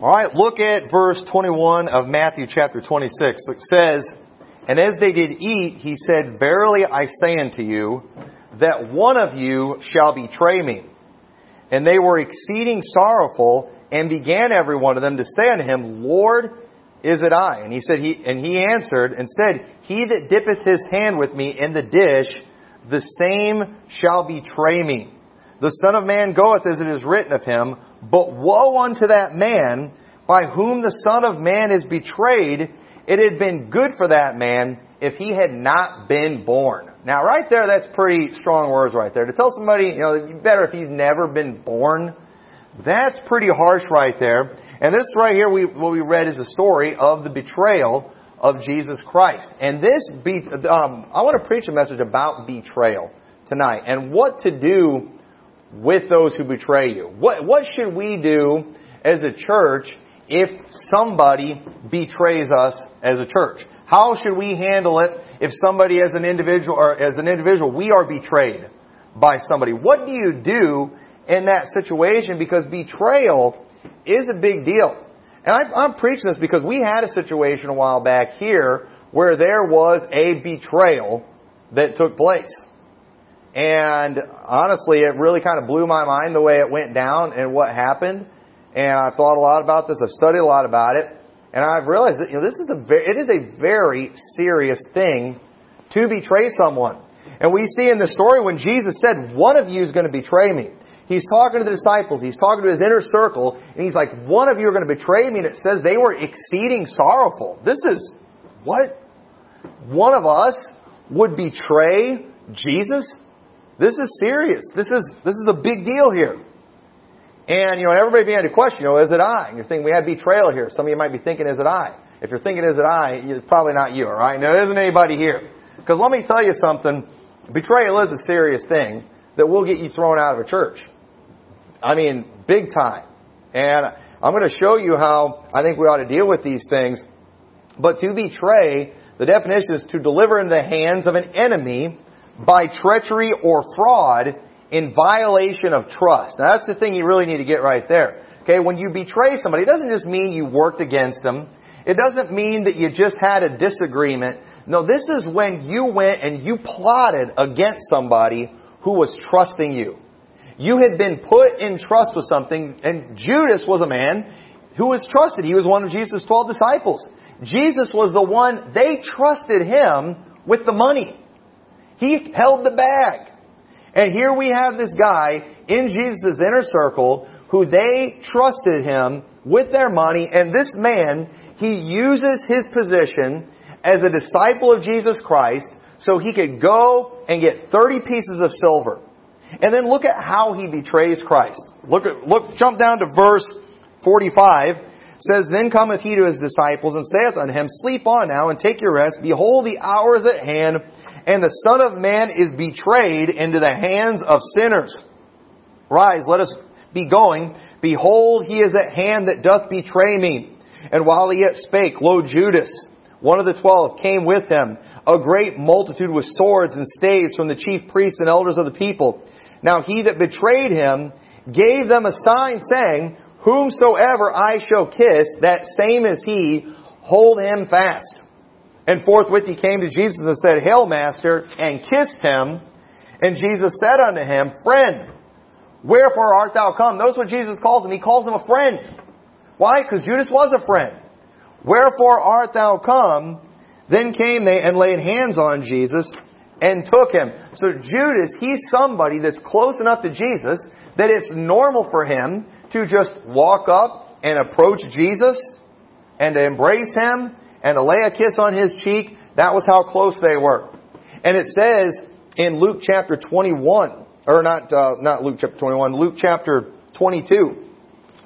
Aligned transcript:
All 0.00 0.10
right. 0.10 0.34
Look 0.34 0.60
at 0.60 0.90
verse 0.90 1.20
21 1.30 1.88
of 1.88 2.06
Matthew 2.08 2.46
chapter 2.48 2.80
26. 2.80 3.12
It 3.20 3.60
says, 3.70 4.18
And 4.66 4.78
as 4.78 4.98
they 4.98 5.12
did 5.12 5.30
eat, 5.30 5.80
he 5.82 5.94
said, 6.06 6.38
Verily 6.38 6.86
I 6.86 7.04
say 7.22 7.34
unto 7.38 7.62
you, 7.62 8.02
that 8.60 8.90
one 8.90 9.18
of 9.18 9.36
you 9.36 9.76
shall 9.92 10.14
betray 10.14 10.62
me. 10.62 10.84
And 11.70 11.86
they 11.86 11.98
were 11.98 12.18
exceeding 12.18 12.82
sorrowful, 12.82 13.70
and 13.92 14.08
began 14.08 14.52
every 14.52 14.76
one 14.76 14.96
of 14.96 15.02
them 15.02 15.18
to 15.18 15.24
say 15.24 15.50
unto 15.52 15.64
him, 15.64 16.02
Lord, 16.02 16.46
is 17.02 17.20
it 17.20 17.32
I? 17.32 17.60
And 17.62 17.72
he 17.72 17.82
said, 17.86 17.98
he, 17.98 18.22
and 18.24 18.42
he 18.42 18.64
answered 18.72 19.12
and 19.12 19.28
said, 19.28 19.66
He 19.82 20.04
that 20.08 20.30
dippeth 20.30 20.64
his 20.64 20.80
hand 20.90 21.18
with 21.18 21.34
me 21.34 21.54
in 21.60 21.74
the 21.74 21.82
dish, 21.82 22.42
the 22.90 23.00
same 23.18 23.76
shall 24.00 24.26
betray 24.26 24.82
me. 24.82 25.12
The 25.60 25.70
Son 25.84 25.94
of 25.94 26.04
Man 26.04 26.32
goeth 26.32 26.66
as 26.66 26.80
it 26.80 26.88
is 26.88 27.04
written 27.04 27.32
of 27.32 27.44
him, 27.44 27.76
but 28.10 28.32
woe 28.32 28.78
unto 28.78 29.06
that 29.06 29.34
man 29.34 29.92
by 30.26 30.44
whom 30.46 30.82
the 30.82 30.94
Son 31.04 31.24
of 31.24 31.40
Man 31.40 31.70
is 31.70 31.84
betrayed. 31.84 32.72
It 33.06 33.18
had 33.18 33.38
been 33.38 33.70
good 33.70 33.92
for 33.96 34.08
that 34.08 34.36
man 34.36 34.78
if 35.00 35.14
he 35.16 35.34
had 35.34 35.52
not 35.52 36.08
been 36.08 36.44
born. 36.44 36.90
Now, 37.04 37.22
right 37.22 37.44
there, 37.50 37.66
that's 37.66 37.86
pretty 37.94 38.34
strong 38.40 38.70
words 38.70 38.94
right 38.94 39.12
there. 39.12 39.26
To 39.26 39.32
tell 39.32 39.52
somebody, 39.54 39.88
you 39.88 40.00
know, 40.00 40.40
better 40.42 40.64
if 40.64 40.72
you've 40.72 40.88
never 40.88 41.28
been 41.28 41.60
born, 41.60 42.14
that's 42.84 43.20
pretty 43.26 43.48
harsh 43.48 43.82
right 43.90 44.14
there. 44.18 44.56
And 44.80 44.94
this 44.94 45.06
right 45.14 45.34
here, 45.34 45.50
we, 45.50 45.66
what 45.66 45.92
we 45.92 46.00
read 46.00 46.28
is 46.28 46.36
the 46.36 46.50
story 46.52 46.96
of 46.98 47.22
the 47.22 47.30
betrayal 47.30 48.10
of 48.38 48.62
Jesus 48.64 48.96
Christ. 49.06 49.46
And 49.60 49.82
this, 49.82 50.02
be, 50.24 50.42
um, 50.50 51.06
I 51.12 51.22
want 51.22 51.40
to 51.40 51.46
preach 51.46 51.68
a 51.68 51.72
message 51.72 52.00
about 52.00 52.46
betrayal 52.46 53.10
tonight 53.48 53.82
and 53.86 54.10
what 54.10 54.42
to 54.42 54.50
do 54.50 55.10
with 55.72 56.08
those 56.08 56.34
who 56.34 56.44
betray 56.44 56.92
you. 56.92 57.06
What, 57.18 57.44
what 57.44 57.64
should 57.76 57.94
we 57.94 58.20
do 58.22 58.74
as 59.04 59.20
a 59.20 59.32
church 59.36 59.86
if 60.28 60.50
somebody 60.94 61.62
betrays 61.90 62.48
us 62.50 62.74
as 63.02 63.18
a 63.18 63.26
church? 63.26 63.60
How 63.86 64.16
should 64.16 64.36
we 64.36 64.56
handle 64.56 65.00
it 65.00 65.10
if 65.40 65.50
somebody 65.64 65.98
as 65.98 66.10
an 66.14 66.24
individual 66.24 66.76
or 66.76 66.92
as 66.92 67.18
an 67.18 67.28
individual 67.28 67.72
we 67.72 67.90
are 67.90 68.06
betrayed 68.06 68.68
by 69.14 69.38
somebody? 69.48 69.72
What 69.72 70.06
do 70.06 70.12
you 70.12 70.40
do 70.44 70.90
in 71.28 71.46
that 71.46 71.66
situation? 71.78 72.38
Because 72.38 72.64
betrayal 72.70 73.66
is 74.06 74.24
a 74.30 74.40
big 74.40 74.64
deal. 74.64 75.04
And 75.44 75.54
I, 75.54 75.84
am 75.84 75.94
preaching 75.94 76.24
this 76.26 76.38
because 76.40 76.62
we 76.62 76.76
had 76.76 77.04
a 77.04 77.12
situation 77.20 77.68
a 77.68 77.74
while 77.74 78.02
back 78.02 78.38
here 78.38 78.88
where 79.10 79.36
there 79.36 79.64
was 79.64 80.00
a 80.10 80.40
betrayal 80.42 81.24
that 81.72 81.96
took 81.96 82.16
place. 82.16 82.50
And 83.54 84.18
honestly, 84.46 84.98
it 84.98 85.16
really 85.16 85.40
kind 85.40 85.62
of 85.62 85.68
blew 85.68 85.86
my 85.86 86.04
mind 86.04 86.34
the 86.34 86.40
way 86.40 86.58
it 86.58 86.70
went 86.70 86.92
down 86.92 87.32
and 87.38 87.52
what 87.54 87.72
happened. 87.72 88.26
And 88.74 88.90
I've 88.90 89.14
thought 89.14 89.36
a 89.36 89.40
lot 89.40 89.62
about 89.62 89.86
this. 89.86 89.96
I've 90.02 90.10
studied 90.10 90.40
a 90.40 90.44
lot 90.44 90.64
about 90.64 90.96
it. 90.96 91.06
And 91.52 91.64
I've 91.64 91.86
realized 91.86 92.18
that, 92.18 92.30
you 92.30 92.38
know, 92.38 92.42
this 92.42 92.58
is 92.58 92.68
a 92.68 92.82
very, 92.82 93.06
it 93.06 93.16
is 93.16 93.28
a 93.30 93.60
very 93.60 94.10
serious 94.36 94.80
thing 94.92 95.38
to 95.92 96.08
betray 96.08 96.50
someone. 96.58 96.98
And 97.40 97.52
we 97.52 97.68
see 97.78 97.88
in 97.88 97.98
the 97.98 98.10
story 98.12 98.42
when 98.42 98.58
Jesus 98.58 98.98
said, 98.98 99.36
one 99.36 99.56
of 99.56 99.68
you 99.68 99.84
is 99.84 99.92
going 99.92 100.06
to 100.06 100.12
betray 100.12 100.50
me. 100.52 100.70
He's 101.06 101.22
talking 101.30 101.60
to 101.60 101.64
the 101.64 101.76
disciples. 101.76 102.20
He's 102.20 102.38
talking 102.38 102.64
to 102.64 102.70
his 102.70 102.80
inner 102.80 103.02
circle. 103.14 103.60
And 103.76 103.84
he's 103.84 103.94
like, 103.94 104.26
one 104.26 104.50
of 104.50 104.58
you 104.58 104.66
are 104.66 104.72
going 104.72 104.88
to 104.88 104.92
betray 104.92 105.30
me. 105.30 105.40
And 105.40 105.46
it 105.46 105.54
says 105.62 105.78
they 105.84 105.96
were 105.96 106.14
exceeding 106.14 106.86
sorrowful. 106.86 107.60
This 107.64 107.78
is, 107.88 108.14
what? 108.64 108.98
One 109.86 110.14
of 110.14 110.26
us 110.26 110.58
would 111.10 111.36
betray 111.36 112.26
Jesus? 112.52 113.06
This 113.78 113.94
is 113.94 114.18
serious. 114.20 114.64
This 114.76 114.86
is, 114.86 115.02
this 115.24 115.34
is 115.34 115.46
a 115.48 115.54
big 115.54 115.84
deal 115.84 116.10
here. 116.14 116.40
And, 117.46 117.80
you 117.80 117.86
know, 117.86 117.92
everybody 117.92 118.24
began 118.24 118.44
to 118.44 118.50
question, 118.50 118.80
you 118.82 118.86
know, 118.86 118.98
is 118.98 119.10
it 119.10 119.20
I? 119.20 119.48
And 119.48 119.56
you're 119.56 119.66
thinking, 119.66 119.84
we 119.84 119.92
have 119.92 120.06
betrayal 120.06 120.52
here. 120.52 120.70
Some 120.74 120.86
of 120.86 120.90
you 120.90 120.96
might 120.96 121.12
be 121.12 121.18
thinking, 121.18 121.46
is 121.46 121.58
it 121.58 121.66
I? 121.66 121.96
If 122.22 122.30
you're 122.30 122.40
thinking, 122.40 122.64
is 122.64 122.78
it 122.78 122.84
I? 122.86 123.20
It's 123.22 123.46
probably 123.48 123.74
not 123.74 123.92
you, 123.92 124.06
alright? 124.06 124.40
No, 124.40 124.52
there 124.52 124.64
isn't 124.64 124.78
anybody 124.78 125.16
here. 125.16 125.50
Because 125.76 125.98
let 126.00 126.10
me 126.10 126.22
tell 126.26 126.42
you 126.42 126.54
something. 126.58 127.06
Betrayal 127.52 128.00
is 128.00 128.08
a 128.08 128.26
serious 128.26 128.62
thing 128.66 129.04
that 129.36 129.46
will 129.46 129.66
get 129.66 129.78
you 129.78 129.90
thrown 129.94 130.18
out 130.18 130.38
of 130.38 130.46
a 130.46 130.48
church. 130.48 130.78
I 131.82 131.94
mean, 131.94 132.24
big 132.48 132.72
time. 132.72 133.04
And 133.52 133.86
I'm 134.22 134.32
going 134.32 134.48
to 134.48 134.56
show 134.58 134.78
you 134.78 134.96
how 134.96 135.46
I 135.52 135.62
think 135.62 135.78
we 135.78 135.84
ought 135.84 135.98
to 135.98 136.08
deal 136.08 136.26
with 136.26 136.42
these 136.42 136.62
things. 136.70 136.98
But 137.78 138.00
to 138.00 138.14
betray, 138.14 138.94
the 139.18 139.26
definition 139.26 139.74
is 139.74 139.82
to 139.90 139.98
deliver 139.98 140.40
in 140.40 140.48
the 140.48 140.62
hands 140.62 141.06
of 141.06 141.14
an 141.14 141.34
enemy 141.34 141.98
by 142.38 142.66
treachery 142.66 143.32
or 143.42 143.62
fraud 143.76 144.34
in 144.70 144.94
violation 144.94 145.72
of 145.72 145.88
trust. 145.88 146.38
Now 146.38 146.56
that's 146.56 146.66
the 146.66 146.74
thing 146.74 146.94
you 146.94 147.06
really 147.06 147.26
need 147.26 147.38
to 147.38 147.44
get 147.44 147.62
right 147.62 147.84
there. 147.88 148.24
Okay, 148.42 148.58
when 148.58 148.76
you 148.76 148.90
betray 148.92 149.38
somebody, 149.42 149.62
it 149.62 149.66
doesn't 149.66 149.90
just 149.90 150.04
mean 150.04 150.32
you 150.32 150.44
worked 150.44 150.80
against 150.80 151.22
them. 151.22 151.48
It 151.86 151.96
doesn't 151.96 152.32
mean 152.32 152.64
that 152.64 152.76
you 152.76 152.90
just 152.90 153.16
had 153.20 153.42
a 153.42 153.56
disagreement. 153.56 154.38
No, 154.66 154.86
this 154.86 155.02
is 155.16 155.32
when 155.32 155.68
you 155.68 155.86
went 155.86 156.22
and 156.22 156.44
you 156.44 156.56
plotted 156.56 157.28
against 157.36 157.82
somebody 157.90 158.50
who 158.82 158.92
was 158.92 159.14
trusting 159.30 159.74
you. 159.74 159.98
You 160.56 160.78
had 160.78 160.98
been 160.98 161.20
put 161.28 161.58
in 161.58 161.78
trust 161.78 162.12
with 162.14 162.26
something, 162.28 162.80
and 162.82 163.16
Judas 163.16 163.62
was 163.66 163.80
a 163.80 163.86
man 163.86 164.32
who 164.76 164.86
was 164.86 165.04
trusted. 165.08 165.44
He 165.44 165.54
was 165.54 165.66
one 165.66 165.84
of 165.84 165.90
Jesus' 165.90 166.22
12 166.26 166.52
disciples. 166.52 167.00
Jesus 167.42 167.88
was 167.92 168.12
the 168.12 168.22
one, 168.22 168.72
they 168.74 169.02
trusted 169.04 169.62
him 169.62 170.16
with 170.46 170.64
the 170.64 170.72
money. 170.72 171.23
He 171.98 172.32
held 172.34 172.64
the 172.64 172.70
bag. 172.70 173.30
And 173.94 174.12
here 174.12 174.36
we 174.36 174.50
have 174.50 174.76
this 174.76 174.92
guy 174.98 175.36
in 175.68 175.88
Jesus' 175.88 176.40
inner 176.40 176.64
circle 176.72 177.28
who 177.50 177.64
they 177.64 178.20
trusted 178.24 178.84
him 178.84 179.22
with 179.44 179.70
their 179.70 179.90
money, 179.90 180.28
and 180.32 180.52
this 180.52 180.72
man, 180.76 181.28
he 181.56 181.74
uses 181.74 182.40
his 182.48 182.66
position 182.72 183.48
as 183.84 183.96
a 184.02 184.20
disciple 184.20 184.72
of 184.72 184.82
Jesus 184.82 185.22
Christ 185.22 185.68
so 185.98 186.18
he 186.18 186.32
could 186.32 186.60
go 186.60 187.24
and 187.28 187.40
get 187.40 187.70
30 187.70 188.00
pieces 188.00 188.40
of 188.42 188.50
silver. 188.60 189.00
And 189.62 189.72
then 189.72 189.88
look 189.88 190.04
at 190.04 190.22
how 190.22 190.54
he 190.54 190.66
betrays 190.66 191.18
Christ. 191.26 191.62
Look 191.88 192.06
at, 192.06 192.26
look, 192.26 192.56
jump 192.56 192.78
down 192.78 192.98
to 192.98 193.06
verse 193.14 193.44
45. 194.02 194.76
It 194.76 194.82
says, 195.20 195.46
Then 195.50 195.70
cometh 195.70 196.00
he 196.00 196.16
to 196.16 196.26
his 196.26 196.40
disciples 196.40 196.94
and 196.94 197.04
saith 197.06 197.36
unto 197.36 197.52
him, 197.52 197.66
Sleep 197.68 198.06
on 198.06 198.28
now 198.28 198.48
and 198.48 198.58
take 198.58 198.80
your 198.80 198.92
rest. 198.92 199.18
Behold, 199.22 199.64
the 199.64 199.78
hour 199.78 200.16
is 200.16 200.24
at 200.26 200.44
hand, 200.44 200.78
and 201.26 201.42
the 201.42 201.54
Son 201.66 201.80
of 201.80 201.98
Man 201.98 202.30
is 202.30 202.50
betrayed 202.56 203.30
into 203.30 203.58
the 203.58 203.74
hands 203.74 204.20
of 204.26 204.40
sinners. 204.56 204.94
Rise, 205.90 206.22
let 206.26 206.40
us 206.40 206.52
be 206.92 207.08
going. 207.08 207.56
Behold, 207.80 208.46
he 208.46 208.56
is 208.56 208.72
at 208.74 208.94
hand 208.94 209.28
that 209.28 209.42
doth 209.42 209.70
betray 209.70 210.16
me. 210.16 210.56
And 210.92 211.06
while 211.06 211.30
he 211.30 211.40
yet 211.40 211.56
spake, 211.56 212.00
lo, 212.00 212.20
Judas, 212.22 212.70
one 213.20 213.40
of 213.40 213.46
the 213.46 213.60
twelve, 213.60 214.00
came 214.00 214.24
with 214.24 214.48
him, 214.48 214.76
a 215.06 215.18
great 215.18 215.58
multitude 215.58 216.10
with 216.10 216.26
swords 216.36 216.74
and 216.74 216.86
staves 216.98 217.34
from 217.36 217.48
the 217.48 217.56
chief 217.56 217.90
priests 217.90 218.20
and 218.20 218.28
elders 218.28 218.56
of 218.58 218.66
the 218.66 218.78
people. 218.78 219.22
Now 219.62 219.82
he 219.86 220.02
that 220.02 220.18
betrayed 220.18 220.72
him 220.72 221.12
gave 221.52 221.88
them 221.88 222.06
a 222.06 222.12
sign 222.24 222.60
saying, 222.70 223.16
Whomsoever 223.44 224.32
I 224.32 224.58
shall 224.68 224.86
kiss, 224.86 225.28
that 225.40 225.66
same 225.78 226.06
is 226.06 226.22
he, 226.24 226.64
hold 227.00 227.38
him 227.38 227.66
fast. 227.68 228.23
And 228.86 229.04
forthwith 229.04 229.44
he 229.46 229.56
came 229.56 229.80
to 229.80 229.88
Jesus 229.88 230.18
and 230.18 230.36
said, 230.38 230.62
Hail, 230.62 230.86
Master, 230.86 231.46
and 231.58 231.80
kissed 231.80 232.20
him. 232.20 232.60
And 233.22 233.36
Jesus 233.40 233.72
said 233.80 233.98
unto 234.00 234.20
him, 234.20 234.60
Friend, 234.62 235.10
wherefore 235.82 236.34
art 236.34 236.52
thou 236.52 236.74
come? 236.76 236.98
Notice 236.98 237.16
what 237.16 237.28
Jesus 237.28 237.56
calls 237.62 237.84
him. 237.84 237.92
He 237.92 238.00
calls 238.00 238.26
him 238.26 238.34
a 238.34 238.44
friend. 238.44 239.00
Why? 239.56 239.82
Because 239.82 240.04
Judas 240.04 240.26
was 240.30 240.52
a 240.52 240.66
friend. 240.66 241.00
Wherefore 241.64 242.20
art 242.20 242.52
thou 242.52 242.80
come? 242.84 243.40
Then 243.88 244.12
came 244.12 244.44
they 244.44 244.60
and 244.62 244.76
laid 244.76 244.98
hands 244.98 245.38
on 245.38 245.62
Jesus 245.62 246.10
and 246.60 246.84
took 246.84 247.12
him. 247.12 247.32
So 247.54 247.72
Judas, 247.72 248.36
he's 248.40 248.60
somebody 248.70 249.18
that's 249.18 249.38
close 249.44 249.74
enough 249.80 250.02
to 250.02 250.10
Jesus 250.10 250.60
that 250.96 251.10
it's 251.10 251.28
normal 251.32 251.88
for 251.90 252.04
him 252.04 252.46
to 252.72 252.86
just 252.86 253.10
walk 253.26 253.68
up 253.68 254.18
and 254.22 254.38
approach 254.38 254.80
Jesus 254.94 255.38
and 256.18 256.34
to 256.34 256.44
embrace 256.44 256.92
him 256.94 257.36
and 257.64 257.74
to 257.74 257.82
lay 257.82 258.06
a 258.06 258.10
kiss 258.10 258.36
on 258.38 258.52
his 258.54 258.70
cheek. 258.84 259.16
That 259.36 259.54
was 259.54 259.64
how 259.66 259.90
close 259.90 260.14
they 260.20 260.36
were. 260.36 260.70
And 261.24 261.36
it 261.36 261.48
says 261.48 261.96
in 262.36 262.60
Luke 262.60 262.82
chapter 262.82 263.16
21, 263.16 264.04
or 264.26 264.42
not, 264.42 264.72
uh, 264.72 264.96
not 265.00 265.24
Luke 265.24 265.38
chapter 265.40 265.56
21, 265.56 265.96
Luke 265.96 266.14
chapter 266.18 266.70
22, 266.98 267.64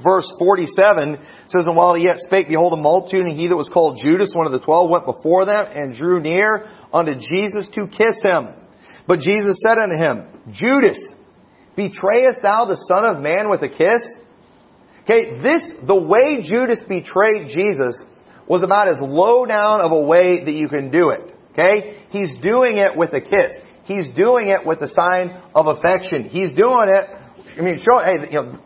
verse 0.03 0.31
47 0.39 1.17
says, 1.17 1.65
And 1.65 1.77
while 1.77 1.95
he 1.95 2.03
yet 2.03 2.19
spake, 2.27 2.49
behold, 2.49 2.73
a 2.73 2.77
multitude, 2.77 3.27
and 3.27 3.39
he 3.39 3.49
that 3.49 3.57
was 3.57 3.71
called 3.73 4.01
Judas, 4.03 4.31
one 4.35 4.47
of 4.47 4.53
the 4.53 4.65
twelve, 4.65 4.91
went 4.91 5.07
before 5.07 5.47
them 5.47 5.65
and 5.73 5.97
drew 5.97 6.21
near 6.21 6.69
unto 6.93 7.15
Jesus 7.15 7.71
to 7.75 7.87
kiss 7.87 8.19
him. 8.23 8.49
But 9.07 9.21
Jesus 9.21 9.63
said 9.65 9.79
unto 9.79 9.97
him, 9.97 10.53
Judas, 10.53 10.99
betrayest 11.77 12.43
thou 12.43 12.67
the 12.67 12.77
Son 12.77 13.07
of 13.07 13.23
Man 13.23 13.49
with 13.49 13.63
a 13.63 13.69
kiss? 13.69 14.03
Okay, 15.05 15.41
this, 15.41 15.63
the 15.87 15.97
way 15.97 16.43
Judas 16.43 16.85
betrayed 16.87 17.49
Jesus 17.49 18.05
was 18.49 18.63
about 18.63 18.89
as 18.89 18.97
low 19.01 19.45
down 19.45 19.81
of 19.81 19.93
a 19.93 20.01
way 20.01 20.45
that 20.45 20.53
you 20.53 20.69
can 20.69 20.91
do 20.91 21.11
it. 21.11 21.35
Okay? 21.53 21.99
He's 22.11 22.41
doing 22.41 22.79
it 22.79 22.97
with 22.97 23.13
a 23.13 23.21
kiss. 23.21 23.53
He's 23.85 24.07
doing 24.15 24.49
it 24.49 24.67
with 24.67 24.81
a 24.83 24.91
sign 24.95 25.43
of 25.55 25.67
affection. 25.67 26.29
He's 26.29 26.55
doing 26.55 26.89
it, 26.89 27.05
I 27.59 27.63
mean, 27.63 27.79
show, 27.79 27.99
hey, 28.05 28.31
you 28.31 28.43
know, 28.43 28.59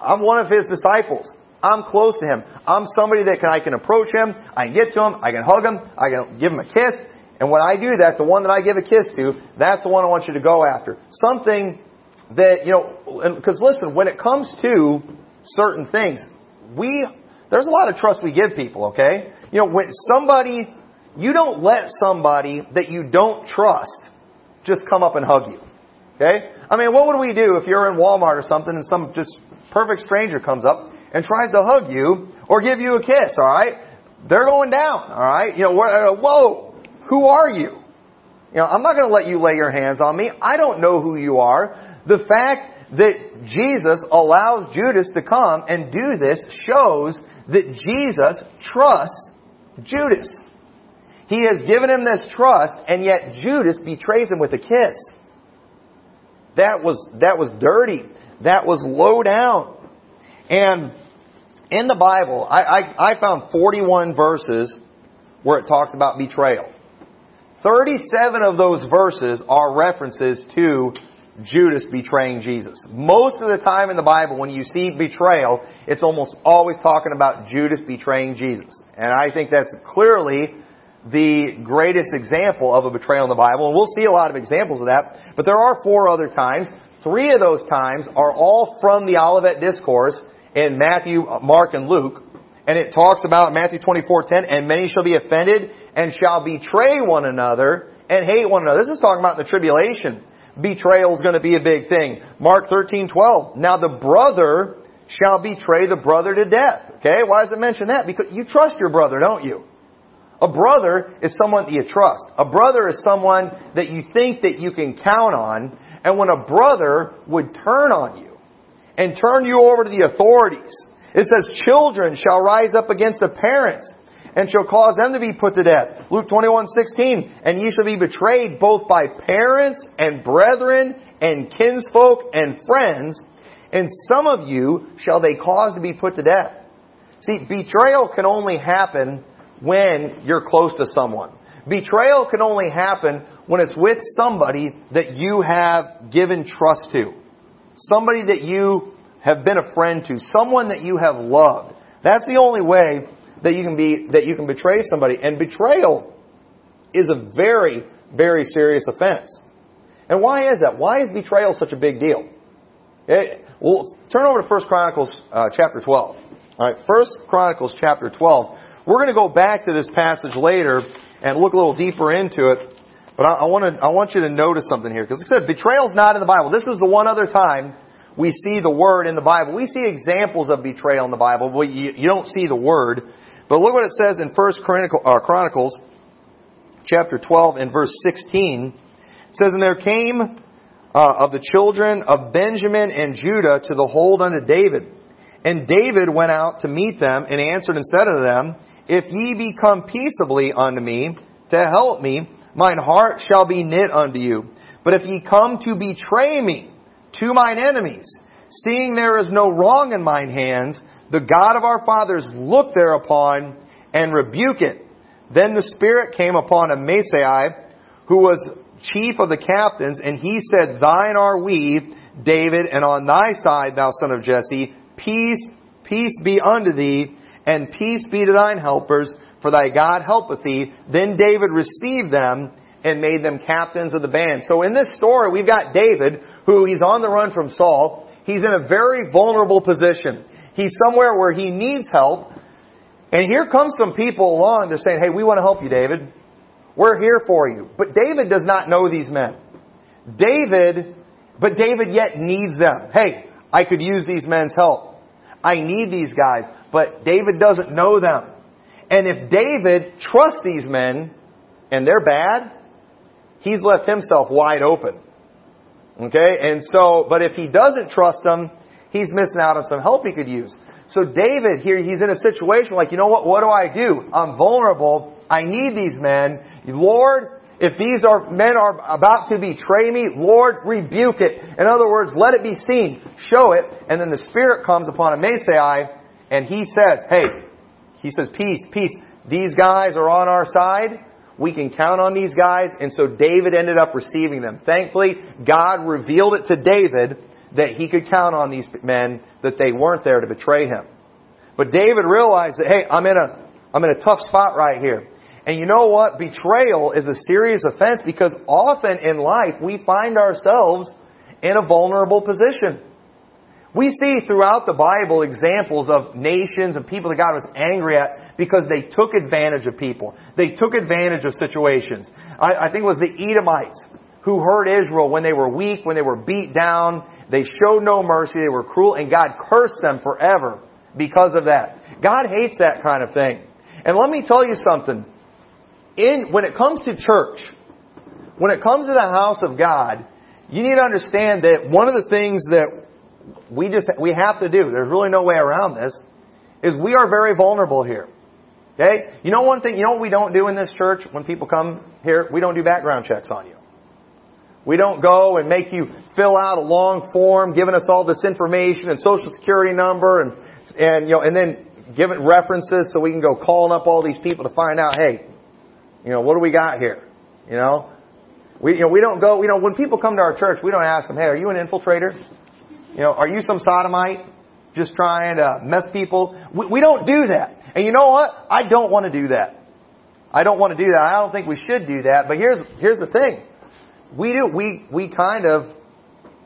I'm 0.00 0.20
one 0.20 0.44
of 0.44 0.50
his 0.50 0.64
disciples. 0.68 1.28
I'm 1.62 1.82
close 1.84 2.14
to 2.20 2.26
him. 2.26 2.42
I'm 2.66 2.84
somebody 2.94 3.24
that 3.24 3.38
can, 3.40 3.50
I 3.50 3.60
can 3.60 3.74
approach 3.74 4.08
him, 4.12 4.34
I 4.56 4.66
can 4.66 4.74
get 4.74 4.94
to 4.94 5.00
him, 5.02 5.14
I 5.22 5.30
can 5.30 5.42
hug 5.44 5.64
him, 5.64 5.78
I 5.96 6.08
can 6.10 6.38
give 6.38 6.52
him 6.52 6.60
a 6.60 6.64
kiss. 6.64 6.94
And 7.40 7.50
when 7.50 7.60
I 7.60 7.76
do 7.76 7.96
that, 7.98 8.16
the 8.16 8.24
one 8.24 8.42
that 8.44 8.50
I 8.50 8.60
give 8.60 8.76
a 8.76 8.82
kiss 8.82 9.12
to, 9.16 9.34
that's 9.58 9.82
the 9.82 9.88
one 9.88 10.04
I 10.04 10.08
want 10.08 10.26
you 10.26 10.34
to 10.34 10.40
go 10.40 10.64
after. 10.64 10.96
Something 11.28 11.80
that, 12.34 12.64
you 12.64 12.72
know, 12.72 13.34
because 13.34 13.60
listen, 13.60 13.94
when 13.94 14.08
it 14.08 14.18
comes 14.18 14.48
to 14.62 15.00
certain 15.44 15.86
things, 15.92 16.20
we, 16.76 16.88
there's 17.50 17.66
a 17.66 17.70
lot 17.70 17.88
of 17.88 17.96
trust 17.96 18.20
we 18.22 18.32
give 18.32 18.56
people, 18.56 18.86
okay? 18.86 19.32
You 19.52 19.60
know, 19.60 19.72
when 19.72 19.90
somebody, 20.12 20.74
you 21.16 21.32
don't 21.32 21.62
let 21.62 21.88
somebody 21.98 22.62
that 22.74 22.90
you 22.90 23.04
don't 23.04 23.46
trust 23.48 24.02
just 24.64 24.82
come 24.90 25.02
up 25.02 25.16
and 25.16 25.24
hug 25.24 25.50
you. 25.50 25.60
Okay? 26.16 26.50
I 26.70 26.76
mean, 26.76 26.92
what 26.92 27.06
would 27.06 27.18
we 27.18 27.34
do 27.34 27.56
if 27.56 27.66
you're 27.66 27.90
in 27.92 27.98
Walmart 27.98 28.42
or 28.42 28.44
something 28.48 28.74
and 28.74 28.84
some 28.84 29.12
just 29.14 29.38
perfect 29.70 30.00
stranger 30.06 30.40
comes 30.40 30.64
up 30.64 30.90
and 31.12 31.24
tries 31.24 31.52
to 31.52 31.62
hug 31.62 31.92
you 31.92 32.28
or 32.48 32.60
give 32.60 32.80
you 32.80 32.96
a 32.96 33.00
kiss, 33.00 33.32
alright? 33.38 33.74
They're 34.28 34.46
going 34.46 34.70
down, 34.70 35.10
alright? 35.10 35.56
You 35.56 35.64
know, 35.64 35.80
uh, 35.80 36.20
whoa, 36.20 36.74
who 37.08 37.26
are 37.26 37.50
you? 37.50 37.82
You 38.52 38.62
know, 38.62 38.64
I'm 38.64 38.82
not 38.82 38.96
going 38.96 39.08
to 39.08 39.14
let 39.14 39.28
you 39.28 39.40
lay 39.40 39.54
your 39.54 39.70
hands 39.70 40.00
on 40.02 40.16
me. 40.16 40.30
I 40.40 40.56
don't 40.56 40.80
know 40.80 41.00
who 41.00 41.16
you 41.16 41.38
are. 41.38 42.00
The 42.06 42.18
fact 42.18 42.96
that 42.96 43.44
Jesus 43.44 44.00
allows 44.10 44.74
Judas 44.74 45.08
to 45.14 45.22
come 45.22 45.64
and 45.68 45.92
do 45.92 46.16
this 46.18 46.40
shows 46.66 47.16
that 47.48 47.64
Jesus 47.64 48.46
trusts 48.72 49.30
Judas. 49.82 50.28
He 51.28 51.42
has 51.42 51.66
given 51.66 51.90
him 51.90 52.04
this 52.04 52.32
trust, 52.34 52.74
and 52.88 53.04
yet 53.04 53.34
Judas 53.42 53.78
betrays 53.84 54.28
him 54.28 54.38
with 54.38 54.52
a 54.52 54.58
kiss. 54.58 54.96
That 56.56 56.80
was, 56.82 57.10
that 57.20 57.36
was 57.36 57.50
dirty. 57.60 58.02
That 58.42 58.64
was 58.64 58.80
low 58.82 59.22
down. 59.22 59.76
And 60.48 60.92
in 61.70 61.86
the 61.86 61.96
Bible, 61.96 62.46
I, 62.48 62.60
I, 62.60 63.12
I 63.12 63.20
found 63.20 63.50
41 63.50 64.14
verses 64.14 64.72
where 65.42 65.58
it 65.58 65.66
talked 65.66 65.94
about 65.94 66.18
betrayal. 66.18 66.72
37 67.62 68.42
of 68.42 68.56
those 68.56 68.88
verses 68.88 69.40
are 69.48 69.76
references 69.76 70.38
to 70.54 70.92
Judas 71.44 71.84
betraying 71.90 72.40
Jesus. 72.40 72.78
Most 72.90 73.36
of 73.42 73.50
the 73.50 73.62
time 73.62 73.90
in 73.90 73.96
the 73.96 74.02
Bible, 74.02 74.38
when 74.38 74.50
you 74.50 74.64
see 74.64 74.96
betrayal, 74.96 75.60
it's 75.86 76.02
almost 76.02 76.34
always 76.44 76.76
talking 76.82 77.12
about 77.14 77.48
Judas 77.48 77.80
betraying 77.86 78.36
Jesus. 78.36 78.72
And 78.96 79.12
I 79.12 79.32
think 79.32 79.50
that's 79.50 79.70
clearly 79.84 80.54
the 81.10 81.60
greatest 81.62 82.08
example 82.12 82.74
of 82.74 82.84
a 82.84 82.90
betrayal 82.90 83.24
in 83.24 83.30
the 83.30 83.36
Bible. 83.36 83.66
And 83.68 83.74
we'll 83.74 83.92
see 83.96 84.04
a 84.04 84.12
lot 84.12 84.30
of 84.30 84.36
examples 84.36 84.80
of 84.80 84.86
that. 84.86 85.36
But 85.36 85.44
there 85.44 85.58
are 85.58 85.82
four 85.82 86.08
other 86.08 86.28
times. 86.28 86.68
Three 87.02 87.32
of 87.32 87.40
those 87.40 87.60
times 87.68 88.08
are 88.16 88.32
all 88.32 88.78
from 88.80 89.06
the 89.06 89.16
Olivet 89.18 89.60
Discourse 89.60 90.16
in 90.54 90.78
Matthew, 90.78 91.26
uh, 91.28 91.38
Mark, 91.40 91.74
and 91.74 91.88
Luke. 91.88 92.22
And 92.66 92.76
it 92.76 92.92
talks 92.92 93.20
about 93.24 93.52
Matthew 93.52 93.78
24:10, 93.78 94.44
and 94.44 94.66
many 94.66 94.88
shall 94.88 95.04
be 95.04 95.14
offended 95.14 95.70
and 95.94 96.12
shall 96.14 96.42
betray 96.42 97.00
one 97.00 97.24
another 97.24 97.92
and 98.08 98.24
hate 98.26 98.48
one 98.48 98.62
another. 98.62 98.80
This 98.80 98.90
is 98.90 99.00
talking 99.00 99.20
about 99.20 99.36
the 99.36 99.44
tribulation. 99.44 100.24
Betrayal 100.60 101.14
is 101.16 101.22
going 101.22 101.34
to 101.34 101.40
be 101.40 101.56
a 101.56 101.60
big 101.60 101.88
thing. 101.88 102.22
Mark 102.38 102.70
13:12. 102.70 103.56
Now 103.56 103.76
the 103.76 103.98
brother 104.00 104.76
shall 105.08 105.42
betray 105.42 105.86
the 105.86 106.00
brother 106.02 106.34
to 106.34 106.44
death. 106.44 106.92
Okay, 106.98 107.22
why 107.24 107.44
does 107.44 107.52
it 107.52 107.60
mention 107.60 107.88
that? 107.88 108.06
Because 108.06 108.26
you 108.32 108.44
trust 108.44 108.76
your 108.78 108.88
brother, 108.88 109.18
don't 109.20 109.44
you? 109.44 109.64
A 110.40 110.48
brother 110.52 111.14
is 111.22 111.34
someone 111.40 111.64
that 111.64 111.72
you 111.72 111.84
trust. 111.88 112.24
A 112.36 112.44
brother 112.44 112.88
is 112.88 112.96
someone 113.02 113.50
that 113.74 113.90
you 113.90 114.02
think 114.12 114.42
that 114.42 114.58
you 114.58 114.70
can 114.70 114.94
count 114.94 115.34
on. 115.34 115.78
And 116.04 116.18
when 116.18 116.28
a 116.28 116.44
brother 116.44 117.14
would 117.26 117.54
turn 117.54 117.90
on 117.92 118.18
you 118.18 118.36
and 118.98 119.16
turn 119.18 119.46
you 119.46 119.60
over 119.60 119.84
to 119.84 119.90
the 119.90 120.08
authorities, 120.12 120.72
it 121.14 121.24
says, 121.24 121.58
children 121.64 122.16
shall 122.16 122.40
rise 122.40 122.74
up 122.76 122.90
against 122.90 123.20
the 123.20 123.28
parents 123.28 123.90
and 124.36 124.50
shall 124.50 124.64
cause 124.64 124.94
them 124.96 125.14
to 125.14 125.20
be 125.20 125.32
put 125.32 125.54
to 125.54 125.62
death. 125.62 126.10
Luke 126.10 126.28
21, 126.28 126.66
16. 126.68 127.32
And 127.42 127.58
ye 127.58 127.72
shall 127.72 127.86
be 127.86 127.96
betrayed 127.96 128.60
both 128.60 128.86
by 128.86 129.06
parents 129.26 129.82
and 129.98 130.22
brethren 130.22 130.94
and 131.22 131.50
kinsfolk 131.56 132.20
and 132.34 132.60
friends, 132.66 133.18
and 133.72 133.88
some 134.08 134.26
of 134.26 134.48
you 134.48 134.88
shall 134.98 135.20
they 135.20 135.32
cause 135.32 135.72
to 135.74 135.80
be 135.80 135.94
put 135.94 136.14
to 136.16 136.22
death. 136.22 136.52
See, 137.20 137.38
betrayal 137.38 138.10
can 138.14 138.26
only 138.26 138.58
happen 138.58 139.24
when 139.60 140.20
you're 140.24 140.44
close 140.46 140.72
to 140.78 140.86
someone. 140.92 141.30
Betrayal 141.66 142.28
can 142.30 142.42
only 142.42 142.68
happen 142.70 143.24
when 143.46 143.60
it's 143.60 143.76
with 143.76 143.98
somebody 144.16 144.68
that 144.92 145.16
you 145.16 145.42
have 145.46 146.10
given 146.12 146.44
trust 146.44 146.92
to. 146.92 147.12
Somebody 147.76 148.26
that 148.26 148.42
you 148.42 148.92
have 149.20 149.44
been 149.44 149.56
a 149.58 149.74
friend 149.74 150.04
to. 150.06 150.20
Someone 150.36 150.68
that 150.68 150.84
you 150.84 150.98
have 151.02 151.16
loved. 151.16 151.74
That's 152.04 152.26
the 152.26 152.36
only 152.36 152.60
way 152.60 153.08
that 153.42 153.54
you 153.54 153.62
can 153.62 153.76
be, 153.76 154.08
that 154.12 154.26
you 154.26 154.34
can 154.36 154.46
betray 154.46 154.82
somebody. 154.90 155.16
And 155.22 155.38
betrayal 155.38 156.14
is 156.94 157.06
a 157.08 157.30
very, 157.34 157.84
very 158.14 158.44
serious 158.44 158.84
offense. 158.88 159.28
And 160.08 160.22
why 160.22 160.44
is 160.44 160.60
that? 160.62 160.78
Why 160.78 161.02
is 161.02 161.08
betrayal 161.12 161.52
such 161.54 161.72
a 161.72 161.76
big 161.76 162.00
deal? 162.00 162.28
It, 163.08 163.44
well, 163.60 163.96
turn 164.12 164.26
over 164.26 164.42
to 164.42 164.48
1 164.48 164.62
Chronicles 164.62 165.10
uh, 165.32 165.46
chapter 165.56 165.80
12. 165.80 166.16
All 166.58 166.72
right, 166.72 166.76
1 166.86 167.04
Chronicles 167.28 167.72
chapter 167.80 168.10
12. 168.10 168.58
We're 168.86 168.98
going 168.98 169.08
to 169.08 169.14
go 169.14 169.28
back 169.28 169.66
to 169.66 169.72
this 169.72 169.86
passage 169.94 170.34
later 170.36 170.80
and 171.22 171.38
look 171.38 171.52
a 171.52 171.56
little 171.56 171.76
deeper 171.76 172.12
into 172.12 172.52
it. 172.52 172.74
But 173.16 173.26
I, 173.26 173.32
I 173.32 173.44
want 173.46 173.64
to, 173.64 173.82
I 173.82 173.88
want 173.88 174.14
you 174.14 174.20
to 174.22 174.28
notice 174.28 174.64
something 174.70 174.92
here. 174.92 175.04
Because 175.04 175.18
like 175.18 175.26
I 175.32 175.40
said, 175.40 175.46
betrayal 175.46 175.88
is 175.88 175.94
not 175.94 176.16
in 176.16 176.20
the 176.20 176.26
Bible. 176.26 176.50
This 176.50 176.62
is 176.62 176.78
the 176.78 176.86
one 176.86 177.06
other 177.06 177.26
time 177.26 177.74
we 178.16 178.30
see 178.30 178.60
the 178.60 178.70
word 178.70 179.06
in 179.06 179.14
the 179.14 179.20
Bible. 179.20 179.54
We 179.54 179.66
see 179.66 179.82
examples 179.84 180.48
of 180.50 180.62
betrayal 180.62 181.04
in 181.04 181.10
the 181.10 181.18
Bible, 181.18 181.50
but 181.50 181.68
you, 181.68 181.92
you 181.96 182.08
don't 182.08 182.26
see 182.26 182.46
the 182.46 182.56
word. 182.56 183.02
But 183.48 183.60
look 183.60 183.74
what 183.74 183.84
it 183.84 183.92
says 183.92 184.16
in 184.20 184.34
1 184.34 184.52
Chronicle, 184.64 185.00
uh, 185.04 185.18
Chronicles, 185.20 185.74
chapter 186.86 187.18
12 187.18 187.56
and 187.56 187.72
verse 187.72 187.92
16. 188.10 188.74
It 189.30 189.36
says, 189.36 189.52
And 189.52 189.62
there 189.62 189.76
came 189.76 190.40
uh, 190.94 191.12
of 191.18 191.30
the 191.30 191.44
children 191.52 192.02
of 192.08 192.32
Benjamin 192.32 192.90
and 192.90 193.14
Judah 193.14 193.60
to 193.68 193.74
the 193.74 193.88
hold 193.90 194.22
unto 194.22 194.44
David. 194.44 194.92
And 195.44 195.66
David 195.66 196.12
went 196.12 196.32
out 196.32 196.60
to 196.62 196.68
meet 196.68 196.98
them 196.98 197.26
and 197.28 197.40
answered 197.40 197.76
and 197.76 197.86
said 197.86 198.08
unto 198.08 198.22
them, 198.22 198.56
if 198.88 199.04
ye 199.10 199.34
be 199.36 199.56
come 199.60 199.82
peaceably 199.82 200.52
unto 200.56 200.80
me 200.80 201.16
to 201.50 201.58
help 201.58 202.00
me, 202.00 202.28
mine 202.54 202.78
heart 202.78 203.20
shall 203.28 203.46
be 203.46 203.64
knit 203.64 203.90
unto 203.92 204.18
you. 204.18 204.50
But 204.84 204.94
if 204.94 205.02
ye 205.04 205.20
come 205.28 205.58
to 205.64 205.74
betray 205.74 206.40
me 206.40 206.70
to 207.20 207.34
mine 207.34 207.58
enemies, 207.58 208.06
seeing 208.64 208.94
there 208.94 209.18
is 209.18 209.26
no 209.30 209.48
wrong 209.48 209.92
in 209.92 210.02
mine 210.02 210.30
hands, 210.30 210.80
the 211.10 211.20
God 211.20 211.56
of 211.56 211.64
our 211.64 211.84
fathers 211.84 212.24
look 212.34 212.74
thereupon 212.74 213.56
and 213.94 214.12
rebuke 214.12 214.60
it. 214.60 214.82
Then 215.32 215.54
the 215.54 215.70
Spirit 215.74 216.16
came 216.16 216.36
upon 216.36 216.70
Amasai, 216.70 217.66
who 218.06 218.18
was 218.18 218.38
chief 218.92 219.18
of 219.18 219.28
the 219.28 219.36
captains, 219.36 219.98
and 220.02 220.18
he 220.18 220.38
said, 220.50 220.80
Thine 220.80 221.16
are 221.18 221.42
we, 221.42 221.94
David, 222.24 222.66
and 222.70 222.84
on 222.84 223.06
thy 223.06 223.32
side, 223.42 223.76
thou 223.76 223.90
son 224.00 224.12
of 224.12 224.22
Jesse, 224.22 224.74
peace, 224.96 225.46
peace 225.84 226.14
be 226.22 226.40
unto 226.40 226.72
thee, 226.74 227.16
and 227.46 227.70
peace 227.72 228.02
be 228.10 228.24
to 228.24 228.32
thine 228.32 228.58
helpers, 228.58 229.12
for 229.42 229.50
thy 229.50 229.68
God 229.68 230.02
helpeth 230.04 230.42
thee. 230.42 230.72
Then 230.90 231.16
David 231.16 231.50
received 231.50 232.12
them 232.12 232.52
and 232.84 233.00
made 233.00 233.22
them 233.22 233.38
captains 233.44 233.92
of 233.94 234.02
the 234.02 234.08
band. 234.08 234.44
So 234.48 234.62
in 234.62 234.74
this 234.74 234.86
story, 234.96 235.30
we've 235.30 235.46
got 235.46 235.74
David, 235.74 236.20
who 236.46 236.64
he's 236.66 236.82
on 236.82 237.02
the 237.02 237.08
run 237.08 237.32
from 237.32 237.48
Saul. 237.48 238.08
He's 238.24 238.42
in 238.42 238.64
a 238.64 238.68
very 238.68 239.10
vulnerable 239.10 239.60
position. 239.60 240.24
He's 240.56 240.72
somewhere 240.84 241.16
where 241.16 241.32
he 241.32 241.50
needs 241.50 241.88
help. 241.92 242.32
And 243.12 243.30
here 243.30 243.46
comes 243.50 243.74
some 243.78 243.92
people 243.94 244.36
along. 244.36 244.66
They're 244.68 244.78
saying, 244.78 245.00
hey, 245.00 245.10
we 245.10 245.22
want 245.22 245.38
to 245.38 245.42
help 245.42 245.62
you, 245.62 245.68
David. 245.68 246.12
We're 246.74 247.00
here 247.00 247.20
for 247.26 247.48
you. 247.48 247.70
But 247.78 247.94
David 247.94 248.28
does 248.28 248.42
not 248.44 248.68
know 248.68 248.90
these 248.90 249.08
men. 249.08 249.36
David, 250.18 250.96
but 251.40 251.56
David 251.56 251.94
yet 251.94 252.18
needs 252.18 252.58
them. 252.58 252.90
Hey, 252.92 253.30
I 253.52 253.64
could 253.64 253.80
use 253.80 254.04
these 254.06 254.26
men's 254.26 254.52
help. 254.56 254.96
I 255.44 255.54
need 255.54 255.92
these 255.92 256.12
guys 256.12 256.52
but 256.76 257.06
David 257.06 257.38
doesn't 257.38 257.72
know 257.72 258.00
them. 258.00 258.30
And 258.90 259.06
if 259.06 259.30
David 259.30 259.98
trusts 259.98 260.40
these 260.44 260.68
men 260.68 261.10
and 261.70 261.86
they're 261.86 262.04
bad, 262.04 262.52
he's 263.40 263.60
left 263.62 263.88
himself 263.88 264.28
wide 264.30 264.60
open. 264.60 265.00
Okay? 266.00 266.34
And 266.42 266.62
so, 266.70 267.06
but 267.08 267.22
if 267.22 267.32
he 267.32 267.46
doesn't 267.46 267.92
trust 267.92 268.18
them, 268.22 268.50
he's 268.90 269.08
missing 269.10 269.40
out 269.40 269.56
on 269.56 269.64
some 269.68 269.80
help 269.80 270.06
he 270.06 270.12
could 270.12 270.28
use. 270.28 270.52
So 270.88 271.02
David 271.02 271.62
here, 271.62 271.82
he's 271.82 272.00
in 272.00 272.10
a 272.10 272.18
situation 272.22 272.74
like, 272.74 272.92
you 272.92 272.98
know 272.98 273.08
what, 273.08 273.26
what 273.26 273.40
do 273.40 273.48
I 273.48 273.72
do? 273.72 274.08
I'm 274.12 274.36
vulnerable. 274.36 275.16
I 275.28 275.42
need 275.42 275.70
these 275.70 276.00
men. 276.00 276.38
Lord, 276.68 277.42
if 277.58 277.76
these 277.78 278.04
are, 278.08 278.30
men 278.30 278.56
are 278.56 278.78
about 278.88 279.28
to 279.30 279.38
betray 279.38 279.90
me, 279.90 280.08
Lord, 280.14 280.56
rebuke 280.64 281.16
it. 281.20 281.42
In 281.58 281.66
other 281.66 281.88
words, 281.88 282.12
let 282.14 282.34
it 282.34 282.42
be 282.42 282.56
seen. 282.66 283.02
Show 283.32 283.52
it. 283.52 283.64
And 283.88 284.00
then 284.00 284.10
the 284.10 284.22
Spirit 284.30 284.64
comes 284.64 284.86
upon 284.88 285.14
him, 285.14 285.24
Amasai 285.24 285.96
and 286.30 286.46
he 286.46 286.64
says, 286.66 287.04
hey, 287.08 287.46
he 288.00 288.12
says, 288.12 288.28
peace, 288.36 288.66
peace. 288.72 288.90
These 289.28 289.54
guys 289.56 289.96
are 289.96 290.10
on 290.10 290.28
our 290.28 290.44
side. 290.44 291.04
We 291.38 291.52
can 291.52 291.70
count 291.70 292.00
on 292.00 292.14
these 292.14 292.30
guys. 292.36 292.70
And 292.80 292.92
so 292.96 293.06
David 293.06 293.54
ended 293.54 293.78
up 293.78 293.94
receiving 293.94 294.40
them. 294.40 294.60
Thankfully, 294.64 295.14
God 295.44 295.86
revealed 295.86 296.34
it 296.34 296.46
to 296.48 296.56
David 296.56 297.22
that 297.54 297.76
he 297.76 297.88
could 297.88 298.10
count 298.10 298.34
on 298.34 298.50
these 298.50 298.64
men 298.82 299.20
that 299.42 299.58
they 299.58 299.72
weren't 299.72 300.04
there 300.04 300.20
to 300.20 300.26
betray 300.26 300.66
him. 300.66 300.86
But 301.56 301.70
David 301.70 302.04
realized 302.04 302.56
that, 302.58 302.66
hey, 302.66 302.84
I'm 302.90 303.06
in 303.06 303.16
a, 303.16 303.48
I'm 303.72 303.84
in 303.84 303.90
a 303.90 304.02
tough 304.02 304.20
spot 304.28 304.56
right 304.56 304.80
here. 304.80 305.08
And 305.46 305.58
you 305.58 305.66
know 305.66 305.86
what? 305.86 306.18
Betrayal 306.18 306.92
is 306.92 307.04
a 307.04 307.14
serious 307.28 307.62
offense 307.64 308.02
because 308.04 308.32
often 308.48 308.98
in 308.98 309.18
life 309.18 309.54
we 309.62 309.82
find 309.84 310.18
ourselves 310.18 310.90
in 311.40 311.52
a 311.56 311.64
vulnerable 311.66 312.20
position. 312.20 312.82
We 313.74 313.94
see 314.00 314.26
throughout 314.26 314.66
the 314.66 314.72
Bible 314.72 315.22
examples 315.22 315.86
of 315.88 316.16
nations 316.16 316.76
and 316.76 316.86
people 316.86 317.10
that 317.10 317.18
God 317.18 317.34
was 317.34 317.46
angry 317.54 317.96
at 317.96 318.36
because 318.38 318.64
they 318.68 318.88
took 318.88 319.12
advantage 319.14 319.66
of 319.66 319.76
people. 319.76 320.16
They 320.36 320.50
took 320.50 320.74
advantage 320.74 321.24
of 321.24 321.34
situations. 321.38 322.06
I, 322.40 322.66
I 322.66 322.72
think 322.72 322.82
it 322.82 322.86
was 322.86 322.98
the 322.98 323.12
Edomites 323.12 323.78
who 324.22 324.40
hurt 324.40 324.66
Israel 324.66 325.10
when 325.10 325.22
they 325.22 325.32
were 325.32 325.48
weak, 325.48 325.84
when 325.84 325.94
they 325.94 326.02
were 326.02 326.16
beat 326.16 326.54
down. 326.54 327.06
They 327.30 327.44
showed 327.44 327.82
no 327.82 328.02
mercy. 328.02 328.34
They 328.34 328.48
were 328.48 328.64
cruel 328.64 328.94
and 328.94 329.10
God 329.10 329.30
cursed 329.48 329.80
them 329.82 330.00
forever 330.02 330.60
because 330.96 331.32
of 331.34 331.44
that. 331.44 332.02
God 332.02 332.26
hates 332.30 332.54
that 332.58 332.82
kind 332.82 333.02
of 333.02 333.12
thing. 333.12 333.42
And 333.84 333.96
let 333.96 334.10
me 334.10 334.24
tell 334.26 334.46
you 334.46 334.56
something 334.68 335.04
in, 335.96 336.28
when 336.30 336.44
it 336.44 336.56
comes 336.56 336.84
to 336.84 336.96
church, 336.96 337.40
when 338.38 338.50
it 338.50 338.62
comes 338.62 338.86
to 338.86 338.92
the 338.92 339.00
house 339.00 339.38
of 339.42 339.58
God, 339.58 340.06
you 340.50 340.62
need 340.62 340.74
to 340.74 340.82
understand 340.82 341.42
that 341.42 341.68
one 341.68 341.88
of 341.88 341.94
the 341.94 342.08
things 342.08 342.44
that 342.50 342.86
we 343.50 343.68
just, 343.68 343.86
we 343.98 344.12
have 344.12 344.40
to 344.40 344.48
do, 344.48 344.70
there's 344.70 344.88
really 344.88 345.10
no 345.10 345.22
way 345.22 345.34
around 345.34 345.74
this, 345.74 345.92
is 346.62 346.74
we 346.76 346.94
are 346.94 347.08
very 347.08 347.34
vulnerable 347.34 347.82
here. 347.82 348.08
Okay? 348.74 349.14
You 349.22 349.30
know 349.30 349.42
one 349.42 349.62
thing, 349.62 349.76
you 349.76 349.84
know 349.84 349.92
what 349.92 350.00
we 350.00 350.10
don't 350.10 350.32
do 350.32 350.48
in 350.48 350.54
this 350.54 350.68
church 350.76 351.02
when 351.10 351.24
people 351.24 351.46
come 351.46 351.80
here? 352.04 352.28
We 352.30 352.40
don't 352.40 352.54
do 352.54 352.62
background 352.62 353.06
checks 353.06 353.28
on 353.30 353.46
you. 353.46 353.55
We 354.66 354.76
don't 354.76 355.00
go 355.00 355.38
and 355.38 355.48
make 355.48 355.72
you 355.72 355.86
fill 356.16 356.36
out 356.36 356.58
a 356.58 356.60
long 356.60 357.10
form 357.12 357.54
giving 357.54 357.74
us 357.74 357.84
all 357.88 358.04
this 358.04 358.18
information 358.26 358.90
and 358.90 358.98
social 358.98 359.30
security 359.38 359.74
number 359.74 360.20
and, 360.20 360.32
and, 360.76 361.08
you 361.08 361.14
know, 361.14 361.20
and 361.20 361.36
then 361.36 361.66
giving 361.96 362.26
references 362.26 362.90
so 362.92 363.00
we 363.00 363.12
can 363.12 363.20
go 363.20 363.36
calling 363.36 363.70
up 363.70 363.86
all 363.86 364.02
these 364.02 364.18
people 364.18 364.42
to 364.42 364.50
find 364.50 364.80
out, 364.80 364.94
hey, 364.98 365.24
you 366.04 366.10
know, 366.10 366.20
what 366.20 366.34
do 366.34 366.40
we 366.40 366.50
got 366.50 366.80
here? 366.80 367.04
You 367.48 367.56
know, 367.56 367.92
we, 368.60 368.74
you 368.74 368.80
know, 368.80 368.88
we 368.88 369.00
don't 369.00 369.20
go, 369.20 369.40
you 369.40 369.48
know, 369.48 369.60
when 369.60 369.74
people 369.74 369.98
come 369.98 370.16
to 370.16 370.22
our 370.22 370.36
church, 370.36 370.58
we 370.64 370.72
don't 370.72 370.84
ask 370.84 371.06
them, 371.06 371.16
hey, 371.16 371.24
are 371.24 371.36
you 371.36 371.48
an 371.50 371.56
infiltrator? 371.56 372.12
You 372.92 373.02
know, 373.02 373.12
are 373.12 373.28
you 373.28 373.40
some 373.46 373.60
sodomite 373.60 374.26
just 374.74 374.94
trying 374.96 375.36
to 375.36 375.60
mess 375.62 375.84
people? 375.92 376.36
We, 376.52 376.66
we 376.66 376.80
don't 376.80 377.06
do 377.06 377.28
that. 377.28 377.56
And 377.76 377.84
you 377.84 377.92
know 377.92 378.08
what? 378.08 378.30
I 378.50 378.68
don't 378.68 378.90
want 378.90 379.10
to 379.10 379.12
do 379.12 379.28
that. 379.28 379.62
I 380.32 380.42
don't 380.42 380.58
want 380.58 380.76
to 380.76 380.84
do 380.84 380.90
that. 380.90 381.02
I 381.02 381.20
don't 381.20 381.30
think 381.30 381.46
we 381.46 381.62
should 381.68 381.86
do 381.86 382.02
that. 382.02 382.24
But 382.26 382.38
here's, 382.38 382.66
here's 382.80 382.98
the 382.98 383.06
thing. 383.06 383.42
We 384.14 384.32
do, 384.32 384.46
we, 384.46 384.86
we 384.92 385.08
kind 385.08 385.46
of, 385.46 385.74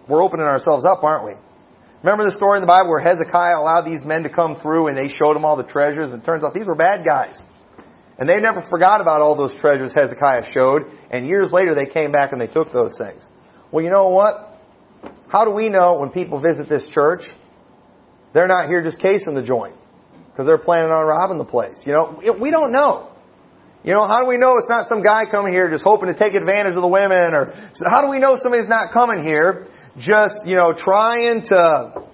we're 0.08 0.22
opening 0.22 0.46
ourselves 0.46 0.84
up, 0.84 1.04
aren't 1.04 1.24
we? 1.24 1.32
Remember 2.02 2.30
the 2.30 2.36
story 2.36 2.58
in 2.58 2.62
the 2.62 2.70
Bible 2.70 2.88
where 2.88 3.00
Hezekiah 3.04 3.58
allowed 3.58 3.84
these 3.84 4.00
men 4.04 4.22
to 4.22 4.30
come 4.30 4.56
through 4.62 4.88
and 4.88 4.96
they 4.96 5.12
showed 5.18 5.36
him 5.36 5.44
all 5.44 5.56
the 5.56 5.68
treasures 5.68 6.10
and 6.12 6.22
it 6.22 6.24
turns 6.24 6.42
out 6.42 6.54
these 6.54 6.66
were 6.66 6.74
bad 6.74 7.04
guys. 7.04 7.36
And 8.18 8.28
they 8.28 8.40
never 8.40 8.64
forgot 8.68 9.00
about 9.00 9.20
all 9.20 9.34
those 9.34 9.52
treasures 9.60 9.92
Hezekiah 9.94 10.52
showed, 10.52 10.82
and 11.10 11.26
years 11.26 11.52
later 11.52 11.74
they 11.74 11.90
came 11.90 12.12
back 12.12 12.32
and 12.32 12.40
they 12.40 12.52
took 12.52 12.70
those 12.70 12.92
things. 12.98 13.22
Well, 13.72 13.82
you 13.82 13.90
know 13.90 14.08
what? 14.08 14.60
How 15.28 15.44
do 15.44 15.52
we 15.52 15.68
know 15.68 15.98
when 15.98 16.10
people 16.10 16.40
visit 16.40 16.68
this 16.68 16.84
church, 16.92 17.22
they're 18.34 18.46
not 18.46 18.68
here 18.68 18.82
just 18.82 18.98
casing 18.98 19.34
the 19.34 19.42
joint? 19.42 19.74
Because 20.30 20.44
they're 20.46 20.58
planning 20.58 20.90
on 20.90 21.06
robbing 21.06 21.38
the 21.38 21.44
place. 21.44 21.76
You 21.86 21.92
know, 21.92 22.36
we 22.38 22.50
don't 22.50 22.72
know. 22.72 23.09
You 23.82 23.94
know, 23.94 24.06
how 24.06 24.20
do 24.22 24.28
we 24.28 24.36
know 24.36 24.56
it's 24.58 24.68
not 24.68 24.88
some 24.88 25.02
guy 25.02 25.24
coming 25.30 25.54
here 25.54 25.70
just 25.70 25.84
hoping 25.84 26.12
to 26.12 26.18
take 26.18 26.34
advantage 26.34 26.76
of 26.76 26.82
the 26.82 26.88
women? 26.88 27.32
Or 27.32 27.70
how 27.88 28.02
do 28.02 28.08
we 28.08 28.18
know 28.18 28.36
somebody's 28.42 28.68
not 28.68 28.92
coming 28.92 29.24
here 29.24 29.68
just, 29.96 30.44
you 30.44 30.56
know, 30.56 30.74
trying 30.76 31.42
to, 31.48 32.04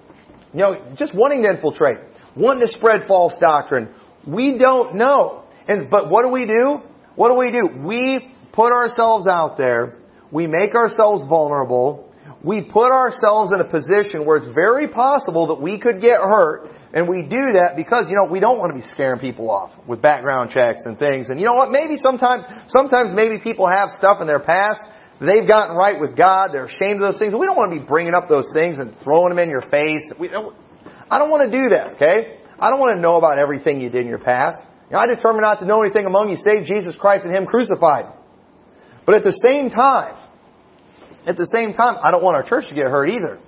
you 0.53 0.59
know, 0.59 0.95
just 0.97 1.13
wanting 1.13 1.43
to 1.43 1.49
infiltrate, 1.49 1.97
wanting 2.37 2.67
to 2.67 2.77
spread 2.77 3.01
false 3.05 3.33
doctrine? 3.41 3.89
We 4.25 4.57
don't 4.57 4.95
know. 4.95 5.43
And, 5.67 5.89
but 5.89 6.09
what 6.09 6.25
do 6.25 6.31
we 6.31 6.45
do? 6.45 6.79
What 7.15 7.29
do 7.29 7.35
we 7.35 7.51
do? 7.51 7.85
We 7.85 8.33
put 8.53 8.71
ourselves 8.71 9.27
out 9.27 9.57
there. 9.57 9.97
We 10.31 10.47
make 10.47 10.73
ourselves 10.73 11.23
vulnerable. 11.27 12.13
We 12.43 12.61
put 12.61 12.93
ourselves 12.93 13.51
in 13.53 13.59
a 13.59 13.69
position 13.69 14.25
where 14.25 14.37
it's 14.37 14.53
very 14.53 14.87
possible 14.87 15.47
that 15.47 15.61
we 15.61 15.79
could 15.79 15.99
get 15.99 16.19
hurt. 16.21 16.71
And 16.93 17.07
we 17.07 17.21
do 17.23 17.59
that 17.59 17.75
because, 17.75 18.07
you 18.09 18.15
know, 18.15 18.31
we 18.31 18.39
don't 18.39 18.57
want 18.57 18.71
to 18.73 18.79
be 18.79 18.87
scaring 18.93 19.19
people 19.19 19.51
off 19.51 19.71
with 19.87 20.01
background 20.01 20.51
checks 20.51 20.79
and 20.85 20.97
things. 20.97 21.29
And 21.29 21.39
you 21.39 21.45
know 21.45 21.53
what? 21.53 21.69
Maybe 21.69 21.99
sometimes, 22.01 22.43
sometimes 22.69 23.11
maybe 23.13 23.39
people 23.39 23.67
have 23.67 23.89
stuff 23.97 24.21
in 24.21 24.27
their 24.27 24.39
past. 24.39 24.87
They've 25.19 25.47
gotten 25.47 25.75
right 25.75 25.99
with 25.99 26.15
God. 26.15 26.51
They're 26.53 26.65
ashamed 26.65 27.01
of 27.03 27.11
those 27.11 27.19
things. 27.19 27.33
We 27.37 27.45
don't 27.45 27.57
want 27.57 27.73
to 27.73 27.79
be 27.79 27.85
bringing 27.85 28.13
up 28.13 28.29
those 28.29 28.47
things 28.53 28.77
and 28.77 28.95
throwing 29.03 29.29
them 29.29 29.39
in 29.39 29.49
your 29.49 29.67
face. 29.67 30.07
We 30.19 30.29
don't, 30.29 30.55
I 31.09 31.19
don't 31.19 31.29
want 31.29 31.51
to 31.51 31.51
do 31.51 31.69
that, 31.69 31.95
okay? 31.95 32.39
I 32.59 32.69
don't 32.69 32.79
want 32.79 32.95
to 32.95 33.01
know 33.01 33.17
about 33.17 33.37
everything 33.37 33.81
you 33.81 33.89
did 33.89 34.03
in 34.03 34.07
your 34.07 34.19
past. 34.19 34.61
I 34.95 35.05
determined 35.07 35.43
not 35.43 35.59
to 35.59 35.65
know 35.65 35.81
anything 35.83 36.05
among 36.05 36.29
you 36.29 36.37
save 36.37 36.65
Jesus 36.65 36.95
Christ 36.95 37.25
and 37.25 37.35
Him 37.35 37.45
crucified. 37.45 38.13
But 39.05 39.15
at 39.15 39.23
the 39.23 39.35
same 39.43 39.69
time, 39.69 40.15
at 41.25 41.35
the 41.35 41.47
same 41.53 41.73
time, 41.73 41.95
I 42.01 42.11
don't 42.11 42.23
want 42.23 42.37
our 42.37 42.43
church 42.43 42.69
to 42.69 42.75
get 42.75 42.85
hurt 42.85 43.09
either. 43.09 43.39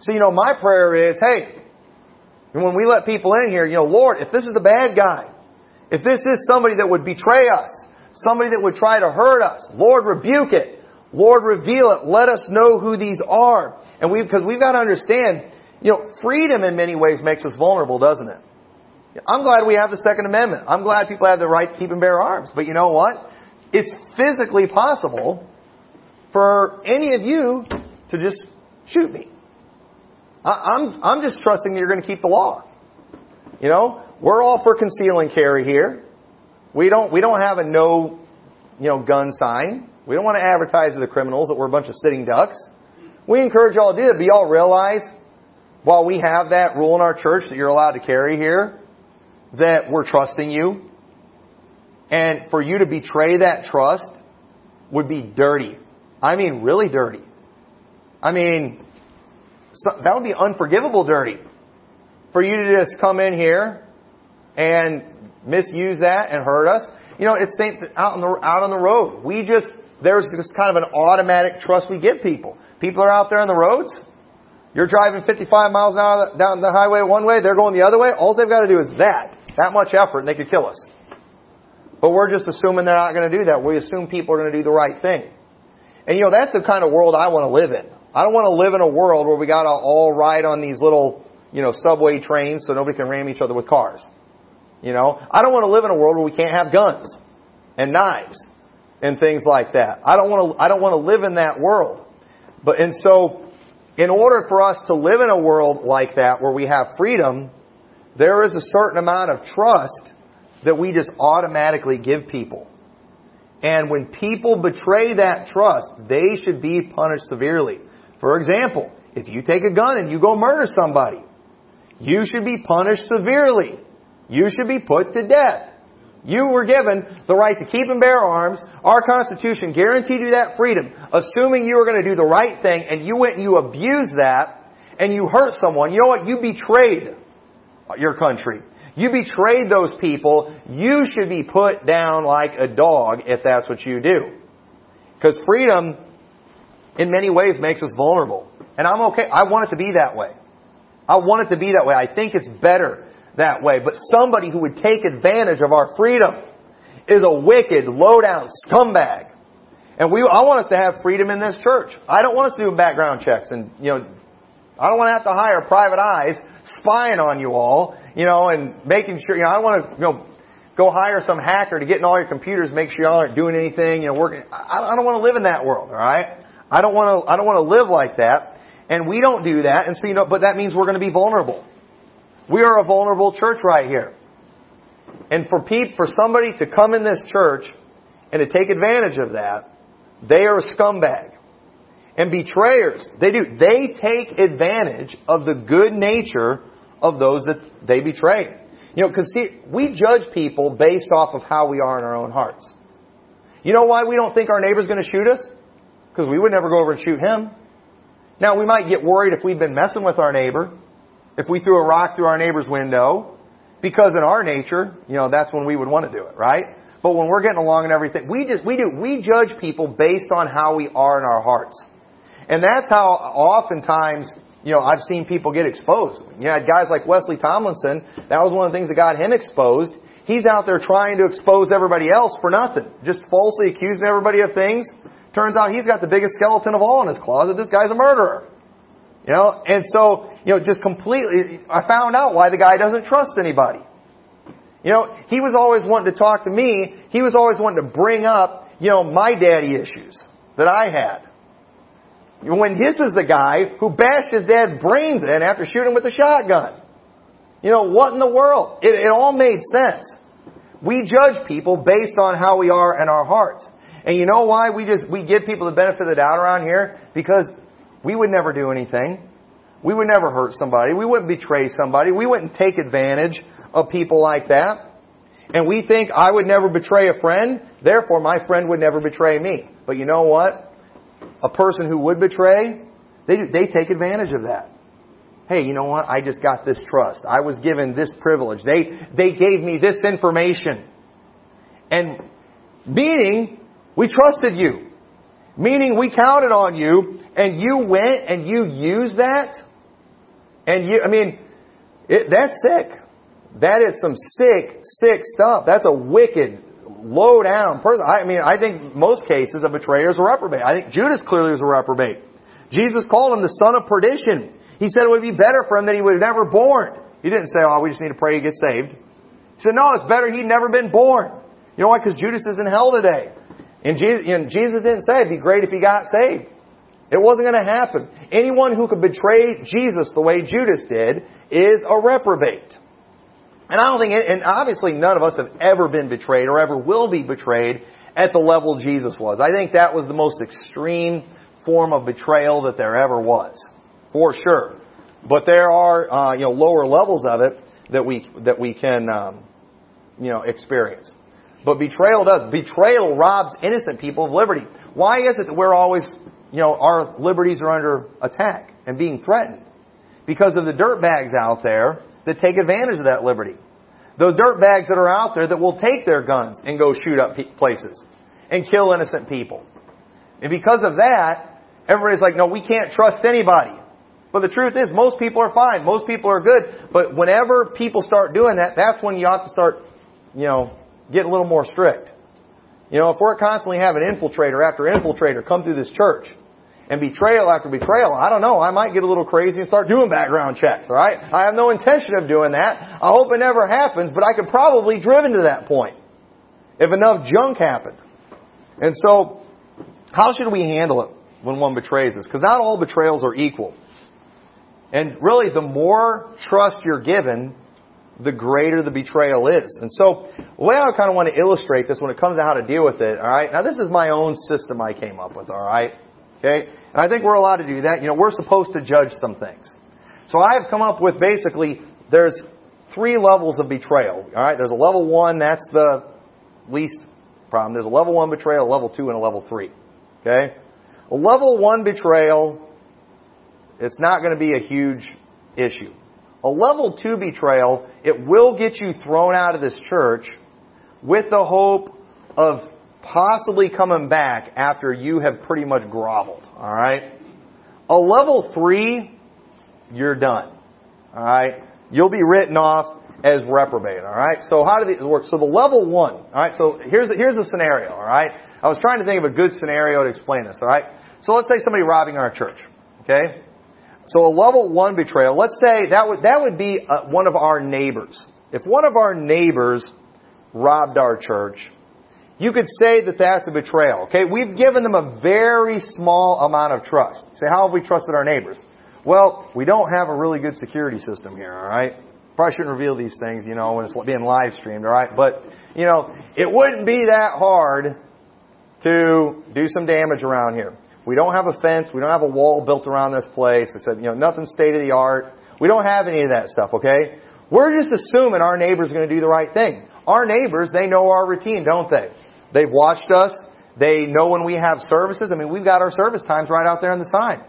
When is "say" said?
317.48-317.60, 325.02-325.20, 461.48-461.62, 465.60-465.90, 472.80-473.04, 477.34-477.46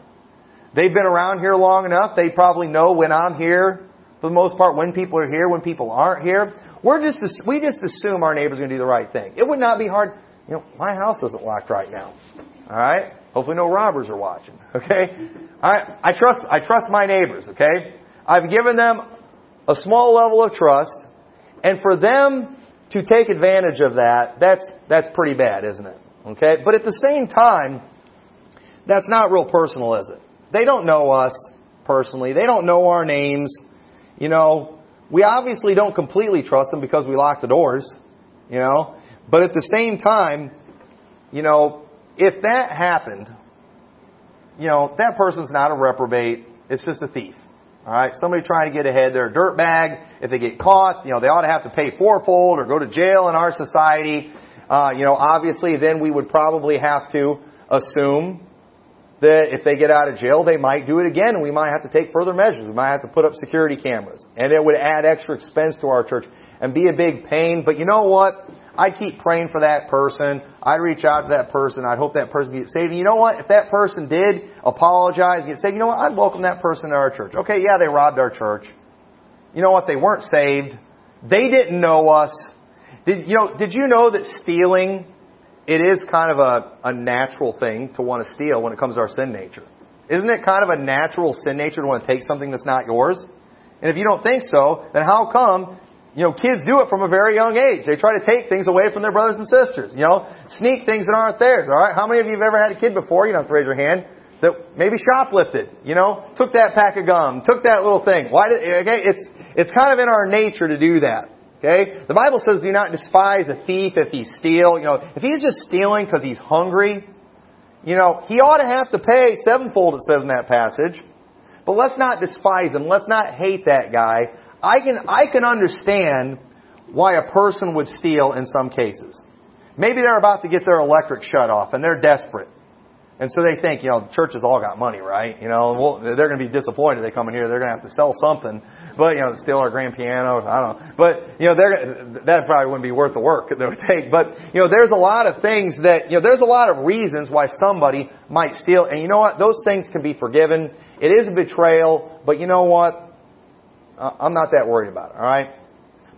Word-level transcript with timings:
They've 0.75 0.93
been 0.93 1.05
around 1.05 1.39
here 1.39 1.55
long 1.55 1.85
enough. 1.85 2.15
They 2.15 2.29
probably 2.29 2.67
know 2.67 2.93
when 2.93 3.11
I'm 3.11 3.35
here, 3.35 3.87
for 4.21 4.29
the 4.29 4.33
most 4.33 4.57
part, 4.57 4.75
when 4.75 4.93
people 4.93 5.19
are 5.19 5.29
here, 5.29 5.47
when 5.47 5.61
people 5.61 5.91
aren't 5.91 6.23
here. 6.25 6.53
We're 6.83 7.01
just, 7.01 7.19
we 7.45 7.59
just 7.59 7.77
assume 7.83 8.23
our 8.23 8.33
neighbor's 8.33 8.57
going 8.57 8.69
to 8.69 8.75
do 8.75 8.79
the 8.79 8.85
right 8.85 9.11
thing. 9.11 9.33
It 9.37 9.47
would 9.47 9.59
not 9.59 9.77
be 9.77 9.87
hard. 9.87 10.17
You 10.47 10.55
know, 10.55 10.63
my 10.77 10.93
house 10.93 11.17
isn't 11.23 11.43
locked 11.43 11.69
right 11.69 11.89
now. 11.91 12.13
All 12.69 12.77
right? 12.77 13.13
Hopefully 13.33 13.55
no 13.57 13.67
robbers 13.67 14.07
are 14.09 14.17
watching. 14.17 14.57
Okay? 14.75 15.29
I, 15.61 15.97
I 16.03 16.13
trust, 16.17 16.47
I 16.49 16.59
trust 16.59 16.87
my 16.89 17.05
neighbors. 17.05 17.45
Okay? 17.47 17.95
I've 18.25 18.49
given 18.49 18.75
them 18.75 19.01
a 19.67 19.75
small 19.75 20.13
level 20.13 20.43
of 20.43 20.53
trust, 20.53 20.91
and 21.63 21.79
for 21.81 21.95
them 21.95 22.57
to 22.91 23.03
take 23.03 23.29
advantage 23.29 23.81
of 23.81 23.95
that, 23.95 24.35
that's, 24.39 24.65
that's 24.89 25.07
pretty 25.13 25.35
bad, 25.37 25.63
isn't 25.63 25.85
it? 25.85 25.97
Okay? 26.27 26.57
But 26.63 26.75
at 26.75 26.83
the 26.83 26.93
same 27.03 27.27
time, 27.27 27.81
that's 28.87 29.07
not 29.07 29.31
real 29.31 29.45
personal, 29.45 29.95
is 29.95 30.07
it? 30.09 30.21
They 30.51 30.65
don't 30.65 30.85
know 30.85 31.09
us 31.09 31.33
personally. 31.85 32.33
They 32.33 32.45
don't 32.45 32.65
know 32.65 32.89
our 32.89 33.05
names. 33.05 33.53
You 34.19 34.29
know, 34.29 34.79
we 35.09 35.23
obviously 35.23 35.73
don't 35.73 35.95
completely 35.95 36.43
trust 36.43 36.69
them 36.71 36.81
because 36.81 37.05
we 37.07 37.15
lock 37.15 37.41
the 37.41 37.47
doors. 37.47 37.89
You 38.49 38.59
know, 38.59 38.97
but 39.31 39.41
at 39.41 39.53
the 39.53 39.67
same 39.75 39.97
time, 39.97 40.51
you 41.31 41.41
know, 41.41 41.82
if 42.17 42.41
that 42.41 42.71
happened, 42.71 43.29
you 44.59 44.67
know, 44.67 44.93
that 44.97 45.17
person's 45.17 45.49
not 45.49 45.71
a 45.71 45.75
reprobate. 45.75 46.45
It's 46.69 46.83
just 46.83 47.01
a 47.01 47.07
thief. 47.07 47.35
All 47.85 47.91
right, 47.91 48.13
somebody 48.21 48.43
trying 48.43 48.71
to 48.71 48.77
get 48.77 48.89
ahead. 48.89 49.13
They're 49.13 49.27
a 49.27 49.33
dirtbag. 49.33 50.07
If 50.21 50.31
they 50.31 50.39
get 50.39 50.57
caught, 50.57 51.05
you 51.05 51.11
know, 51.11 51.19
they 51.19 51.27
ought 51.27 51.41
to 51.41 51.49
have 51.49 51.63
to 51.63 51.69
pay 51.69 51.97
fourfold 51.97 52.59
or 52.59 52.65
go 52.65 52.79
to 52.79 52.87
jail 52.87 53.27
in 53.27 53.35
our 53.35 53.51
society. 53.51 54.31
Uh, 54.69 54.91
you 54.95 55.03
know, 55.03 55.15
obviously, 55.15 55.75
then 55.75 55.99
we 55.99 56.09
would 56.09 56.29
probably 56.29 56.77
have 56.77 57.11
to 57.11 57.35
assume 57.69 58.47
that 59.19 59.47
if 59.51 59.63
they 59.63 59.75
get 59.75 59.91
out 59.91 60.07
of 60.07 60.17
jail, 60.17 60.43
they 60.43 60.57
might 60.57 60.87
do 60.87 60.99
it 60.99 61.07
again, 61.07 61.35
and 61.35 61.43
we 61.43 61.51
might 61.51 61.71
have 61.71 61.89
to 61.89 61.97
take 61.97 62.13
further 62.13 62.33
measures. 62.33 62.65
We 62.65 62.73
might 62.73 62.91
have 62.91 63.01
to 63.01 63.07
put 63.07 63.25
up 63.25 63.33
security 63.35 63.75
cameras, 63.75 64.23
and 64.37 64.51
it 64.51 64.63
would 64.63 64.75
add 64.75 65.05
extra 65.05 65.35
expense 65.35 65.75
to 65.81 65.87
our 65.87 66.03
church 66.03 66.25
and 66.61 66.73
be 66.73 66.87
a 66.87 66.95
big 66.95 67.25
pain. 67.25 67.63
But 67.65 67.77
you 67.77 67.85
know 67.85 68.03
what? 68.03 68.49
I 68.77 68.89
keep 68.89 69.19
praying 69.19 69.49
for 69.51 69.61
that 69.61 69.87
person. 69.87 70.41
I'd 70.61 70.77
reach 70.77 71.05
out 71.05 71.21
to 71.23 71.27
that 71.29 71.51
person. 71.51 71.83
I'd 71.87 71.99
hope 71.99 72.15
that 72.15 72.31
person 72.31 72.53
gets 72.53 72.73
saved. 72.73 72.89
And 72.89 72.97
you 72.97 73.03
know 73.03 73.15
what? 73.15 73.39
If 73.39 73.47
that 73.49 73.69
person 73.69 74.09
did 74.09 74.49
apologize, 74.63 75.41
and 75.41 75.47
get 75.47 75.61
saved, 75.61 75.73
you 75.73 75.79
know 75.79 75.87
what? 75.87 75.99
I'd 75.99 76.17
welcome 76.17 76.41
that 76.41 76.61
person 76.61 76.89
to 76.89 76.95
our 76.95 77.11
church. 77.11 77.33
Okay, 77.35 77.59
yeah, 77.59 77.77
they 77.77 77.87
robbed 77.87 78.17
our 78.17 78.31
church. 78.31 78.65
You 79.53 79.61
know 79.61 79.71
what? 79.71 79.85
They 79.85 79.95
weren't 79.95 80.23
saved. 80.23 80.77
They 81.21 81.49
didn't 81.49 81.79
know 81.79 82.09
us. 82.09 82.31
Did 83.05 83.27
you 83.27 83.35
know? 83.35 83.57
Did 83.57 83.73
you 83.73 83.87
know 83.87 84.09
that 84.09 84.23
stealing? 84.41 85.05
It 85.65 85.79
is 85.79 86.09
kind 86.09 86.31
of 86.31 86.39
a, 86.39 86.77
a 86.83 86.93
natural 86.93 87.55
thing 87.57 87.93
to 87.95 88.01
want 88.01 88.27
to 88.27 88.33
steal 88.35 88.61
when 88.61 88.73
it 88.73 88.79
comes 88.79 88.95
to 88.95 89.01
our 89.01 89.09
sin 89.09 89.31
nature. 89.31 89.63
Isn't 90.09 90.29
it 90.29 90.43
kind 90.43 90.63
of 90.63 90.69
a 90.77 90.83
natural 90.83 91.37
sin 91.45 91.55
nature 91.55 91.81
to 91.81 91.87
want 91.87 92.05
to 92.05 92.13
take 92.13 92.27
something 92.27 92.51
that's 92.51 92.65
not 92.65 92.85
yours? 92.85 93.17
And 93.81 93.89
if 93.89 93.95
you 93.95 94.03
don't 94.03 94.21
think 94.21 94.43
so, 94.51 94.85
then 94.93 95.03
how 95.03 95.29
come 95.31 95.79
you 96.15 96.23
know, 96.23 96.33
kids 96.33 96.61
do 96.61 96.77
it 96.85 96.89
from 96.89 97.01
a 97.01 97.09
very 97.09 97.33
young 97.33 97.57
age. 97.57 97.89
They 97.89 97.97
try 97.97 98.13
to 98.17 98.23
take 98.25 98.47
things 98.47 98.67
away 98.67 98.93
from 98.93 99.01
their 99.01 99.11
brothers 99.11 99.41
and 99.41 99.49
sisters. 99.49 99.93
You 99.97 100.05
know, 100.05 100.29
sneak 100.61 100.85
things 100.85 101.05
that 101.09 101.15
aren't 101.15 101.39
theirs. 101.39 101.69
All 101.69 101.77
right. 101.77 101.95
How 101.95 102.05
many 102.05 102.21
of 102.21 102.27
you 102.27 102.37
have 102.37 102.45
ever 102.45 102.61
had 102.61 102.77
a 102.77 102.79
kid 102.79 102.93
before? 102.93 103.25
You 103.25 103.33
don't 103.33 103.41
have 103.41 103.49
to 103.49 103.53
raise 103.53 103.65
your 103.65 103.77
hand. 103.77 104.05
That 104.41 104.77
maybe 104.77 104.97
shoplifted. 105.01 105.73
You 105.83 105.95
know, 105.95 106.29
took 106.37 106.53
that 106.53 106.75
pack 106.75 106.97
of 106.97 107.07
gum, 107.07 107.41
took 107.49 107.63
that 107.63 107.81
little 107.81 108.05
thing. 108.05 108.29
Why 108.29 108.49
did? 108.49 108.61
Okay, 108.85 109.01
it's 109.09 109.23
it's 109.57 109.71
kind 109.73 109.89
of 109.93 109.97
in 109.97 110.07
our 110.07 110.29
nature 110.29 110.67
to 110.67 110.77
do 110.77 111.01
that. 111.01 111.33
Okay, 111.57 112.05
the 112.05 112.13
Bible 112.13 112.37
says, 112.45 112.61
"Do 112.61 112.69
not 112.69 112.91
despise 112.91 113.49
a 113.49 113.65
thief 113.65 113.93
if 113.95 114.09
he 114.09 114.25
steal." 114.37 114.77
You 114.77 114.85
know, 114.85 114.99
if 115.15 115.23
he's 115.23 115.41
just 115.41 115.65
stealing 115.65 116.05
because 116.05 116.21
he's 116.21 116.37
hungry, 116.37 117.07
you 117.83 117.95
know, 117.95 118.21
he 118.27 118.35
ought 118.35 118.61
to 118.61 118.69
have 118.69 118.91
to 118.91 118.99
pay 118.99 119.41
sevenfold. 119.47 119.95
It 119.95 120.01
says 120.11 120.21
in 120.21 120.27
that 120.27 120.45
passage. 120.45 121.01
But 121.65 121.73
let's 121.73 121.97
not 121.97 122.19
despise 122.19 122.75
him. 122.75 122.87
Let's 122.87 123.07
not 123.07 123.33
hate 123.33 123.65
that 123.65 123.93
guy 123.93 124.27
I 124.63 124.79
can, 124.79 124.97
I 125.07 125.31
can 125.31 125.43
understand 125.43 126.39
why 126.91 127.17
a 127.17 127.31
person 127.31 127.75
would 127.75 127.89
steal 127.99 128.33
in 128.33 128.45
some 128.47 128.69
cases. 128.69 129.19
Maybe 129.77 129.95
they're 129.95 130.17
about 130.17 130.41
to 130.43 130.47
get 130.47 130.65
their 130.65 130.79
electric 130.79 131.23
shut 131.23 131.49
off 131.49 131.73
and 131.73 131.83
they're 131.83 131.99
desperate. 131.99 132.47
And 133.19 133.29
so 133.31 133.41
they 133.43 133.61
think, 133.61 133.83
you 133.83 133.89
know, 133.89 134.01
the 134.01 134.13
church 134.13 134.33
has 134.33 134.41
all 134.43 134.59
got 134.59 134.79
money, 134.79 134.97
right? 134.97 135.39
You 135.39 135.47
know, 135.47 135.77
well, 135.77 135.99
they're 136.01 136.27
going 136.27 136.39
to 136.39 136.45
be 136.45 136.51
disappointed 136.51 137.03
they 137.05 137.11
come 137.11 137.27
in 137.27 137.35
here. 137.35 137.47
They're 137.47 137.59
going 137.59 137.69
to 137.69 137.77
have 137.77 137.87
to 137.87 137.95
sell 137.95 138.15
something. 138.19 138.61
But, 138.97 139.15
you 139.15 139.21
know, 139.21 139.35
steal 139.35 139.57
our 139.57 139.69
grand 139.69 139.95
piano. 139.95 140.41
I 140.41 140.59
don't 140.59 140.79
know. 140.79 140.93
But, 140.97 141.39
you 141.39 141.47
know, 141.47 141.55
they're, 141.55 142.25
that 142.25 142.45
probably 142.47 142.71
wouldn't 142.71 142.83
be 142.83 142.91
worth 142.91 143.13
the 143.13 143.21
work 143.21 143.49
that 143.49 143.61
it 143.61 143.69
would 143.69 143.85
take. 143.87 144.09
But, 144.09 144.33
you 144.53 144.61
know, 144.61 144.67
there's 144.67 144.89
a 144.91 144.97
lot 144.97 145.27
of 145.27 145.41
things 145.43 145.77
that, 145.83 146.09
you 146.09 146.17
know, 146.17 146.23
there's 146.23 146.41
a 146.41 146.49
lot 146.49 146.69
of 146.69 146.85
reasons 146.85 147.29
why 147.29 147.47
somebody 147.61 148.09
might 148.29 148.59
steal. 148.61 148.85
And 148.85 148.99
you 148.99 149.07
know 149.07 149.19
what? 149.19 149.37
Those 149.37 149.57
things 149.63 149.85
can 149.91 150.01
be 150.01 150.13
forgiven. 150.13 150.71
It 150.99 151.13
is 151.13 151.31
a 151.31 151.35
betrayal. 151.35 152.19
But 152.25 152.39
you 152.39 152.47
know 152.47 152.63
what? 152.63 153.12
I'm 154.19 154.33
not 154.33 154.51
that 154.51 154.67
worried 154.67 154.89
about 154.89 155.11
it, 155.11 155.15
all 155.17 155.25
right? 155.25 155.47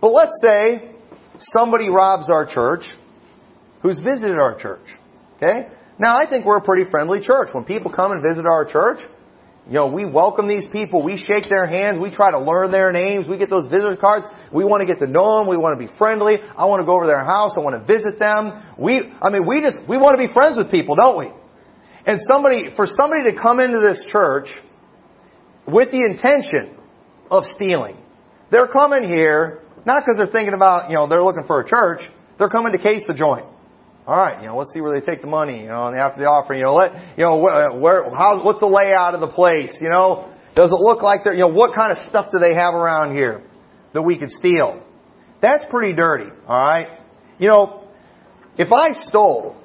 But 0.00 0.12
let's 0.12 0.32
say 0.42 0.92
somebody 1.52 1.88
robs 1.88 2.26
our 2.28 2.46
church 2.46 2.84
who's 3.82 3.96
visited 3.96 4.38
our 4.38 4.58
church. 4.58 4.86
Okay? 5.36 5.68
Now, 5.98 6.18
I 6.18 6.28
think 6.28 6.44
we're 6.44 6.58
a 6.58 6.62
pretty 6.62 6.90
friendly 6.90 7.20
church. 7.20 7.48
When 7.52 7.64
people 7.64 7.92
come 7.92 8.12
and 8.12 8.22
visit 8.22 8.44
our 8.46 8.64
church, 8.64 9.00
you 9.66 9.74
know, 9.74 9.86
we 9.86 10.04
welcome 10.04 10.46
these 10.46 10.70
people. 10.70 11.02
We 11.02 11.16
shake 11.16 11.48
their 11.48 11.66
hands. 11.66 12.00
We 12.00 12.10
try 12.10 12.30
to 12.30 12.38
learn 12.38 12.70
their 12.70 12.92
names. 12.92 13.26
We 13.28 13.36
get 13.36 13.50
those 13.50 13.68
visitor 13.70 13.96
cards. 13.96 14.26
We 14.52 14.64
want 14.64 14.80
to 14.80 14.86
get 14.86 15.00
to 15.00 15.10
know 15.10 15.38
them. 15.38 15.48
We 15.48 15.56
want 15.56 15.78
to 15.78 15.86
be 15.86 15.92
friendly. 15.98 16.36
I 16.56 16.66
want 16.66 16.82
to 16.82 16.86
go 16.86 16.94
over 16.94 17.04
to 17.04 17.08
their 17.08 17.24
house. 17.24 17.52
I 17.56 17.60
want 17.60 17.74
to 17.74 17.92
visit 17.92 18.18
them. 18.18 18.62
We, 18.78 19.12
I 19.20 19.30
mean, 19.30 19.46
we 19.46 19.62
just, 19.62 19.88
we 19.88 19.96
want 19.96 20.18
to 20.18 20.26
be 20.26 20.32
friends 20.32 20.56
with 20.56 20.70
people, 20.70 20.94
don't 20.94 21.18
we? 21.18 21.30
And 22.06 22.20
somebody, 22.30 22.70
for 22.76 22.86
somebody 22.86 23.34
to 23.34 23.42
come 23.42 23.58
into 23.58 23.80
this 23.80 23.98
church 24.12 24.48
with 25.66 25.90
the 25.90 25.98
intention 25.98 26.75
of 27.30 27.44
stealing. 27.56 27.96
They're 28.50 28.68
coming 28.68 29.04
here 29.04 29.62
not 29.86 30.02
because 30.04 30.16
they're 30.16 30.32
thinking 30.32 30.54
about, 30.54 30.90
you 30.90 30.96
know, 30.96 31.06
they're 31.08 31.22
looking 31.22 31.44
for 31.46 31.60
a 31.60 31.68
church. 31.68 32.00
They're 32.38 32.50
coming 32.50 32.72
to 32.72 32.78
case 32.78 33.04
the 33.06 33.14
joint. 33.14 33.46
All 34.06 34.16
right, 34.16 34.40
you 34.40 34.48
know, 34.48 34.56
let's 34.56 34.72
see 34.72 34.80
where 34.80 34.98
they 34.98 35.04
take 35.04 35.20
the 35.20 35.26
money, 35.26 35.62
you 35.62 35.68
know, 35.68 35.92
after 35.92 36.20
the 36.20 36.26
offering, 36.26 36.60
you 36.60 36.64
know, 36.66 36.74
let, 36.74 37.18
you 37.18 37.24
know, 37.24 37.38
where, 37.38 37.72
where 37.72 38.04
how, 38.14 38.40
what's 38.44 38.60
the 38.60 38.66
layout 38.66 39.14
of 39.14 39.20
the 39.20 39.34
place, 39.34 39.70
you 39.80 39.88
know, 39.88 40.32
does 40.54 40.70
it 40.70 40.78
look 40.78 41.02
like 41.02 41.24
they're, 41.24 41.34
you 41.34 41.40
know, 41.40 41.48
what 41.48 41.74
kind 41.74 41.96
of 41.96 42.08
stuff 42.08 42.30
do 42.30 42.38
they 42.38 42.54
have 42.54 42.74
around 42.74 43.14
here 43.16 43.42
that 43.94 44.02
we 44.02 44.16
could 44.16 44.30
steal? 44.30 44.80
That's 45.42 45.64
pretty 45.70 45.92
dirty, 45.92 46.30
all 46.46 46.56
right? 46.56 47.00
You 47.38 47.48
know, 47.48 47.88
if 48.56 48.70
I 48.70 49.00
stole, 49.08 49.56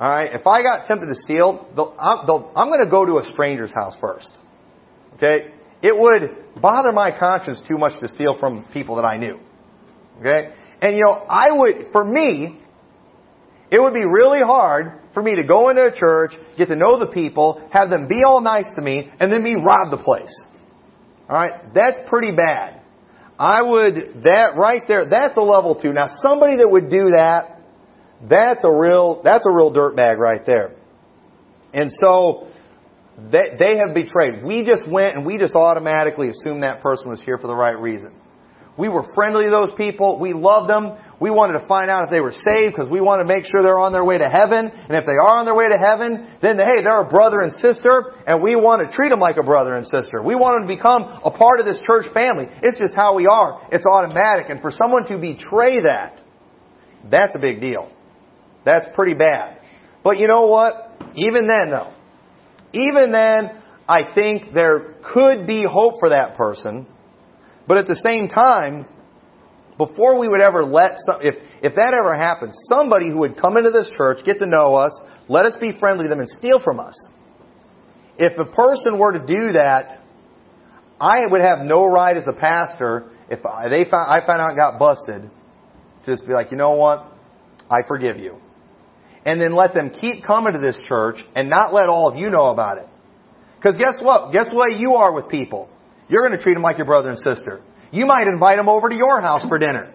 all 0.00 0.08
right, 0.08 0.30
if 0.32 0.46
I 0.46 0.62
got 0.62 0.86
tempted 0.86 1.06
to 1.06 1.20
steal, 1.20 1.68
I'm, 2.00 2.30
I'm 2.56 2.68
going 2.68 2.82
to 2.82 2.90
go 2.90 3.04
to 3.04 3.18
a 3.18 3.30
stranger's 3.30 3.72
house 3.72 3.94
first. 4.00 4.28
Okay? 5.16 5.52
It 5.82 5.96
would 5.98 6.60
bother 6.60 6.92
my 6.92 7.16
conscience 7.16 7.58
too 7.66 7.78
much 7.78 7.98
to 8.00 8.14
steal 8.14 8.36
from 8.38 8.64
people 8.72 8.96
that 8.96 9.04
I 9.04 9.16
knew. 9.16 9.38
Okay? 10.20 10.54
And 10.82 10.96
you 10.96 11.04
know, 11.04 11.12
I 11.12 11.46
would, 11.50 11.88
for 11.92 12.04
me, 12.04 12.60
it 13.70 13.80
would 13.80 13.94
be 13.94 14.04
really 14.04 14.40
hard 14.44 15.00
for 15.14 15.22
me 15.22 15.36
to 15.36 15.44
go 15.44 15.70
into 15.70 15.82
a 15.82 15.96
church, 15.96 16.32
get 16.58 16.68
to 16.68 16.76
know 16.76 16.98
the 16.98 17.06
people, 17.06 17.66
have 17.72 17.90
them 17.90 18.08
be 18.08 18.22
all 18.26 18.40
nice 18.40 18.66
to 18.76 18.82
me, 18.82 19.10
and 19.20 19.32
then 19.32 19.42
me 19.42 19.54
rob 19.54 19.90
the 19.90 19.96
place. 19.96 20.34
Alright? 21.28 21.74
That's 21.74 21.98
pretty 22.08 22.32
bad. 22.32 22.82
I 23.38 23.62
would, 23.62 24.24
that 24.24 24.56
right 24.56 24.82
there, 24.86 25.06
that's 25.08 25.36
a 25.36 25.40
level 25.40 25.74
two. 25.74 25.92
Now 25.92 26.08
somebody 26.22 26.56
that 26.58 26.68
would 26.68 26.90
do 26.90 27.12
that, 27.16 27.62
that's 28.28 28.62
a 28.64 28.70
real, 28.70 29.22
that's 29.24 29.46
a 29.46 29.50
real 29.50 29.72
dirtbag 29.72 30.18
right 30.18 30.44
there. 30.44 30.76
And 31.72 31.90
so, 32.02 32.48
they, 33.18 33.56
they 33.58 33.76
have 33.78 33.94
betrayed. 33.94 34.44
We 34.44 34.64
just 34.64 34.88
went 34.88 35.16
and 35.16 35.26
we 35.26 35.38
just 35.38 35.54
automatically 35.54 36.28
assumed 36.28 36.62
that 36.62 36.82
person 36.82 37.08
was 37.08 37.20
here 37.20 37.38
for 37.38 37.46
the 37.46 37.56
right 37.56 37.78
reason. 37.78 38.14
We 38.78 38.88
were 38.88 39.04
friendly 39.14 39.44
to 39.44 39.50
those 39.50 39.76
people. 39.76 40.18
We 40.18 40.32
loved 40.32 40.70
them. 40.70 40.96
We 41.20 41.28
wanted 41.28 41.60
to 41.60 41.66
find 41.68 41.90
out 41.90 42.04
if 42.04 42.10
they 42.10 42.20
were 42.20 42.32
saved 42.32 42.72
because 42.72 42.88
we 42.88 43.02
want 43.02 43.20
to 43.20 43.28
make 43.28 43.44
sure 43.44 43.60
they're 43.62 43.78
on 43.78 43.92
their 43.92 44.04
way 44.04 44.16
to 44.16 44.24
heaven. 44.24 44.72
And 44.72 44.96
if 44.96 45.04
they 45.04 45.20
are 45.20 45.36
on 45.36 45.44
their 45.44 45.54
way 45.54 45.68
to 45.68 45.76
heaven, 45.76 46.32
then 46.40 46.56
hey, 46.56 46.80
they're 46.80 47.04
a 47.04 47.10
brother 47.10 47.44
and 47.44 47.52
sister, 47.60 48.16
and 48.24 48.40
we 48.40 48.56
want 48.56 48.80
to 48.80 48.88
treat 48.96 49.10
them 49.10 49.20
like 49.20 49.36
a 49.36 49.44
brother 49.44 49.76
and 49.76 49.84
sister. 49.84 50.24
We 50.24 50.32
want 50.32 50.56
them 50.56 50.64
to 50.64 50.72
become 50.72 51.04
a 51.20 51.28
part 51.28 51.60
of 51.60 51.66
this 51.68 51.76
church 51.84 52.08
family. 52.16 52.48
It's 52.64 52.78
just 52.80 52.96
how 52.96 53.12
we 53.12 53.28
are. 53.28 53.68
It's 53.68 53.84
automatic. 53.84 54.48
And 54.48 54.64
for 54.64 54.72
someone 54.72 55.04
to 55.12 55.20
betray 55.20 55.84
that, 55.84 56.24
that's 57.10 57.34
a 57.36 57.38
big 57.38 57.60
deal. 57.60 57.92
That's 58.64 58.86
pretty 58.94 59.14
bad. 59.14 59.60
But 60.02 60.16
you 60.16 60.24
know 60.24 60.48
what? 60.48 61.04
Even 61.20 61.44
then 61.44 61.68
though, 61.68 61.92
even 62.72 63.10
then, 63.10 63.62
I 63.88 64.14
think 64.14 64.54
there 64.54 64.94
could 65.12 65.46
be 65.46 65.64
hope 65.68 65.94
for 65.98 66.10
that 66.10 66.36
person. 66.36 66.86
But 67.66 67.78
at 67.78 67.86
the 67.86 68.00
same 68.04 68.28
time, 68.28 68.86
before 69.78 70.18
we 70.18 70.28
would 70.28 70.40
ever 70.40 70.64
let 70.64 70.98
some, 71.06 71.20
if, 71.22 71.34
if 71.62 71.74
that 71.74 71.94
ever 71.98 72.16
happened, 72.16 72.52
somebody 72.68 73.08
who 73.08 73.18
would 73.18 73.40
come 73.40 73.56
into 73.56 73.70
this 73.70 73.88
church, 73.96 74.18
get 74.24 74.38
to 74.40 74.46
know 74.46 74.74
us, 74.74 74.92
let 75.28 75.46
us 75.46 75.54
be 75.60 75.72
friendly 75.78 76.04
to 76.04 76.08
them 76.08 76.20
and 76.20 76.28
steal 76.28 76.60
from 76.62 76.80
us. 76.80 76.94
If 78.18 78.36
the 78.36 78.44
person 78.44 78.98
were 78.98 79.12
to 79.12 79.26
do 79.26 79.52
that, 79.52 80.04
I 81.00 81.20
would 81.30 81.40
have 81.40 81.60
no 81.60 81.86
right 81.86 82.16
as 82.16 82.24
a 82.28 82.38
pastor 82.38 83.10
if 83.30 83.46
I, 83.46 83.68
they 83.68 83.84
found, 83.88 84.10
I 84.10 84.26
found 84.26 84.40
out 84.42 84.56
got 84.56 84.78
busted, 84.78 85.30
to 86.04 86.16
just 86.16 86.26
be 86.26 86.34
like, 86.34 86.50
you 86.50 86.56
know 86.56 86.72
what? 86.72 87.06
I 87.70 87.86
forgive 87.86 88.18
you. 88.18 88.36
And 89.26 89.40
then 89.40 89.54
let 89.54 89.74
them 89.74 89.90
keep 89.90 90.24
coming 90.24 90.54
to 90.54 90.58
this 90.58 90.76
church 90.88 91.16
and 91.36 91.50
not 91.50 91.74
let 91.74 91.88
all 91.88 92.08
of 92.08 92.16
you 92.16 92.30
know 92.30 92.48
about 92.48 92.78
it. 92.78 92.88
Because 93.56 93.76
guess 93.76 94.00
what? 94.00 94.32
Guess 94.32 94.46
what 94.52 94.78
you 94.78 94.94
are 94.94 95.14
with 95.14 95.28
people? 95.28 95.68
You're 96.08 96.26
going 96.26 96.36
to 96.36 96.42
treat 96.42 96.54
them 96.54 96.62
like 96.62 96.78
your 96.78 96.86
brother 96.86 97.10
and 97.10 97.18
sister. 97.18 97.60
You 97.92 98.06
might 98.06 98.26
invite 98.26 98.56
them 98.56 98.68
over 98.68 98.88
to 98.88 98.96
your 98.96 99.20
house 99.20 99.44
for 99.48 99.58
dinner. 99.58 99.92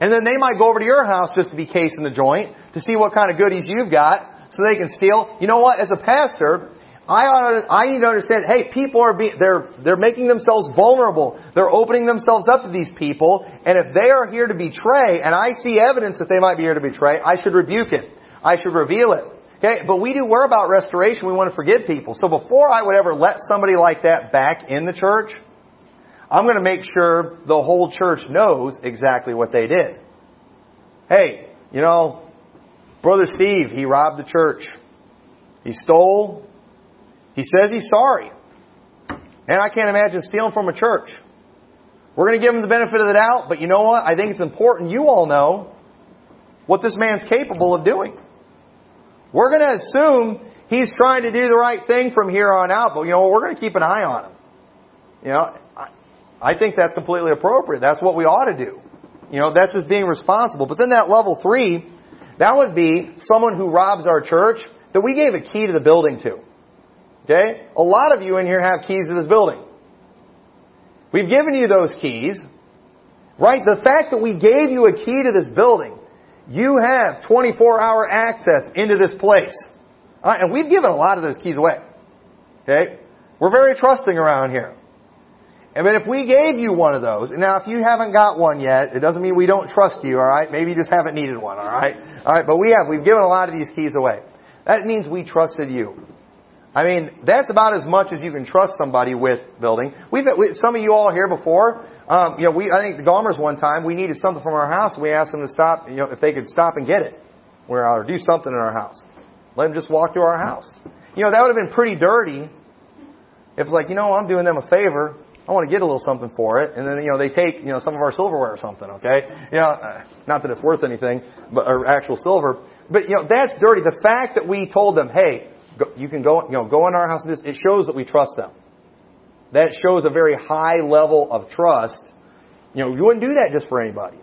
And 0.00 0.12
then 0.12 0.24
they 0.24 0.36
might 0.38 0.58
go 0.58 0.68
over 0.70 0.78
to 0.78 0.84
your 0.84 1.04
house 1.04 1.30
just 1.36 1.50
to 1.50 1.56
be 1.56 1.66
casing 1.66 2.02
the 2.02 2.10
joint, 2.14 2.54
to 2.74 2.80
see 2.80 2.96
what 2.96 3.14
kind 3.14 3.30
of 3.30 3.38
goodies 3.38 3.64
you've 3.66 3.90
got, 3.90 4.50
so 4.50 4.58
they 4.62 4.78
can 4.78 4.88
steal. 4.94 5.36
You 5.40 5.46
know 5.46 5.60
what? 5.60 5.80
As 5.80 5.88
a 5.92 5.96
pastor, 5.96 6.70
I 7.08 7.26
ought 7.26 7.50
to, 7.58 7.72
I 7.72 7.90
need 7.90 8.00
to 8.00 8.06
understand, 8.06 8.44
hey, 8.46 8.70
people 8.72 9.02
are 9.02 9.16
being, 9.16 9.34
they're, 9.38 9.74
they're 9.82 10.00
making 10.00 10.28
themselves 10.28 10.70
vulnerable. 10.74 11.38
They're 11.54 11.70
opening 11.70 12.06
themselves 12.06 12.46
up 12.46 12.62
to 12.62 12.70
these 12.70 12.90
people. 12.96 13.44
And 13.66 13.78
if 13.78 13.94
they 13.94 14.10
are 14.10 14.30
here 14.30 14.46
to 14.46 14.54
betray, 14.54 15.22
and 15.22 15.34
I 15.34 15.58
see 15.58 15.78
evidence 15.82 16.18
that 16.18 16.28
they 16.28 16.38
might 16.38 16.56
be 16.56 16.62
here 16.62 16.74
to 16.74 16.80
betray, 16.80 17.18
I 17.18 17.42
should 17.42 17.54
rebuke 17.54 17.90
it. 17.90 18.06
I 18.44 18.56
should 18.62 18.74
reveal 18.74 19.12
it. 19.12 19.24
Okay, 19.58 19.84
but 19.86 20.00
we 20.00 20.12
do, 20.12 20.24
we're 20.24 20.44
about 20.44 20.68
restoration. 20.68 21.26
We 21.26 21.32
want 21.32 21.50
to 21.50 21.54
forgive 21.54 21.86
people. 21.86 22.16
So 22.20 22.28
before 22.28 22.68
I 22.68 22.82
would 22.82 22.96
ever 22.98 23.14
let 23.14 23.36
somebody 23.48 23.74
like 23.76 24.02
that 24.02 24.32
back 24.32 24.68
in 24.68 24.86
the 24.86 24.92
church, 24.92 25.30
I'm 26.28 26.44
going 26.44 26.56
to 26.56 26.62
make 26.62 26.80
sure 26.94 27.38
the 27.46 27.62
whole 27.62 27.92
church 27.96 28.20
knows 28.28 28.74
exactly 28.82 29.34
what 29.34 29.52
they 29.52 29.68
did. 29.68 30.00
Hey, 31.08 31.50
you 31.70 31.80
know, 31.80 32.28
Brother 33.02 33.24
Steve, 33.36 33.70
he 33.70 33.84
robbed 33.84 34.18
the 34.18 34.28
church. 34.28 34.62
He 35.62 35.72
stole. 35.84 36.46
He 37.34 37.42
says 37.42 37.70
he's 37.70 37.84
sorry. 37.88 38.30
And 39.08 39.60
I 39.60 39.68
can't 39.68 39.88
imagine 39.88 40.22
stealing 40.24 40.52
from 40.52 40.68
a 40.68 40.72
church. 40.72 41.10
We're 42.16 42.28
going 42.28 42.40
to 42.40 42.46
give 42.46 42.54
him 42.54 42.62
the 42.62 42.68
benefit 42.68 43.00
of 43.00 43.06
the 43.06 43.14
doubt, 43.14 43.46
but 43.48 43.60
you 43.60 43.68
know 43.68 43.82
what? 43.82 44.04
I 44.04 44.14
think 44.14 44.30
it's 44.32 44.40
important 44.40 44.90
you 44.90 45.08
all 45.08 45.26
know 45.26 45.74
what 46.66 46.82
this 46.82 46.94
man's 46.96 47.22
capable 47.28 47.74
of 47.74 47.84
doing. 47.84 48.16
We're 49.32 49.50
going 49.50 49.78
to 49.78 49.84
assume 49.84 50.50
he's 50.68 50.90
trying 50.96 51.22
to 51.22 51.32
do 51.32 51.46
the 51.46 51.56
right 51.56 51.86
thing 51.86 52.12
from 52.14 52.28
here 52.28 52.52
on 52.52 52.70
out, 52.70 52.92
but 52.94 53.02
you 53.02 53.12
know, 53.12 53.28
we're 53.28 53.40
going 53.40 53.54
to 53.54 53.60
keep 53.60 53.74
an 53.74 53.82
eye 53.82 54.04
on 54.04 54.24
him. 54.26 54.32
You 55.24 55.32
know, 55.32 55.56
I 56.40 56.58
think 56.58 56.74
that's 56.76 56.94
completely 56.94 57.30
appropriate. 57.32 57.80
That's 57.80 58.02
what 58.02 58.16
we 58.16 58.24
ought 58.24 58.50
to 58.50 58.64
do. 58.64 58.80
You 59.30 59.40
know, 59.40 59.52
that's 59.54 59.72
just 59.72 59.88
being 59.88 60.04
responsible. 60.04 60.66
But 60.66 60.78
then 60.78 60.90
that 60.90 61.08
level 61.08 61.38
three, 61.40 61.88
that 62.38 62.52
would 62.54 62.74
be 62.74 63.14
someone 63.32 63.56
who 63.56 63.70
robs 63.70 64.04
our 64.06 64.20
church 64.20 64.58
that 64.92 65.00
we 65.00 65.14
gave 65.14 65.34
a 65.34 65.40
key 65.40 65.66
to 65.66 65.72
the 65.72 65.80
building 65.80 66.18
to. 66.24 66.38
Okay? 67.24 67.66
A 67.76 67.82
lot 67.82 68.14
of 68.14 68.22
you 68.22 68.36
in 68.38 68.46
here 68.46 68.60
have 68.60 68.86
keys 68.86 69.06
to 69.08 69.14
this 69.14 69.28
building. 69.28 69.62
We've 71.12 71.28
given 71.28 71.54
you 71.54 71.68
those 71.68 71.90
keys. 72.00 72.36
Right? 73.38 73.64
The 73.64 73.80
fact 73.82 74.10
that 74.10 74.20
we 74.20 74.34
gave 74.34 74.70
you 74.70 74.86
a 74.86 74.92
key 74.92 75.22
to 75.22 75.30
this 75.40 75.54
building, 75.54 75.98
you 76.48 76.78
have 76.82 77.26
24 77.26 77.80
hour 77.80 78.10
access 78.10 78.70
into 78.74 78.96
this 78.96 79.18
place. 79.20 79.54
And 80.24 80.52
we've 80.52 80.70
given 80.70 80.90
a 80.90 80.96
lot 80.96 81.18
of 81.18 81.24
those 81.24 81.42
keys 81.42 81.56
away. 81.56 81.78
Okay? 82.62 82.98
We're 83.40 83.50
very 83.50 83.74
trusting 83.74 84.16
around 84.16 84.50
here. 84.50 84.76
And 85.74 85.84
but 85.84 85.94
if 85.94 86.06
we 86.06 86.26
gave 86.26 86.60
you 86.60 86.72
one 86.72 86.94
of 86.94 87.02
those, 87.02 87.30
now 87.32 87.56
if 87.56 87.66
you 87.66 87.82
haven't 87.82 88.12
got 88.12 88.38
one 88.38 88.60
yet, 88.60 88.94
it 88.94 89.00
doesn't 89.00 89.22
mean 89.22 89.34
we 89.34 89.46
don't 89.46 89.70
trust 89.70 90.04
you, 90.04 90.18
alright? 90.18 90.52
Maybe 90.52 90.72
you 90.72 90.76
just 90.76 90.90
haven't 90.90 91.14
needed 91.14 91.38
one, 91.38 91.56
alright? 91.56 91.96
Alright, 92.26 92.46
but 92.46 92.58
we 92.58 92.74
have, 92.76 92.88
we've 92.90 93.04
given 93.04 93.22
a 93.22 93.26
lot 93.26 93.48
of 93.48 93.54
these 93.54 93.68
keys 93.74 93.92
away. 93.96 94.20
That 94.66 94.84
means 94.84 95.08
we 95.08 95.24
trusted 95.24 95.70
you. 95.70 96.06
I 96.74 96.84
mean, 96.84 97.10
that's 97.26 97.50
about 97.50 97.74
as 97.74 97.88
much 97.88 98.12
as 98.12 98.20
you 98.22 98.32
can 98.32 98.46
trust 98.46 98.74
somebody 98.78 99.14
with 99.14 99.40
building. 99.60 99.92
We've 100.10 100.24
we, 100.38 100.54
some 100.54 100.74
of 100.74 100.82
you 100.82 100.94
all 100.94 101.12
here 101.12 101.28
before. 101.28 101.86
Um, 102.08 102.36
you 102.38 102.44
know, 102.44 102.50
we 102.50 102.70
I 102.70 102.82
think 102.82 102.96
the 102.96 103.08
Gomers 103.08 103.38
one 103.38 103.56
time 103.56 103.84
we 103.84 103.94
needed 103.94 104.18
something 104.18 104.42
from 104.42 104.54
our 104.54 104.68
house. 104.68 104.92
We 105.00 105.12
asked 105.12 105.32
them 105.32 105.40
to 105.42 105.48
stop. 105.48 105.88
You 105.88 105.96
know, 105.96 106.10
if 106.10 106.20
they 106.20 106.32
could 106.32 106.48
stop 106.48 106.76
and 106.76 106.86
get 106.86 107.02
it, 107.02 107.18
or 107.68 108.04
do 108.04 108.18
something 108.22 108.52
in 108.52 108.58
our 108.58 108.72
house. 108.72 108.98
Let 109.56 109.66
them 109.66 109.74
just 109.74 109.90
walk 109.90 110.12
through 110.12 110.22
our 110.22 110.38
house. 110.38 110.68
You 111.16 111.24
know, 111.24 111.30
that 111.30 111.40
would 111.42 111.54
have 111.54 111.66
been 111.66 111.74
pretty 111.74 111.96
dirty. 111.96 112.48
If 113.56 113.68
like, 113.68 113.88
you 113.88 113.94
know, 113.94 114.14
I'm 114.14 114.26
doing 114.26 114.44
them 114.44 114.56
a 114.56 114.66
favor. 114.68 115.16
I 115.46 115.52
want 115.52 115.68
to 115.68 115.72
get 115.72 115.82
a 115.82 115.84
little 115.84 116.02
something 116.04 116.30
for 116.36 116.60
it. 116.60 116.76
And 116.76 116.86
then, 116.86 117.02
you 117.02 117.10
know, 117.10 117.18
they 117.18 117.28
take, 117.28 117.60
you 117.60 117.72
know, 117.72 117.80
some 117.80 117.94
of 117.94 118.00
our 118.00 118.12
silverware 118.12 118.52
or 118.52 118.58
something, 118.58 118.88
okay? 118.88 119.26
You 119.50 119.58
know, 119.58 119.70
uh, 119.70 120.04
not 120.28 120.42
that 120.42 120.52
it's 120.52 120.62
worth 120.62 120.84
anything, 120.84 121.20
but, 121.52 121.66
or 121.66 121.84
actual 121.86 122.16
silver. 122.16 122.64
But, 122.88 123.08
you 123.08 123.16
know, 123.16 123.26
that's 123.28 123.58
dirty. 123.60 123.82
The 123.82 123.98
fact 124.02 124.36
that 124.36 124.46
we 124.46 124.70
told 124.72 124.96
them, 124.96 125.08
hey, 125.08 125.50
go, 125.78 125.86
you 125.96 126.08
can 126.08 126.22
go, 126.22 126.44
you 126.44 126.52
know, 126.52 126.64
go 126.68 126.86
in 126.86 126.94
our 126.94 127.08
house 127.08 127.22
this, 127.26 127.40
it 127.44 127.56
shows 127.62 127.86
that 127.86 127.94
we 127.94 128.04
trust 128.04 128.32
them. 128.36 128.52
That 129.52 129.76
shows 129.82 130.04
a 130.04 130.10
very 130.10 130.36
high 130.36 130.80
level 130.82 131.28
of 131.30 131.50
trust. 131.50 132.02
You 132.74 132.84
know, 132.84 132.94
you 132.94 133.04
wouldn't 133.04 133.22
do 133.22 133.34
that 133.34 133.50
just 133.52 133.68
for 133.68 133.82
anybody. 133.82 134.18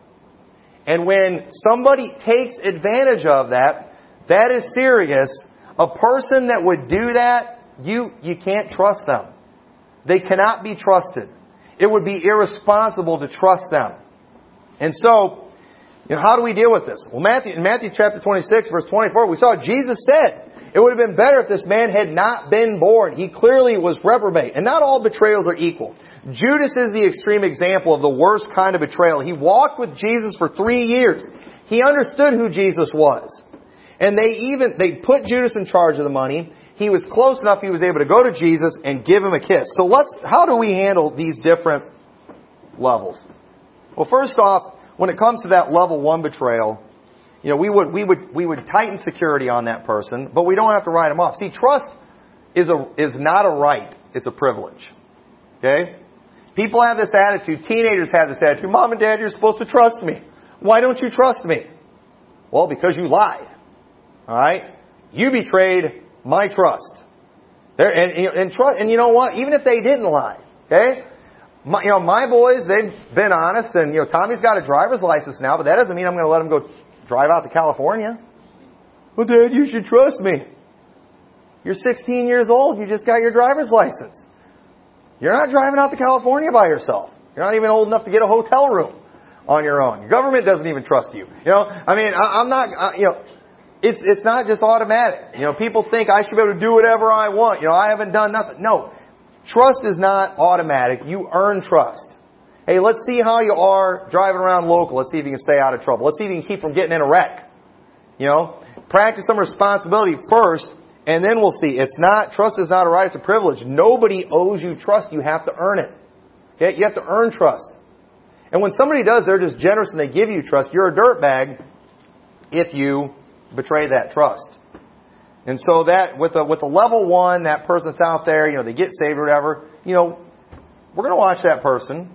And 0.88 1.06
when 1.06 1.50
somebody 1.70 2.10
takes 2.26 2.58
advantage 2.64 3.26
of 3.26 3.52
that, 3.52 3.94
that 4.28 4.52
is 4.52 4.72
serious. 4.74 5.30
A 5.78 5.88
person 5.88 6.48
that 6.48 6.62
would 6.64 6.90
do 6.90 7.14
that, 7.14 7.62
you, 7.82 8.12
you 8.24 8.36
can't 8.36 8.72
trust 8.72 9.06
them. 9.06 9.34
They 10.08 10.20
cannot 10.20 10.64
be 10.64 10.76
trusted. 10.76 11.30
It 11.80 11.90
would 11.90 12.06
be 12.06 12.20
irresponsible 12.24 13.20
to 13.20 13.28
trust 13.28 13.66
them. 13.70 13.94
And 14.80 14.94
so, 14.96 15.52
you 16.10 16.16
know, 16.16 16.22
how 16.22 16.36
do 16.36 16.42
we 16.42 16.54
deal 16.54 16.72
with 16.72 16.86
this? 16.88 17.06
Well, 17.12 17.22
Matthew, 17.22 17.54
in 17.54 17.62
Matthew 17.62 17.90
chapter 17.96 18.20
26, 18.20 18.70
verse 18.72 18.86
24, 18.90 19.28
we 19.28 19.38
saw 19.38 19.56
Jesus 19.56 19.98
said, 20.06 20.49
it 20.74 20.80
would 20.80 20.98
have 20.98 21.08
been 21.08 21.16
better 21.16 21.40
if 21.42 21.50
this 21.50 21.64
man 21.66 21.92
had 21.92 22.10
not 22.10 22.50
been 22.50 22.80
born. 22.80 23.18
He 23.18 23.28
clearly 23.28 23.78
was 23.78 23.98
reprobate. 24.04 24.56
And 24.56 24.66
not 24.66 24.82
all 24.82 25.02
betrayals 25.02 25.46
are 25.48 25.56
equal. 25.56 25.96
Judas 26.26 26.72
is 26.76 26.94
the 26.94 27.10
extreme 27.12 27.44
example 27.44 27.96
of 27.96 28.02
the 28.02 28.10
worst 28.10 28.48
kind 28.54 28.76
of 28.76 28.82
betrayal. 28.82 29.22
He 29.22 29.34
walked 29.34 29.80
with 29.80 29.96
Jesus 29.96 30.36
for 30.38 30.50
three 30.50 30.88
years. 30.88 31.24
He 31.68 31.82
understood 31.82 32.34
who 32.34 32.50
Jesus 32.50 32.90
was. 32.94 33.30
And 34.00 34.18
they 34.18 34.54
even, 34.54 34.76
they 34.78 35.02
put 35.04 35.26
Judas 35.26 35.52
in 35.56 35.66
charge 35.66 35.98
of 35.98 36.04
the 36.04 36.14
money 36.14 36.54
he 36.80 36.90
was 36.90 37.02
close 37.12 37.38
enough 37.42 37.60
he 37.60 37.70
was 37.70 37.82
able 37.84 38.00
to 38.00 38.08
go 38.08 38.24
to 38.24 38.32
Jesus 38.32 38.72
and 38.86 39.04
give 39.04 39.22
him 39.22 39.34
a 39.34 39.40
kiss. 39.40 39.68
So 39.76 39.84
let's, 39.84 40.16
how 40.24 40.46
do 40.46 40.56
we 40.56 40.74
handle 40.74 41.14
these 41.14 41.38
different 41.44 41.84
levels? 42.80 43.20
Well, 43.98 44.08
first 44.10 44.36
off, 44.42 44.80
when 44.96 45.10
it 45.10 45.20
comes 45.20 45.42
to 45.42 45.50
that 45.50 45.74
level 45.74 46.02
one 46.02 46.22
betrayal, 46.22 46.82
you 47.42 47.50
know, 47.50 47.56
we 47.56 47.70
would, 47.70 47.94
we 47.94 48.04
would, 48.04 48.34
we 48.34 48.46
would 48.46 48.68
tighten 48.72 49.00
security 49.06 49.48
on 49.48 49.66
that 49.66 49.86
person, 49.86 50.30
but 50.34 50.44
we 50.44 50.56
don't 50.56 50.74
have 50.74 50.84
to 50.84 50.90
write 50.90 51.10
them 51.10 51.20
off. 51.20 51.38
See, 51.38 51.50
trust 51.50 51.90
is 52.56 52.68
a, 52.68 52.86
is 52.98 53.14
not 53.16 53.46
a 53.46 53.50
right, 53.50 53.96
it's 54.14 54.26
a 54.26 54.32
privilege. 54.32 54.82
Okay? 55.60 55.96
People 56.56 56.82
have 56.86 56.98
this 56.98 57.12
attitude, 57.16 57.66
teenagers 57.68 58.10
have 58.12 58.28
this 58.28 58.38
attitude, 58.46 58.70
mom 58.70 58.92
and 58.92 59.00
dad, 59.00 59.20
you're 59.20 59.30
supposed 59.30 59.60
to 59.60 59.66
trust 59.66 60.02
me. 60.04 60.22
Why 60.60 60.82
don't 60.82 61.00
you 61.02 61.10
trust 61.10 61.46
me? 61.46 61.66
Well, 62.52 62.68
because 62.68 62.96
you 62.98 63.08
lied. 63.08 63.48
Alright? 64.28 64.76
You 65.14 65.32
betrayed 65.32 65.86
my 66.26 66.48
trust. 66.48 67.04
There, 67.78 67.90
and, 67.90 68.38
and, 68.38 68.52
trust, 68.52 68.80
and 68.80 68.92
you 68.92 68.98
know 68.98 69.10
what? 69.10 69.36
Even 69.36 69.54
if 69.54 69.64
they 69.64 69.80
didn't 69.80 70.04
lie, 70.04 70.38
okay? 70.66 71.04
My, 71.64 71.82
you 71.84 71.90
know, 71.92 72.02
my 72.02 72.30
boys, 72.30 72.68
they've 72.68 73.16
been 73.16 73.32
honest, 73.32 73.70
and 73.74 73.94
you 73.94 74.02
know, 74.02 74.06
Tommy's 74.06 74.42
got 74.42 74.62
a 74.62 74.66
driver's 74.66 75.02
license 75.02 75.40
now, 75.40 75.56
but 75.56 75.64
that 75.64 75.76
doesn't 75.76 75.96
mean 75.96 76.06
I'm 76.06 76.14
going 76.14 76.26
to 76.26 76.30
let 76.30 76.42
him 76.42 76.50
go 76.50 76.68
drive 77.10 77.30
out 77.34 77.44
to 77.44 77.50
California. 77.50 78.18
Well, 79.18 79.26
Dad, 79.26 79.52
you 79.52 79.66
should 79.70 79.84
trust 79.84 80.22
me. 80.22 80.46
You're 81.66 81.76
16 81.76 82.28
years 82.28 82.48
old. 82.50 82.80
You 82.80 82.88
just 82.88 83.06
got 83.06 83.20
your 83.20 83.32
driver's 83.32 83.70
license. 83.70 84.16
You're 85.20 85.34
not 85.34 85.50
driving 85.50 85.80
out 85.80 85.92
to 85.92 85.98
California 85.98 86.52
by 86.54 86.68
yourself. 86.68 87.10
You're 87.36 87.44
not 87.44 87.56
even 87.56 87.70
old 87.70 87.88
enough 87.88 88.06
to 88.06 88.12
get 88.12 88.22
a 88.22 88.28
hotel 88.28 88.70
room 88.70 88.96
on 89.48 89.66
your 89.66 89.82
own. 89.82 90.02
Your 90.02 90.10
government 90.10 90.46
doesn't 90.46 90.66
even 90.66 90.86
trust 90.86 91.10
you. 91.14 91.26
You 91.44 91.52
know, 91.52 91.66
I 91.66 91.96
mean, 91.96 92.14
I, 92.16 92.40
I'm 92.40 92.50
not, 92.50 92.70
uh, 92.72 92.92
you 92.96 93.10
know, 93.10 93.24
it's 93.82 94.00
it's 94.04 94.24
not 94.24 94.46
just 94.48 94.62
automatic. 94.62 95.36
You 95.36 95.46
know, 95.46 95.54
people 95.54 95.86
think 95.90 96.10
I 96.10 96.22
should 96.24 96.36
be 96.36 96.42
able 96.42 96.54
to 96.54 96.60
do 96.60 96.72
whatever 96.72 97.12
I 97.12 97.30
want. 97.30 97.62
You 97.62 97.68
know, 97.70 97.76
I 97.76 97.90
haven't 97.90 98.12
done 98.12 98.32
nothing. 98.32 98.58
No, 98.60 98.92
trust 99.48 99.84
is 99.84 99.98
not 99.98 100.38
automatic. 100.38 101.02
You 101.06 101.30
earn 101.34 101.64
trust. 101.64 102.06
Hey, 102.70 102.80
let's 102.80 103.04
see 103.04 103.20
how 103.20 103.42
you 103.42 103.54
are 103.54 104.08
driving 104.12 104.42
around 104.42 104.68
local. 104.68 104.98
Let's 104.98 105.10
see 105.10 105.18
if 105.18 105.26
you 105.26 105.32
can 105.32 105.42
stay 105.42 105.58
out 105.58 105.74
of 105.74 105.82
trouble. 105.82 106.06
Let's 106.06 106.20
see 106.20 106.26
if 106.26 106.30
you 106.30 106.42
can 106.42 106.48
keep 106.48 106.62
from 106.62 106.76
getting 106.76 106.92
in 106.92 107.02
a 107.02 107.08
wreck. 107.08 107.50
You 108.20 108.28
know, 108.28 108.64
practice 108.92 109.26
some 109.26 109.40
responsibility 109.40 110.18
first, 110.30 110.68
and 111.08 111.24
then 111.24 111.42
we'll 111.42 111.58
see. 111.60 111.82
It's 111.82 111.98
not 111.98 112.34
trust 112.34 112.58
is 112.60 112.70
not 112.70 112.86
a 112.86 112.90
right; 112.92 113.08
it's 113.08 113.16
a 113.16 113.26
privilege. 113.26 113.66
Nobody 113.66 114.30
owes 114.32 114.62
you 114.62 114.76
trust. 114.76 115.12
You 115.12 115.22
have 115.22 115.46
to 115.46 115.52
earn 115.58 115.80
it. 115.80 115.92
Okay, 116.58 116.78
you 116.78 116.86
have 116.86 116.94
to 116.94 117.02
earn 117.02 117.32
trust. 117.32 117.72
And 118.52 118.62
when 118.62 118.74
somebody 118.78 119.02
does, 119.02 119.26
they're 119.26 119.40
just 119.40 119.60
generous 119.60 119.90
and 119.90 120.00
they 120.00 120.08
give 120.08 120.30
you 120.30 120.44
trust. 120.44 120.70
You're 120.72 120.90
a 120.90 120.96
dirtbag 120.96 121.66
if 122.52 122.72
you 122.76 123.16
betray 123.56 123.88
that 123.88 124.12
trust. 124.14 124.60
And 125.48 125.60
so 125.66 125.86
that 125.86 126.20
with 126.20 126.36
a 126.36 126.46
with 126.46 126.62
a 126.62 126.68
level 126.68 127.10
one, 127.10 127.44
that 127.46 127.66
person's 127.66 127.98
out 128.06 128.28
there, 128.28 128.48
you 128.48 128.58
know, 128.58 128.64
they 128.64 128.74
get 128.74 128.90
saved 129.02 129.18
or 129.18 129.24
whatever, 129.24 129.68
you 129.86 129.96
know, 129.96 130.20
we're 130.96 131.10
to 131.10 131.16
watch 131.16 131.40
that 131.42 131.64
person, 131.64 132.12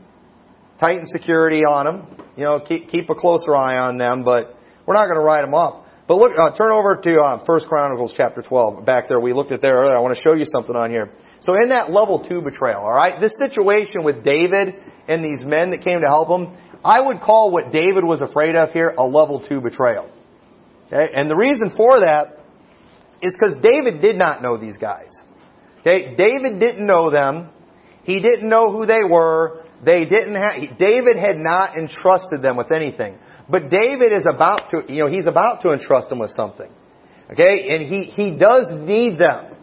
tighten 0.80 1.06
security 1.06 1.60
on 1.60 1.86
them, 1.86 2.26
you 2.36 2.44
know, 2.44 2.60
keep 2.60 2.90
keep 2.90 3.08
a 3.10 3.14
closer 3.14 3.56
eye 3.56 3.78
on 3.78 3.98
them, 3.98 4.24
but 4.24 4.56
we're 4.86 4.94
not 4.94 5.06
going 5.06 5.18
to 5.18 5.24
write 5.24 5.44
them 5.44 5.54
up. 5.54 5.86
But 6.06 6.16
look, 6.16 6.32
uh, 6.32 6.56
turn 6.56 6.72
over 6.72 6.96
to 6.96 7.20
uh, 7.20 7.44
First 7.46 7.66
Chronicles 7.66 8.12
chapter 8.16 8.42
12. 8.42 8.84
Back 8.84 9.08
there, 9.08 9.20
we 9.20 9.32
looked 9.32 9.52
at 9.52 9.62
there 9.62 9.74
earlier. 9.74 9.96
I 9.96 10.00
want 10.00 10.14
to 10.16 10.22
show 10.22 10.34
you 10.34 10.44
something 10.54 10.76
on 10.76 10.90
here. 10.90 11.10
So 11.46 11.54
in 11.54 11.70
that 11.70 11.90
level 11.90 12.26
two 12.28 12.42
betrayal, 12.42 12.80
all 12.80 12.92
right, 12.92 13.20
this 13.20 13.32
situation 13.38 14.02
with 14.02 14.24
David 14.24 14.74
and 15.08 15.24
these 15.24 15.44
men 15.44 15.70
that 15.70 15.82
came 15.82 16.00
to 16.00 16.06
help 16.06 16.28
him, 16.28 16.56
I 16.84 17.00
would 17.00 17.20
call 17.20 17.50
what 17.50 17.72
David 17.72 18.04
was 18.04 18.20
afraid 18.20 18.56
of 18.56 18.70
here 18.72 18.88
a 18.88 19.04
level 19.04 19.44
two 19.48 19.60
betrayal. 19.60 20.10
Okay? 20.86 21.04
And 21.14 21.30
the 21.30 21.36
reason 21.36 21.72
for 21.76 22.00
that 22.00 22.44
is 23.22 23.32
because 23.32 23.62
David 23.62 24.02
did 24.02 24.16
not 24.16 24.42
know 24.42 24.58
these 24.58 24.76
guys. 24.78 25.10
Okay? 25.80 26.14
David 26.16 26.60
didn't 26.60 26.86
know 26.86 27.10
them. 27.10 27.50
He 28.04 28.18
didn't 28.18 28.48
know 28.48 28.70
who 28.70 28.84
they 28.84 29.04
were. 29.08 29.63
They 29.84 30.04
didn't 30.04 30.34
have, 30.34 30.78
David 30.78 31.16
had 31.16 31.36
not 31.36 31.76
entrusted 31.76 32.42
them 32.42 32.56
with 32.56 32.72
anything. 32.72 33.18
But 33.48 33.70
David 33.70 34.12
is 34.16 34.24
about 34.28 34.70
to, 34.70 34.82
you 34.88 35.04
know, 35.04 35.10
he's 35.10 35.26
about 35.26 35.62
to 35.62 35.72
entrust 35.72 36.08
them 36.08 36.18
with 36.18 36.30
something. 36.36 36.70
Okay? 37.30 37.68
And 37.68 37.82
he, 37.82 38.04
he 38.04 38.38
does 38.38 38.68
need 38.72 39.18
them. 39.18 39.56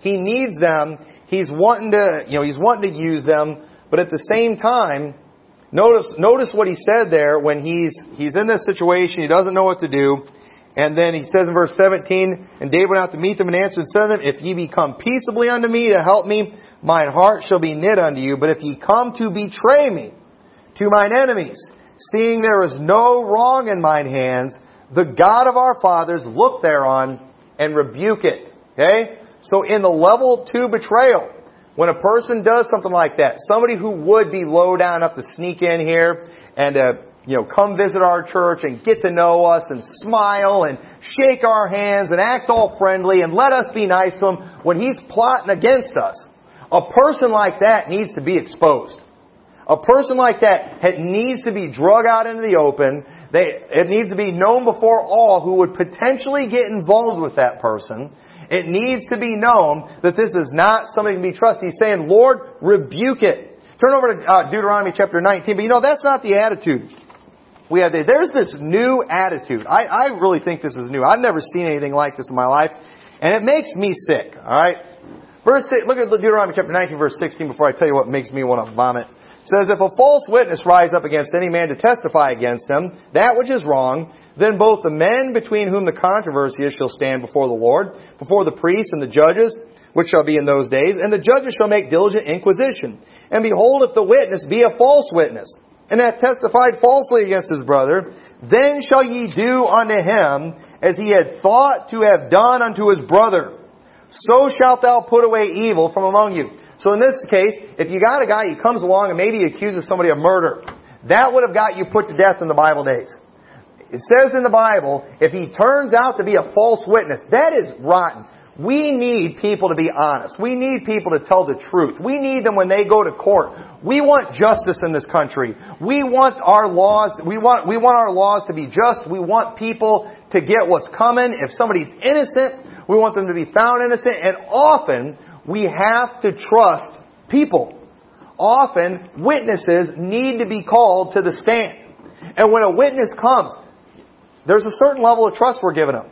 He 0.00 0.16
needs 0.16 0.58
them. 0.58 0.98
He's 1.26 1.48
wanting 1.50 1.90
to, 1.90 2.24
you 2.28 2.38
know, 2.38 2.42
he's 2.42 2.58
wanting 2.58 2.92
to 2.92 2.96
use 2.96 3.24
them. 3.24 3.66
But 3.90 3.98
at 3.98 4.10
the 4.10 4.22
same 4.30 4.58
time, 4.58 5.14
notice, 5.72 6.14
notice 6.18 6.48
what 6.52 6.68
he 6.68 6.74
said 6.74 7.10
there 7.10 7.40
when 7.40 7.64
he's, 7.64 7.92
he's 8.14 8.34
in 8.36 8.46
this 8.46 8.64
situation. 8.64 9.22
He 9.22 9.28
doesn't 9.28 9.54
know 9.54 9.64
what 9.64 9.80
to 9.80 9.88
do. 9.88 10.22
And 10.76 10.96
then 10.96 11.14
he 11.14 11.22
says 11.22 11.48
in 11.48 11.54
verse 11.54 11.72
17, 11.80 12.48
And 12.60 12.70
David 12.70 12.90
went 12.90 13.02
out 13.02 13.12
to 13.12 13.18
meet 13.18 13.38
them 13.38 13.48
and 13.48 13.56
answered 13.56 13.80
and 13.80 13.88
said 13.88 14.02
to 14.02 14.08
them, 14.08 14.20
If 14.22 14.42
ye 14.42 14.54
be 14.54 14.68
come 14.68 14.94
peaceably 14.94 15.48
unto 15.48 15.68
me 15.68 15.88
to 15.88 16.02
help 16.04 16.26
me, 16.26 16.54
mine 16.82 17.08
heart 17.12 17.44
shall 17.48 17.58
be 17.58 17.74
knit 17.74 17.98
unto 17.98 18.20
you. 18.20 18.36
But 18.36 18.50
if 18.50 18.58
ye 18.60 18.76
come 18.76 19.12
to 19.18 19.30
betray 19.30 19.90
me 19.90 20.12
to 20.76 20.88
mine 20.90 21.10
enemies, 21.20 21.58
seeing 22.14 22.42
there 22.42 22.66
is 22.66 22.74
no 22.78 23.24
wrong 23.24 23.68
in 23.68 23.80
mine 23.80 24.10
hands, 24.10 24.54
the 24.94 25.04
God 25.04 25.48
of 25.48 25.56
our 25.56 25.80
fathers 25.80 26.22
look 26.24 26.62
thereon 26.62 27.20
and 27.58 27.74
rebuke 27.74 28.24
it. 28.24 28.52
Okay? 28.72 29.18
So 29.42 29.62
in 29.62 29.82
the 29.82 29.88
level 29.88 30.48
two 30.50 30.68
betrayal, 30.68 31.30
when 31.74 31.88
a 31.88 32.00
person 32.00 32.42
does 32.42 32.66
something 32.70 32.92
like 32.92 33.18
that, 33.18 33.36
somebody 33.50 33.76
who 33.76 33.90
would 33.90 34.30
be 34.30 34.44
low 34.44 34.76
down 34.76 35.02
enough 35.02 35.14
to 35.16 35.22
sneak 35.34 35.62
in 35.62 35.80
here 35.80 36.28
and 36.56 36.76
uh, 36.76 36.80
you 37.26 37.36
know, 37.36 37.44
come 37.44 37.76
visit 37.76 38.00
our 38.02 38.22
church 38.22 38.60
and 38.62 38.82
get 38.84 39.02
to 39.02 39.10
know 39.10 39.44
us 39.44 39.62
and 39.68 39.82
smile 39.94 40.64
and 40.64 40.78
shake 41.00 41.44
our 41.44 41.68
hands 41.68 42.08
and 42.10 42.20
act 42.20 42.48
all 42.48 42.76
friendly 42.78 43.20
and 43.20 43.34
let 43.34 43.52
us 43.52 43.70
be 43.74 43.84
nice 43.84 44.12
to 44.20 44.28
him 44.28 44.36
when 44.62 44.80
he's 44.80 44.96
plotting 45.10 45.50
against 45.50 45.92
us. 45.96 46.14
A 46.72 46.92
person 46.92 47.30
like 47.30 47.60
that 47.60 47.88
needs 47.88 48.14
to 48.14 48.20
be 48.20 48.36
exposed. 48.36 49.00
A 49.68 49.76
person 49.76 50.16
like 50.16 50.40
that 50.40 50.80
needs 50.98 51.42
to 51.44 51.52
be 51.52 51.72
drug 51.72 52.06
out 52.08 52.26
into 52.26 52.42
the 52.42 52.56
open. 52.56 53.04
They, 53.32 53.46
it 53.70 53.88
needs 53.88 54.10
to 54.10 54.16
be 54.16 54.30
known 54.30 54.64
before 54.64 55.02
all 55.02 55.40
who 55.40 55.54
would 55.54 55.74
potentially 55.74 56.48
get 56.48 56.66
involved 56.66 57.20
with 57.20 57.36
that 57.36 57.60
person. 57.60 58.10
It 58.48 58.66
needs 58.66 59.02
to 59.10 59.18
be 59.18 59.34
known 59.34 59.90
that 60.02 60.14
this 60.14 60.30
is 60.30 60.50
not 60.52 60.92
something 60.94 61.16
to 61.16 61.22
be 61.22 61.32
trusted. 61.32 61.70
He's 61.70 61.78
saying, 61.80 62.06
Lord, 62.06 62.38
rebuke 62.62 63.22
it. 63.22 63.58
Turn 63.82 63.92
over 63.92 64.14
to 64.14 64.22
uh, 64.22 64.50
Deuteronomy 64.50 64.92
chapter 64.96 65.20
19. 65.20 65.56
But 65.56 65.62
you 65.62 65.68
know, 65.68 65.80
that's 65.82 66.04
not 66.04 66.22
the 66.22 66.38
attitude 66.38 66.94
we 67.70 67.80
have 67.80 67.92
There. 67.92 68.04
there's 68.04 68.30
this 68.32 68.54
new 68.60 69.02
attitude. 69.10 69.66
I, 69.66 69.84
I 69.84 70.04
really 70.18 70.40
think 70.40 70.62
this 70.62 70.74
is 70.74 70.90
new. 70.90 71.02
I've 71.02 71.20
never 71.20 71.40
seen 71.40 71.66
anything 71.66 71.92
like 71.92 72.16
this 72.16 72.26
in 72.28 72.36
my 72.36 72.46
life, 72.46 72.70
and 73.20 73.34
it 73.34 73.42
makes 73.42 73.68
me 73.74 73.94
sick. 74.06 74.36
All 74.36 74.56
right, 74.56 74.76
verse 75.46 75.64
look 75.86 75.96
at 75.96 76.10
Deuteronomy 76.10 76.52
chapter 76.54 76.72
19, 76.72 76.98
verse 76.98 77.14
16. 77.22 77.46
Before 77.46 77.68
I 77.68 77.72
tell 77.72 77.86
you 77.86 77.94
what 77.94 78.08
makes 78.08 78.30
me 78.34 78.42
want 78.42 78.66
to 78.66 78.74
vomit, 78.74 79.06
it 79.06 79.48
says, 79.54 79.70
"If 79.70 79.80
a 79.80 79.94
false 79.96 80.26
witness 80.28 80.58
rise 80.66 80.92
up 80.92 81.04
against 81.04 81.30
any 81.34 81.48
man 81.48 81.68
to 81.68 81.76
testify 81.76 82.30
against 82.34 82.68
him, 82.68 82.98
that 83.14 83.38
which 83.38 83.48
is 83.48 83.62
wrong." 83.64 84.10
Then 84.36 84.58
both 84.58 84.82
the 84.82 84.90
men 84.90 85.32
between 85.32 85.68
whom 85.68 85.86
the 85.86 85.92
controversy 85.92 86.64
is 86.64 86.74
shall 86.74 86.90
stand 86.90 87.22
before 87.22 87.46
the 87.46 87.54
Lord, 87.54 87.96
before 88.18 88.44
the 88.44 88.52
priests 88.52 88.90
and 88.92 89.00
the 89.00 89.06
judges, 89.06 89.56
which 89.94 90.08
shall 90.08 90.24
be 90.24 90.36
in 90.36 90.44
those 90.44 90.68
days, 90.68 91.00
and 91.00 91.10
the 91.10 91.22
judges 91.22 91.54
shall 91.54 91.68
make 91.68 91.88
diligent 91.88 92.26
inquisition. 92.26 92.98
And 93.30 93.42
behold, 93.42 93.84
if 93.84 93.94
the 93.94 94.02
witness 94.02 94.44
be 94.44 94.62
a 94.62 94.76
false 94.76 95.08
witness, 95.12 95.48
and 95.88 96.00
hath 96.00 96.20
testified 96.20 96.80
falsely 96.80 97.22
against 97.22 97.54
his 97.54 97.64
brother, 97.64 98.10
then 98.42 98.82
shall 98.82 99.04
ye 99.04 99.26
do 99.30 99.64
unto 99.64 99.94
him 99.94 100.54
as 100.82 100.96
he 100.96 101.10
had 101.10 101.40
thought 101.40 101.88
to 101.90 102.02
have 102.02 102.28
done 102.28 102.60
unto 102.60 102.90
his 102.90 103.06
brother. 103.06 103.52
So 104.10 104.48
shalt 104.58 104.82
thou 104.82 105.00
put 105.08 105.24
away 105.24 105.48
evil 105.68 105.90
from 105.92 106.04
among 106.04 106.36
you. 106.36 106.50
So 106.78 106.92
in 106.92 107.00
this 107.00 107.18
case, 107.30 107.56
if 107.78 107.90
you 107.90 108.00
got 108.00 108.22
a 108.22 108.26
guy, 108.26 108.48
who 108.48 108.60
comes 108.60 108.82
along 108.82 109.08
and 109.08 109.16
maybe 109.16 109.42
accuses 109.44 109.84
somebody 109.88 110.10
of 110.10 110.18
murder, 110.18 110.62
that 111.08 111.32
would 111.32 111.44
have 111.46 111.54
got 111.54 111.76
you 111.76 111.84
put 111.90 112.08
to 112.08 112.16
death 112.16 112.42
in 112.42 112.48
the 112.48 112.54
Bible 112.54 112.84
days. 112.84 113.10
It 113.90 114.02
says 114.02 114.34
in 114.36 114.42
the 114.42 114.50
Bible, 114.50 115.06
if 115.20 115.32
he 115.32 115.54
turns 115.54 115.92
out 115.94 116.18
to 116.18 116.24
be 116.24 116.34
a 116.34 116.52
false 116.54 116.82
witness, 116.86 117.20
that 117.30 117.52
is 117.54 117.78
rotten. 117.80 118.26
We 118.58 118.90
need 118.90 119.38
people 119.40 119.68
to 119.68 119.74
be 119.74 119.90
honest. 119.90 120.36
We 120.40 120.54
need 120.54 120.86
people 120.86 121.12
to 121.12 121.20
tell 121.20 121.44
the 121.44 121.60
truth. 121.70 122.00
We 122.00 122.18
need 122.18 122.42
them 122.42 122.56
when 122.56 122.68
they 122.68 122.88
go 122.88 123.04
to 123.04 123.12
court. 123.12 123.52
We 123.84 124.00
want 124.00 124.34
justice 124.34 124.80
in 124.84 124.92
this 124.92 125.04
country. 125.12 125.54
We 125.78 126.02
want 126.02 126.40
our 126.42 126.66
laws, 126.66 127.12
we 127.24 127.36
want, 127.36 127.68
we 127.68 127.76
want 127.76 127.96
our 128.00 128.12
laws 128.12 128.42
to 128.48 128.54
be 128.54 128.66
just. 128.66 129.10
We 129.10 129.20
want 129.20 129.58
people 129.58 130.10
to 130.32 130.40
get 130.40 130.66
what's 130.66 130.88
coming. 130.96 131.36
If 131.36 131.52
somebody's 131.52 131.92
innocent, 132.00 132.64
we 132.88 132.96
want 132.96 133.14
them 133.14 133.26
to 133.26 133.34
be 133.34 133.44
found 133.44 133.84
innocent. 133.84 134.14
And 134.22 134.36
often, 134.48 135.18
we 135.46 135.62
have 135.62 136.20
to 136.22 136.32
trust 136.32 136.92
people. 137.28 137.78
Often, 138.38 139.10
witnesses 139.18 139.96
need 139.96 140.38
to 140.38 140.46
be 140.46 140.62
called 140.62 141.14
to 141.14 141.22
the 141.22 141.32
stand. 141.42 141.94
And 142.36 142.52
when 142.52 142.62
a 142.62 142.70
witness 142.70 143.10
comes, 143.20 143.50
there's 144.46 144.64
a 144.64 144.76
certain 144.84 145.02
level 145.02 145.26
of 145.26 145.34
trust 145.34 145.58
we're 145.62 145.72
giving 145.72 145.94
them. 145.94 146.10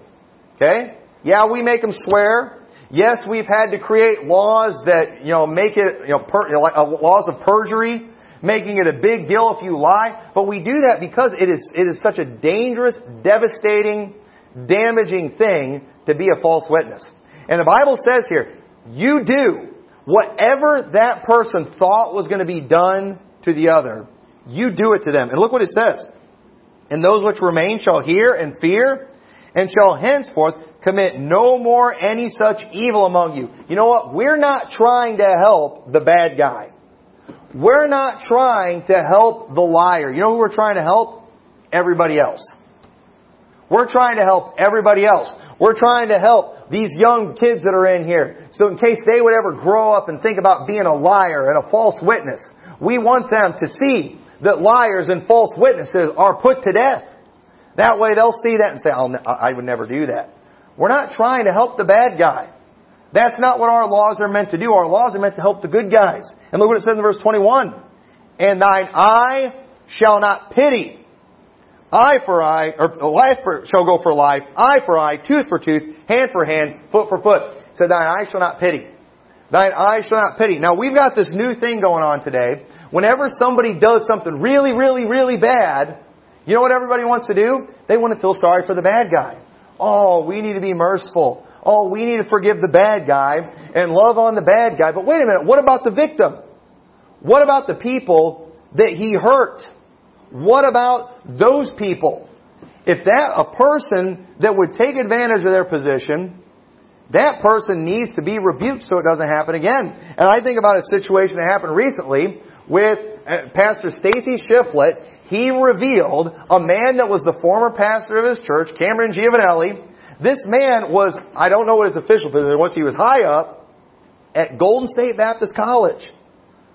Okay? 0.57 0.99
Yeah, 1.23 1.47
we 1.51 1.63
make 1.63 1.81
them 1.81 1.93
swear. 2.07 2.67
Yes, 2.91 3.17
we've 3.29 3.47
had 3.47 3.71
to 3.73 3.79
create 3.79 4.25
laws 4.25 4.85
that, 4.87 5.25
you 5.25 5.33
know, 5.33 5.47
make 5.47 5.77
it, 5.77 6.07
you 6.07 6.15
know, 6.15 6.21
per, 6.21 6.49
you 6.49 6.55
know 6.55 6.61
like 6.61 6.77
uh, 6.77 6.85
laws 6.85 7.25
of 7.29 7.41
perjury, 7.43 8.09
making 8.43 8.79
it 8.79 8.87
a 8.87 8.93
big 8.93 9.29
deal 9.29 9.57
if 9.59 9.65
you 9.65 9.79
lie. 9.79 10.31
But 10.35 10.47
we 10.47 10.59
do 10.59 10.85
that 10.89 11.01
because 11.01 11.31
it 11.39 11.49
is, 11.49 11.69
it 11.75 11.89
is 11.89 11.97
such 12.03 12.19
a 12.19 12.25
dangerous, 12.25 12.95
devastating, 13.23 14.15
damaging 14.67 15.35
thing 15.37 15.87
to 16.07 16.14
be 16.14 16.29
a 16.37 16.40
false 16.40 16.64
witness. 16.69 17.03
And 17.49 17.61
the 17.61 17.64
Bible 17.64 17.99
says 18.09 18.25
here, 18.29 18.59
you 18.90 19.25
do 19.25 19.75
whatever 20.05 20.90
that 20.92 21.25
person 21.25 21.75
thought 21.79 22.15
was 22.15 22.27
going 22.27 22.40
to 22.40 22.46
be 22.46 22.61
done 22.61 23.19
to 23.44 23.55
the 23.55 23.71
other, 23.71 24.07
you 24.46 24.71
do 24.71 24.92
it 24.92 25.05
to 25.05 25.13
them. 25.13 25.31
And 25.31 25.38
look 25.38 25.52
what 25.52 25.63
it 25.63 25.71
says. 25.71 26.07
And 26.90 27.02
those 27.02 27.25
which 27.25 27.40
remain 27.40 27.81
shall 27.83 28.02
hear 28.02 28.35
and 28.35 28.59
fear, 28.61 29.09
and 29.55 29.71
shall 29.71 29.94
henceforth 29.94 30.55
commit 30.83 31.19
no 31.19 31.59
more 31.59 31.94
any 31.94 32.29
such 32.29 32.63
evil 32.73 33.07
among 33.07 33.37
you. 33.37 33.48
You 33.69 33.77
know 33.77 33.87
what? 33.87 34.13
We're 34.13 34.37
not 34.37 34.73
trying 34.73 35.17
to 35.17 35.27
help 35.42 35.92
the 35.92 36.00
bad 36.00 36.37
guy. 36.37 36.71
We're 37.55 37.87
not 37.87 38.27
trying 38.29 38.85
to 38.87 38.94
help 38.94 39.55
the 39.55 39.63
liar. 39.63 40.13
You 40.13 40.21
know 40.21 40.33
who 40.33 40.38
we're 40.38 40.55
trying 40.55 40.77
to 40.77 40.83
help? 40.83 41.31
Everybody 41.73 42.19
else. 42.21 42.44
We're 43.71 43.90
trying 43.90 44.17
to 44.17 44.25
help 44.25 44.57
everybody 44.59 45.07
else. 45.07 45.35
We're 45.61 45.79
trying 45.79 46.09
to 46.09 46.19
help 46.19 46.71
these 46.71 46.90
young 46.92 47.37
kids 47.38 47.61
that 47.63 47.75
are 47.75 47.87
in 47.94 48.07
here. 48.07 48.48
So 48.55 48.69
in 48.69 48.77
case 48.77 48.98
they 49.11 49.21
would 49.21 49.35
ever 49.35 49.52
grow 49.52 49.92
up 49.92 50.09
and 50.09 50.21
think 50.21 50.38
about 50.38 50.67
being 50.67 50.87
a 50.87 50.94
liar 50.94 51.50
and 51.50 51.65
a 51.65 51.71
false 51.71 51.96
witness, 52.02 52.40
We 52.81 52.98
want 52.98 53.31
them 53.31 53.55
to 53.61 53.67
see 53.81 54.21
that 54.42 54.61
liars 54.61 55.07
and 55.09 55.27
false 55.27 55.50
witnesses 55.57 56.13
are 56.17 56.40
put 56.40 56.63
to 56.63 56.73
death. 56.73 57.09
That 57.77 57.98
way 57.98 58.11
they'll 58.15 58.37
see 58.42 58.57
that 58.59 58.73
and 58.73 58.81
say, 58.83 58.90
I 58.90 59.52
would 59.52 59.65
never 59.65 59.87
do 59.87 60.07
that. 60.07 60.35
We're 60.77 60.88
not 60.88 61.13
trying 61.13 61.46
to 61.46 61.52
help 61.52 61.77
the 61.77 61.85
bad 61.85 62.19
guy. 62.19 62.50
That's 63.13 63.38
not 63.38 63.61
what 63.61 63.71
our 63.71 63.88
laws 63.88 64.17
are 64.21 64.29
meant 64.29 64.50
to 64.50 64.59
do. 64.59 64.73
Our 64.73 64.88
laws 64.88 65.15
are 65.15 65.21
meant 65.21 65.37
to 65.37 65.40
help 65.40 65.63
the 65.63 65.69
good 65.69 65.90
guys. 65.90 66.25
And 66.52 66.61
look 66.61 66.69
what 66.69 66.79
it 66.79 66.85
says 66.85 66.96
in 66.96 67.02
verse 67.02 67.17
21. 67.23 67.75
And 68.38 68.61
thine 68.61 68.88
eye 68.92 69.65
shall 69.98 70.21
not 70.21 70.50
pity. 70.50 71.04
Eye 71.95 72.19
for 72.27 72.42
eye, 72.42 72.75
or 72.77 72.90
oh, 73.01 73.13
life 73.13 73.38
for, 73.45 73.63
shall 73.71 73.87
go 73.87 74.03
for 74.03 74.13
life, 74.13 74.42
eye 74.57 74.83
for 74.85 74.99
eye, 74.99 75.17
tooth 75.17 75.47
for 75.49 75.61
tooth, 75.61 75.95
hand 76.09 76.31
for 76.33 76.45
hand, 76.45 76.90
foot 76.90 77.09
for 77.09 77.23
foot. 77.23 77.63
So 77.79 77.87
thine 77.87 78.03
eye 78.03 78.25
shall 78.33 78.40
not 78.40 78.59
pity. 78.59 78.88
Thine 79.53 79.71
eye 79.73 80.01
shall 80.09 80.19
not 80.19 80.37
pity. 80.37 80.59
Now 80.59 80.75
we've 80.75 80.95
got 80.95 81.15
this 81.15 81.29
new 81.31 81.55
thing 81.55 81.81
going 81.81 82.03
on 82.03 82.25
today. 82.25 82.67
Whenever 82.90 83.31
somebody 83.38 83.79
does 83.79 84.03
something 84.11 84.42
really, 84.42 84.73
really, 84.73 85.05
really 85.05 85.37
bad, 85.37 86.03
you 86.47 86.55
know 86.55 86.63
what 86.63 86.73
everybody 86.73 87.05
wants 87.05 87.29
to 87.29 87.35
do? 87.35 87.69
They 87.87 87.97
want 87.97 88.13
to 88.13 88.21
feel 88.21 88.35
sorry 88.40 88.67
for 88.67 88.75
the 88.75 88.83
bad 88.83 89.15
guy. 89.15 89.38
Oh, 89.79 90.27
we 90.27 90.42
need 90.42 90.55
to 90.55 90.61
be 90.61 90.75
merciful. 90.75 91.47
Oh, 91.63 91.88
we 91.88 92.03
need 92.03 92.23
to 92.23 92.29
forgive 92.29 92.61
the 92.61 92.69
bad 92.69 93.07
guy 93.07 93.37
and 93.75 93.92
love 93.92 94.19
on 94.19 94.35
the 94.35 94.42
bad 94.42 94.79
guy. 94.79 94.90
But 94.90 95.07
wait 95.07 95.23
a 95.23 95.27
minute, 95.27 95.47
what 95.47 95.61
about 95.61 95.85
the 95.85 95.90
victim? 95.90 96.42
What 97.21 97.42
about 97.42 97.69
the 97.69 97.75
people 97.75 98.53
that 98.75 98.95
he 98.99 99.15
hurt? 99.15 99.63
What 100.35 100.69
about 100.69 101.23
those 101.39 101.71
people? 101.79 102.29
If 102.85 103.05
that, 103.05 103.29
a 103.39 103.55
person 103.55 104.27
that 104.41 104.51
would 104.51 104.75
take 104.77 104.97
advantage 104.97 105.47
of 105.47 105.53
their 105.55 105.65
position, 105.65 106.43
that 107.13 107.41
person 107.41 107.85
needs 107.85 108.11
to 108.17 108.23
be 108.23 108.43
rebuked 108.43 108.91
so 108.91 108.99
it 108.99 109.07
doesn't 109.07 109.29
happen 109.29 109.55
again. 109.55 109.95
And 110.19 110.27
I 110.27 110.43
think 110.43 110.59
about 110.59 110.77
a 110.79 110.83
situation 110.91 111.37
that 111.37 111.47
happened 111.47 111.77
recently 111.77 112.43
with 112.69 112.99
uh, 112.99 113.55
Pastor 113.55 113.95
Stacy 113.95 114.43
Shiflett. 114.51 115.07
He 115.31 115.51
revealed 115.55 116.35
a 116.51 116.59
man 116.59 116.99
that 116.99 117.07
was 117.07 117.23
the 117.23 117.39
former 117.41 117.71
pastor 117.71 118.19
of 118.19 118.37
his 118.37 118.45
church, 118.45 118.75
Cameron 118.77 119.15
Giovanelli. 119.15 119.87
This 120.21 120.39
man 120.45 120.91
was, 120.91 121.15
I 121.37 121.49
don't 121.49 121.67
know 121.67 121.77
what 121.77 121.95
his 121.95 121.97
official 121.97 122.35
position 122.35 122.59
was, 122.59 122.73
he 122.75 122.83
was 122.83 122.99
high 122.99 123.23
up 123.23 123.71
at 124.35 124.59
Golden 124.59 124.89
State 124.89 125.17
Baptist 125.17 125.55
College. 125.55 126.03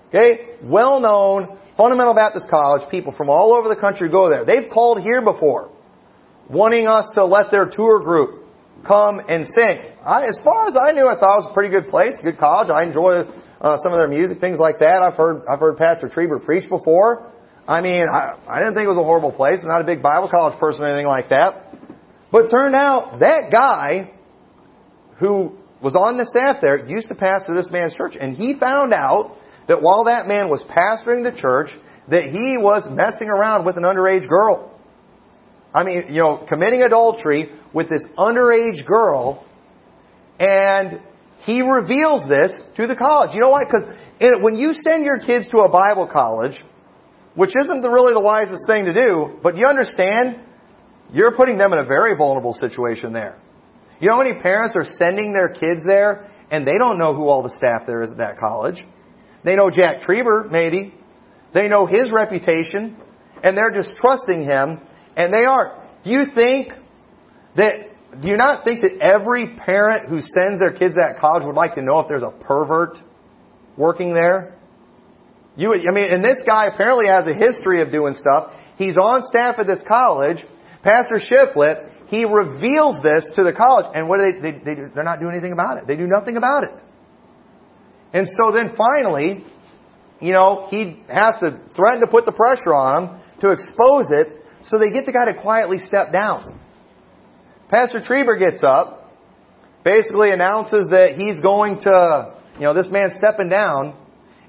Okay? 0.08 0.56
Well 0.64 1.00
known, 1.00 1.59
Fundamental 1.80 2.12
Baptist 2.12 2.44
College, 2.50 2.82
people 2.90 3.14
from 3.16 3.30
all 3.30 3.56
over 3.56 3.72
the 3.72 3.80
country 3.80 4.10
go 4.10 4.28
there. 4.28 4.44
They've 4.44 4.68
called 4.70 5.00
here 5.00 5.24
before, 5.24 5.72
wanting 6.50 6.86
us 6.86 7.08
to 7.14 7.24
let 7.24 7.50
their 7.50 7.64
tour 7.64 8.04
group 8.04 8.44
come 8.86 9.18
and 9.18 9.46
sing. 9.46 9.88
I, 10.04 10.28
as 10.28 10.36
far 10.44 10.68
as 10.68 10.74
I 10.76 10.92
knew, 10.92 11.08
I 11.08 11.16
thought 11.16 11.40
it 11.40 11.44
was 11.44 11.48
a 11.48 11.54
pretty 11.54 11.72
good 11.72 11.88
place, 11.88 12.12
good 12.22 12.36
college. 12.36 12.68
I 12.68 12.84
enjoy 12.84 13.24
uh, 13.64 13.78
some 13.80 13.94
of 13.94 13.98
their 13.98 14.12
music, 14.12 14.40
things 14.44 14.58
like 14.60 14.78
that. 14.80 15.00
I've 15.00 15.16
heard 15.16 15.40
I've 15.48 15.58
heard 15.58 15.78
Pastor 15.78 16.12
Trieber 16.12 16.44
preach 16.44 16.68
before. 16.68 17.32
I 17.66 17.80
mean, 17.80 18.04
I, 18.12 18.36
I 18.46 18.58
didn't 18.58 18.74
think 18.74 18.84
it 18.84 18.92
was 18.92 19.00
a 19.00 19.08
horrible 19.08 19.32
place. 19.32 19.56
I'm 19.62 19.68
not 19.68 19.80
a 19.80 19.88
big 19.88 20.02
Bible 20.02 20.28
college 20.28 20.60
person 20.60 20.82
or 20.82 20.92
anything 20.92 21.08
like 21.08 21.30
that. 21.30 21.80
But 22.30 22.50
turned 22.50 22.76
out 22.76 23.20
that 23.20 23.48
guy 23.50 24.12
who 25.18 25.56
was 25.80 25.94
on 25.94 26.18
the 26.18 26.28
staff 26.28 26.60
there 26.60 26.76
used 26.86 27.08
to 27.08 27.14
pastor 27.14 27.56
this 27.56 27.72
man's 27.72 27.94
church, 27.94 28.20
and 28.20 28.36
he 28.36 28.52
found 28.60 28.92
out 28.92 29.39
that 29.70 29.80
while 29.80 30.02
that 30.10 30.26
man 30.26 30.50
was 30.50 30.60
pastoring 30.66 31.22
the 31.22 31.30
church, 31.30 31.70
that 32.08 32.34
he 32.34 32.58
was 32.58 32.82
messing 32.90 33.30
around 33.30 33.64
with 33.64 33.76
an 33.76 33.84
underage 33.84 34.28
girl. 34.28 34.74
I 35.72 35.84
mean, 35.84 36.06
you 36.10 36.20
know, 36.20 36.44
committing 36.48 36.82
adultery 36.82 37.52
with 37.72 37.88
this 37.88 38.02
underage 38.18 38.84
girl, 38.84 39.46
and 40.40 40.98
he 41.46 41.62
reveals 41.62 42.22
this 42.28 42.50
to 42.78 42.88
the 42.88 42.96
college. 42.96 43.30
You 43.32 43.40
know 43.40 43.50
why? 43.50 43.62
Because 43.62 43.94
when 44.42 44.56
you 44.56 44.74
send 44.82 45.04
your 45.04 45.20
kids 45.20 45.46
to 45.52 45.58
a 45.58 45.68
Bible 45.70 46.08
college, 46.12 46.58
which 47.36 47.54
isn't 47.54 47.80
really 47.80 48.12
the 48.12 48.26
wisest 48.26 48.66
thing 48.66 48.86
to 48.86 48.92
do, 48.92 49.38
but 49.40 49.56
you 49.56 49.68
understand, 49.68 50.42
you're 51.12 51.36
putting 51.36 51.58
them 51.58 51.72
in 51.72 51.78
a 51.78 51.84
very 51.84 52.16
vulnerable 52.16 52.56
situation 52.60 53.12
there. 53.12 53.38
You 54.00 54.08
know 54.08 54.16
how 54.16 54.24
many 54.24 54.42
parents 54.42 54.74
are 54.74 54.88
sending 54.98 55.32
their 55.32 55.50
kids 55.50 55.86
there 55.86 56.28
and 56.50 56.66
they 56.66 56.74
don't 56.76 56.98
know 56.98 57.14
who 57.14 57.28
all 57.28 57.44
the 57.44 57.54
staff 57.56 57.86
there 57.86 58.02
is 58.02 58.10
at 58.10 58.16
that 58.16 58.40
college? 58.40 58.82
They 59.44 59.56
know 59.56 59.70
Jack 59.70 60.02
Trieber, 60.02 60.50
maybe. 60.50 60.94
They 61.54 61.68
know 61.68 61.86
his 61.86 62.12
reputation, 62.12 62.96
and 63.42 63.56
they're 63.56 63.82
just 63.82 63.96
trusting 63.98 64.42
him, 64.42 64.80
and 65.16 65.32
they 65.32 65.44
are. 65.44 65.88
Do 66.04 66.10
you 66.10 66.26
think 66.34 66.72
that, 67.56 68.20
do 68.20 68.28
you 68.28 68.36
not 68.36 68.64
think 68.64 68.82
that 68.82 68.98
every 69.00 69.56
parent 69.56 70.08
who 70.08 70.20
sends 70.20 70.60
their 70.60 70.72
kids 70.72 70.94
to 70.94 71.00
that 71.00 71.20
college 71.20 71.44
would 71.44 71.56
like 71.56 71.74
to 71.74 71.82
know 71.82 72.00
if 72.00 72.08
there's 72.08 72.22
a 72.22 72.30
pervert 72.30 72.98
working 73.76 74.12
there? 74.14 74.56
You, 75.56 75.74
I 75.74 75.92
mean, 75.92 76.12
and 76.12 76.22
this 76.22 76.38
guy 76.46 76.66
apparently 76.72 77.06
has 77.08 77.24
a 77.26 77.34
history 77.34 77.82
of 77.82 77.90
doing 77.90 78.14
stuff. 78.20 78.52
He's 78.76 78.96
on 78.96 79.22
staff 79.26 79.56
at 79.58 79.66
this 79.66 79.80
college. 79.86 80.38
Pastor 80.82 81.20
Shiflett, 81.20 81.90
he 82.08 82.24
reveals 82.24 83.02
this 83.02 83.24
to 83.36 83.44
the 83.44 83.52
college, 83.52 83.86
and 83.94 84.08
what 84.08 84.18
do 84.18 84.40
they, 84.40 84.52
they, 84.52 84.58
they? 84.58 84.74
They're 84.94 85.04
not 85.04 85.20
doing 85.20 85.32
anything 85.32 85.52
about 85.52 85.78
it. 85.78 85.86
They 85.86 85.96
do 85.96 86.06
nothing 86.06 86.36
about 86.36 86.64
it. 86.64 86.70
And 88.12 88.28
so 88.36 88.52
then 88.52 88.76
finally, 88.76 89.44
you 90.20 90.32
know, 90.32 90.68
he 90.70 91.02
has 91.08 91.34
to 91.40 91.60
threaten 91.74 92.00
to 92.00 92.06
put 92.10 92.26
the 92.26 92.32
pressure 92.32 92.74
on 92.74 93.06
them 93.06 93.20
to 93.40 93.52
expose 93.52 94.06
it, 94.10 94.44
so 94.62 94.78
they 94.78 94.90
get 94.90 95.06
the 95.06 95.12
guy 95.12 95.32
to 95.32 95.40
quietly 95.40 95.78
step 95.88 96.12
down. 96.12 96.60
Pastor 97.70 98.00
Trieber 98.00 98.38
gets 98.38 98.62
up, 98.62 99.14
basically 99.84 100.30
announces 100.30 100.88
that 100.90 101.14
he's 101.16 101.40
going 101.40 101.78
to, 101.80 102.36
you 102.54 102.62
know, 102.62 102.74
this 102.74 102.90
man's 102.90 103.14
stepping 103.16 103.48
down, 103.48 103.96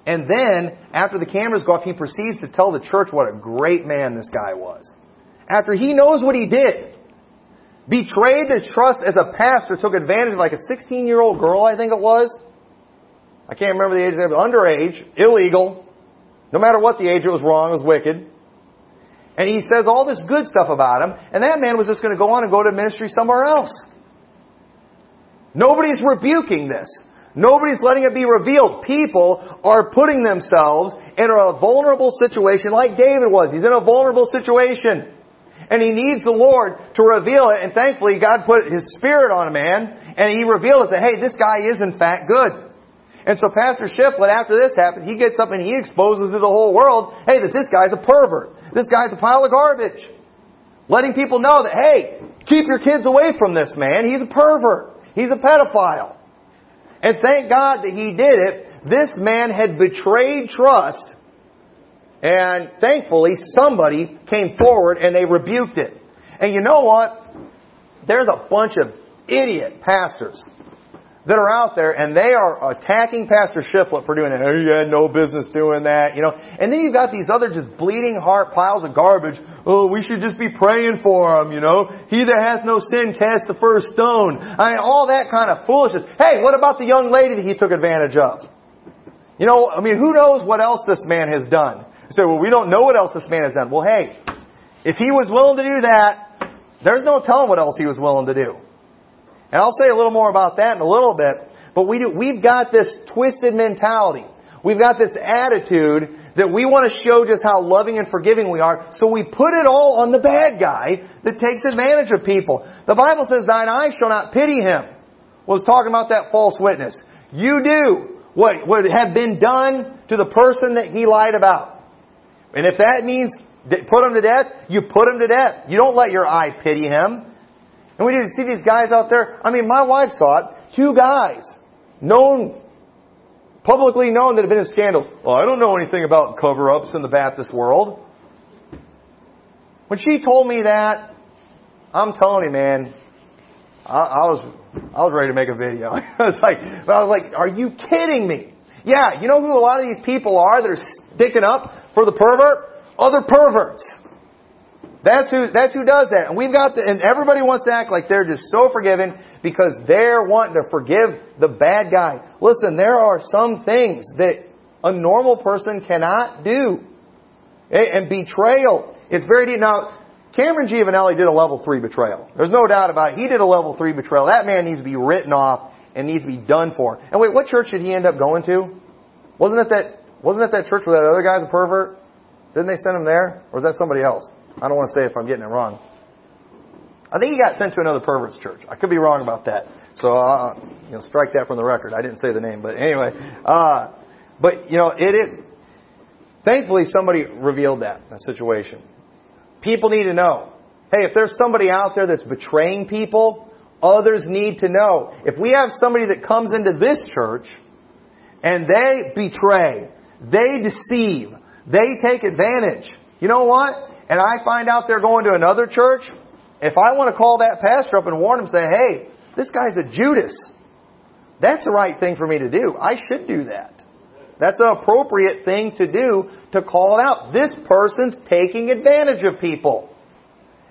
and 0.05 0.25
then, 0.27 0.77
after 0.93 1.19
the 1.19 1.25
cameras 1.25 1.63
go 1.65 1.73
off, 1.73 1.83
he 1.83 1.93
proceeds 1.93 2.41
to 2.41 2.47
tell 2.47 2.71
the 2.71 2.79
church 2.79 3.09
what 3.11 3.29
a 3.29 3.37
great 3.37 3.85
man 3.85 4.15
this 4.15 4.27
guy 4.33 4.53
was. 4.53 4.83
After 5.47 5.73
he 5.73 5.93
knows 5.93 6.23
what 6.23 6.33
he 6.33 6.47
did, 6.47 6.97
betrayed 7.87 8.49
his 8.49 8.67
trust 8.73 8.99
as 9.05 9.15
a 9.15 9.31
pastor, 9.37 9.77
took 9.79 9.93
advantage 9.93 10.33
of 10.33 10.39
like 10.39 10.53
a 10.53 10.63
16 10.67 11.05
year 11.05 11.21
old 11.21 11.39
girl, 11.39 11.63
I 11.63 11.77
think 11.77 11.91
it 11.91 11.99
was, 11.99 12.31
I 13.51 13.53
can't 13.53 13.75
remember 13.75 13.99
the 13.99 14.07
age, 14.07 14.15
they 14.15 14.31
were 14.31 14.39
underage, 14.39 14.95
illegal. 15.19 15.83
No 16.55 16.59
matter 16.59 16.79
what 16.79 16.97
the 16.97 17.11
age, 17.11 17.27
it 17.27 17.29
was 17.29 17.43
wrong, 17.43 17.75
it 17.75 17.83
was 17.83 17.85
wicked. 17.85 18.31
And 19.35 19.45
he 19.51 19.59
says 19.67 19.83
all 19.91 20.07
this 20.07 20.23
good 20.23 20.47
stuff 20.47 20.71
about 20.71 21.03
him, 21.03 21.11
and 21.35 21.43
that 21.43 21.59
man 21.59 21.75
was 21.75 21.83
just 21.83 21.99
going 21.99 22.15
to 22.15 22.19
go 22.19 22.31
on 22.31 22.47
and 22.47 22.51
go 22.51 22.63
to 22.63 22.71
ministry 22.71 23.11
somewhere 23.11 23.43
else. 23.43 23.71
Nobody's 25.51 25.99
rebuking 25.99 26.71
this. 26.71 26.87
Nobody's 27.35 27.83
letting 27.83 28.07
it 28.07 28.15
be 28.15 28.23
revealed. 28.23 28.87
People 28.87 29.43
are 29.67 29.91
putting 29.91 30.23
themselves 30.23 30.95
in 31.19 31.27
a 31.27 31.51
vulnerable 31.59 32.15
situation 32.23 32.71
like 32.71 32.95
David 32.95 33.27
was. 33.27 33.51
He's 33.51 33.67
in 33.67 33.75
a 33.75 33.83
vulnerable 33.83 34.31
situation. 34.31 35.11
And 35.67 35.83
he 35.83 35.91
needs 35.91 36.23
the 36.23 36.35
Lord 36.35 36.79
to 36.95 37.01
reveal 37.03 37.51
it. 37.51 37.67
And 37.67 37.71
thankfully, 37.75 38.19
God 38.19 38.47
put 38.47 38.71
His 38.71 38.83
Spirit 38.95 39.31
on 39.31 39.51
a 39.51 39.53
man, 39.55 40.15
and 40.15 40.31
He 40.39 40.47
revealed 40.47 40.87
it 40.87 40.95
that, 40.95 41.03
hey, 41.03 41.19
this 41.19 41.35
guy 41.35 41.67
is 41.67 41.83
in 41.83 41.99
fact 41.99 42.31
good. 42.31 42.70
And 43.25 43.37
so 43.37 43.53
Pastor 43.53 43.89
Shiflett, 43.93 44.29
after 44.29 44.57
this 44.59 44.71
happened, 44.75 45.07
he 45.07 45.17
gets 45.17 45.37
up 45.39 45.51
and 45.51 45.61
he 45.61 45.73
exposes 45.77 46.31
to 46.33 46.39
the 46.39 46.49
whole 46.49 46.73
world, 46.73 47.13
hey, 47.27 47.39
that 47.39 47.53
this 47.53 47.67
guy's 47.71 47.93
a 47.93 48.01
pervert. 48.01 48.73
This 48.73 48.87
guy's 48.87 49.13
a 49.13 49.19
pile 49.19 49.45
of 49.45 49.51
garbage. 49.51 50.01
Letting 50.89 51.13
people 51.13 51.39
know 51.39 51.63
that, 51.63 51.73
hey, 51.73 52.19
keep 52.47 52.65
your 52.65 52.79
kids 52.79 53.05
away 53.05 53.37
from 53.37 53.53
this 53.53 53.71
man. 53.77 54.09
He's 54.09 54.21
a 54.21 54.33
pervert. 54.33 54.97
He's 55.13 55.29
a 55.29 55.37
pedophile. 55.37 56.17
And 57.01 57.17
thank 57.21 57.49
God 57.49 57.83
that 57.83 57.91
he 57.91 58.11
did 58.17 58.39
it. 58.39 58.89
This 58.89 59.09
man 59.15 59.51
had 59.51 59.77
betrayed 59.77 60.49
trust. 60.49 61.05
And 62.23 62.71
thankfully, 62.79 63.35
somebody 63.55 64.19
came 64.29 64.57
forward 64.57 64.97
and 64.97 65.15
they 65.15 65.25
rebuked 65.25 65.77
it. 65.77 65.93
And 66.39 66.53
you 66.53 66.61
know 66.61 66.81
what? 66.81 67.23
There's 68.07 68.27
a 68.27 68.49
bunch 68.49 68.73
of 68.77 68.93
idiot 69.27 69.81
pastors 69.81 70.43
that 71.25 71.37
are 71.37 71.49
out 71.49 71.77
there 71.77 71.93
and 71.93 72.17
they 72.17 72.33
are 72.33 72.73
attacking 72.73 73.29
Pastor 73.29 73.61
Shiflett 73.61 74.05
for 74.05 74.17
doing 74.17 74.33
that. 74.33 74.41
Oh, 74.41 74.57
you 74.57 74.73
had 74.73 74.89
no 74.89 75.05
business 75.05 75.45
doing 75.53 75.85
that, 75.85 76.17
you 76.17 76.25
know. 76.25 76.33
And 76.33 76.73
then 76.73 76.81
you've 76.81 76.97
got 76.97 77.13
these 77.13 77.29
other 77.29 77.53
just 77.53 77.77
bleeding 77.77 78.17
heart 78.17 78.57
piles 78.57 78.81
of 78.81 78.97
garbage. 78.97 79.37
Oh, 79.65 79.85
we 79.85 80.01
should 80.01 80.17
just 80.17 80.41
be 80.41 80.49
praying 80.49 81.05
for 81.05 81.37
him, 81.37 81.53
you 81.53 81.61
know. 81.61 81.85
He 82.09 82.25
that 82.25 82.39
hath 82.41 82.65
no 82.65 82.81
sin 82.81 83.13
cast 83.13 83.45
the 83.45 83.57
first 83.61 83.93
stone. 83.93 84.41
I 84.41 84.73
mean, 84.73 84.81
all 84.81 85.13
that 85.13 85.29
kind 85.29 85.53
of 85.53 85.69
foolishness. 85.69 86.09
Hey, 86.17 86.41
what 86.41 86.57
about 86.57 86.81
the 86.81 86.89
young 86.89 87.13
lady 87.13 87.37
that 87.37 87.45
he 87.45 87.53
took 87.53 87.69
advantage 87.69 88.17
of? 88.17 88.49
You 89.37 89.45
know, 89.45 89.69
I 89.69 89.81
mean, 89.81 89.97
who 89.97 90.13
knows 90.13 90.41
what 90.45 90.61
else 90.61 90.81
this 90.89 91.05
man 91.05 91.29
has 91.29 91.49
done? 91.49 91.85
You 92.09 92.13
say, 92.17 92.25
well, 92.25 92.41
we 92.41 92.49
don't 92.49 92.69
know 92.69 92.81
what 92.81 92.97
else 92.97 93.13
this 93.13 93.29
man 93.29 93.45
has 93.45 93.53
done. 93.53 93.69
Well, 93.69 93.85
hey, 93.85 94.17
if 94.85 94.97
he 94.97 95.13
was 95.13 95.29
willing 95.29 95.57
to 95.61 95.65
do 95.69 95.81
that, 95.85 96.49
there's 96.83 97.05
no 97.05 97.21
telling 97.21 97.47
what 97.47 97.59
else 97.59 97.77
he 97.77 97.85
was 97.85 97.97
willing 97.97 98.25
to 98.25 98.33
do. 98.33 98.57
And 99.51 99.61
I'll 99.61 99.75
say 99.79 99.89
a 99.91 99.95
little 99.95 100.11
more 100.11 100.29
about 100.29 100.57
that 100.57 100.77
in 100.77 100.81
a 100.81 100.87
little 100.87 101.13
bit. 101.13 101.49
But 101.75 101.87
we 101.87 101.99
do, 101.99 102.11
we've 102.15 102.41
got 102.41 102.71
this 102.71 102.87
twisted 103.13 103.53
mentality. 103.53 104.25
We've 104.63 104.79
got 104.79 104.99
this 104.99 105.11
attitude 105.17 106.19
that 106.35 106.47
we 106.47 106.63
want 106.65 106.87
to 106.87 106.93
show 107.03 107.25
just 107.25 107.43
how 107.43 107.61
loving 107.61 107.97
and 107.97 108.07
forgiving 108.07 108.51
we 108.51 108.59
are. 108.59 108.95
So 108.99 109.07
we 109.07 109.23
put 109.23 109.51
it 109.51 109.67
all 109.67 109.99
on 109.99 110.11
the 110.11 110.19
bad 110.19 110.59
guy 110.59 111.03
that 111.23 111.39
takes 111.39 111.63
advantage 111.67 112.11
of 112.15 112.23
people. 112.23 112.63
The 112.87 112.95
Bible 112.95 113.27
says, 113.27 113.43
thine 113.47 113.67
eye 113.67 113.91
shall 113.99 114.09
not 114.09 114.31
pity 114.31 114.61
him. 114.61 114.95
Was 115.47 115.61
talking 115.65 115.89
about 115.89 116.09
that 116.09 116.31
false 116.31 116.55
witness. 116.59 116.95
You 117.33 117.59
do 117.63 118.21
what, 118.33 118.67
what 118.67 118.85
had 118.85 119.13
been 119.13 119.39
done 119.39 119.99
to 120.07 120.15
the 120.15 120.29
person 120.31 120.75
that 120.75 120.93
he 120.93 121.05
lied 121.05 121.35
about. 121.35 121.83
And 122.53 122.65
if 122.65 122.77
that 122.77 123.03
means 123.03 123.31
put 123.67 124.07
him 124.07 124.13
to 124.13 124.21
death, 124.21 124.69
you 124.69 124.81
put 124.81 125.07
him 125.07 125.19
to 125.19 125.27
death. 125.27 125.65
You 125.67 125.77
don't 125.77 125.95
let 125.95 126.11
your 126.11 126.27
eye 126.27 126.51
pity 126.63 126.87
him. 126.87 127.30
And 128.01 128.07
we 128.07 128.13
didn't 128.13 128.33
see 128.33 128.41
these 128.41 128.65
guys 128.65 128.91
out 128.91 129.11
there. 129.11 129.39
I 129.45 129.51
mean, 129.51 129.67
my 129.67 129.83
wife 129.83 130.09
saw 130.17 130.39
it. 130.39 130.45
Two 130.75 130.95
guys, 130.95 131.43
known, 132.01 132.59
publicly 133.63 134.09
known 134.09 134.37
that 134.37 134.41
have 134.41 134.49
been 134.49 134.57
in 134.57 134.65
scandals. 134.65 135.05
Well, 135.23 135.35
I 135.35 135.45
don't 135.45 135.59
know 135.59 135.77
anything 135.77 136.03
about 136.03 136.39
cover-ups 136.41 136.89
in 136.95 137.03
the 137.03 137.07
Baptist 137.07 137.53
world. 137.53 137.99
When 139.87 139.99
she 139.99 140.17
told 140.25 140.47
me 140.47 140.63
that, 140.63 141.13
I'm 141.93 142.13
telling 142.13 142.45
you, 142.45 142.51
man, 142.51 142.91
I, 143.85 143.99
I 143.99 144.25
was 144.33 144.55
I 144.95 145.03
was 145.03 145.13
ready 145.13 145.29
to 145.29 145.35
make 145.35 145.49
a 145.49 145.55
video. 145.55 145.91
I 145.93 146.25
was 146.25 146.41
like, 146.41 146.57
I 146.57 147.03
was 147.03 147.21
like, 147.21 147.37
are 147.37 147.49
you 147.49 147.69
kidding 147.69 148.27
me? 148.27 148.51
Yeah, 148.83 149.21
you 149.21 149.27
know 149.27 149.41
who 149.41 149.53
a 149.53 149.61
lot 149.61 149.79
of 149.79 149.85
these 149.93 150.03
people 150.03 150.39
are 150.39 150.59
that 150.63 150.71
are 150.71 150.85
sticking 151.13 151.43
up 151.43 151.93
for 151.93 152.05
the 152.05 152.13
pervert? 152.13 152.81
Other 152.97 153.21
perverts. 153.21 153.83
That's 155.03 155.31
who, 155.31 155.49
that's 155.51 155.73
who 155.73 155.83
does 155.83 156.09
that. 156.11 156.29
And 156.29 156.37
we've 156.37 156.51
got 156.51 156.75
the, 156.75 156.83
and 156.85 157.01
everybody 157.01 157.41
wants 157.41 157.65
to 157.65 157.73
act 157.73 157.91
like 157.91 158.07
they're 158.07 158.25
just 158.25 158.49
so 158.51 158.69
forgiven 158.71 159.17
because 159.41 159.73
they're 159.87 160.23
wanting 160.23 160.61
to 160.61 160.69
forgive 160.69 161.17
the 161.39 161.47
bad 161.47 161.91
guy. 161.91 162.21
Listen, 162.39 162.77
there 162.77 162.95
are 162.95 163.19
some 163.31 163.63
things 163.63 164.05
that 164.17 164.45
a 164.83 164.91
normal 164.91 165.37
person 165.37 165.81
cannot 165.87 166.43
do. 166.43 166.85
And 167.71 168.09
betrayal, 168.09 168.95
it's 169.09 169.25
very 169.25 169.45
deep. 169.47 169.59
Now, 169.59 169.97
Cameron 170.35 170.67
Giovanelli 170.67 171.17
did 171.17 171.25
a 171.25 171.31
level 171.31 171.61
three 171.63 171.79
betrayal. 171.79 172.29
There's 172.37 172.51
no 172.51 172.67
doubt 172.67 172.89
about 172.89 173.13
it. 173.13 173.19
He 173.19 173.27
did 173.27 173.41
a 173.41 173.45
level 173.45 173.75
three 173.77 173.93
betrayal. 173.93 174.27
That 174.27 174.45
man 174.45 174.65
needs 174.65 174.77
to 174.77 174.83
be 174.83 174.95
written 174.95 175.33
off 175.33 175.73
and 175.95 176.07
needs 176.07 176.25
to 176.25 176.31
be 176.31 176.37
done 176.37 176.73
for. 176.75 177.01
And 177.11 177.19
wait, 177.19 177.33
what 177.33 177.47
church 177.47 177.71
did 177.71 177.81
he 177.81 177.93
end 177.93 178.05
up 178.05 178.19
going 178.19 178.43
to? 178.43 178.79
Wasn't 179.39 179.59
it 179.59 179.69
that, 179.69 180.03
wasn't 180.21 180.43
it 180.45 180.51
that 180.51 180.67
church 180.67 180.83
where 180.85 181.01
that 181.01 181.09
other 181.09 181.23
guy's 181.23 181.47
a 181.47 181.49
pervert? 181.49 181.97
Didn't 182.53 182.67
they 182.67 182.75
send 182.75 182.97
him 182.97 183.05
there? 183.05 183.43
Or 183.51 183.59
was 183.59 183.63
that 183.63 183.75
somebody 183.79 184.03
else? 184.03 184.23
I 184.57 184.67
don't 184.67 184.77
want 184.77 184.89
to 184.93 184.99
say 184.99 185.05
if 185.05 185.15
I'm 185.15 185.27
getting 185.27 185.43
it 185.43 185.47
wrong. 185.47 185.79
I 187.11 187.19
think 187.19 187.33
he 187.33 187.37
got 187.37 187.59
sent 187.59 187.73
to 187.73 187.81
another 187.81 187.99
pervert's 187.99 188.37
church. 188.41 188.61
I 188.69 188.75
could 188.75 188.89
be 188.89 188.97
wrong 188.97 189.21
about 189.21 189.45
that. 189.45 189.67
So, 189.99 190.13
uh, 190.13 190.55
you 190.85 190.91
know, 190.91 191.01
strike 191.09 191.33
that 191.33 191.47
from 191.47 191.57
the 191.57 191.63
record. 191.63 191.93
I 191.93 192.01
didn't 192.01 192.19
say 192.21 192.31
the 192.33 192.39
name, 192.39 192.61
but 192.61 192.75
anyway. 192.75 193.09
Uh, 193.45 193.91
but, 194.39 194.71
you 194.71 194.77
know, 194.77 194.91
it 194.97 195.13
is, 195.13 195.39
thankfully 196.45 196.85
somebody 196.91 197.23
revealed 197.23 197.81
that, 197.81 198.01
that 198.09 198.21
situation. 198.21 198.81
People 199.61 199.89
need 199.89 200.05
to 200.05 200.13
know. 200.13 200.53
Hey, 200.91 201.05
if 201.05 201.13
there's 201.13 201.35
somebody 201.41 201.69
out 201.69 201.91
there 201.95 202.07
that's 202.07 202.23
betraying 202.23 202.87
people, 202.87 203.51
others 203.83 204.23
need 204.25 204.59
to 204.59 204.69
know. 204.69 205.13
If 205.25 205.37
we 205.37 205.51
have 205.51 205.69
somebody 205.77 206.07
that 206.07 206.25
comes 206.25 206.53
into 206.53 206.73
this 206.73 206.97
church 207.13 207.45
and 208.41 208.65
they 208.65 209.11
betray, 209.15 209.89
they 210.21 210.63
deceive, 210.63 211.29
they 211.67 211.97
take 212.01 212.23
advantage, 212.23 212.89
you 213.19 213.27
know 213.27 213.43
what? 213.43 213.90
And 214.11 214.19
I 214.19 214.43
find 214.43 214.67
out 214.67 214.89
they're 214.89 214.99
going 214.99 215.23
to 215.23 215.33
another 215.33 215.67
church, 215.67 216.01
if 216.61 216.73
I 216.75 216.97
want 216.97 217.09
to 217.09 217.15
call 217.15 217.37
that 217.37 217.61
pastor 217.61 217.95
up 217.95 218.07
and 218.07 218.19
warn 218.19 218.41
him, 218.41 218.47
say, 218.47 218.59
hey, 218.67 219.07
this 219.37 219.47
guy's 219.47 219.71
a 219.79 219.89
Judas. 219.89 220.35
That's 221.39 221.63
the 221.63 221.71
right 221.71 221.97
thing 221.97 222.17
for 222.17 222.27
me 222.27 222.37
to 222.39 222.49
do. 222.49 222.75
I 222.75 222.99
should 223.07 223.25
do 223.25 223.45
that. 223.45 223.73
That's 224.37 224.59
an 224.59 224.67
appropriate 224.81 225.45
thing 225.45 225.71
to 225.77 225.87
do 225.87 226.29
to 226.51 226.61
call 226.61 226.99
it 226.99 227.03
out. 227.07 227.31
This 227.31 227.51
person's 227.65 228.13
taking 228.27 228.69
advantage 228.69 229.23
of 229.23 229.39
people. 229.39 229.95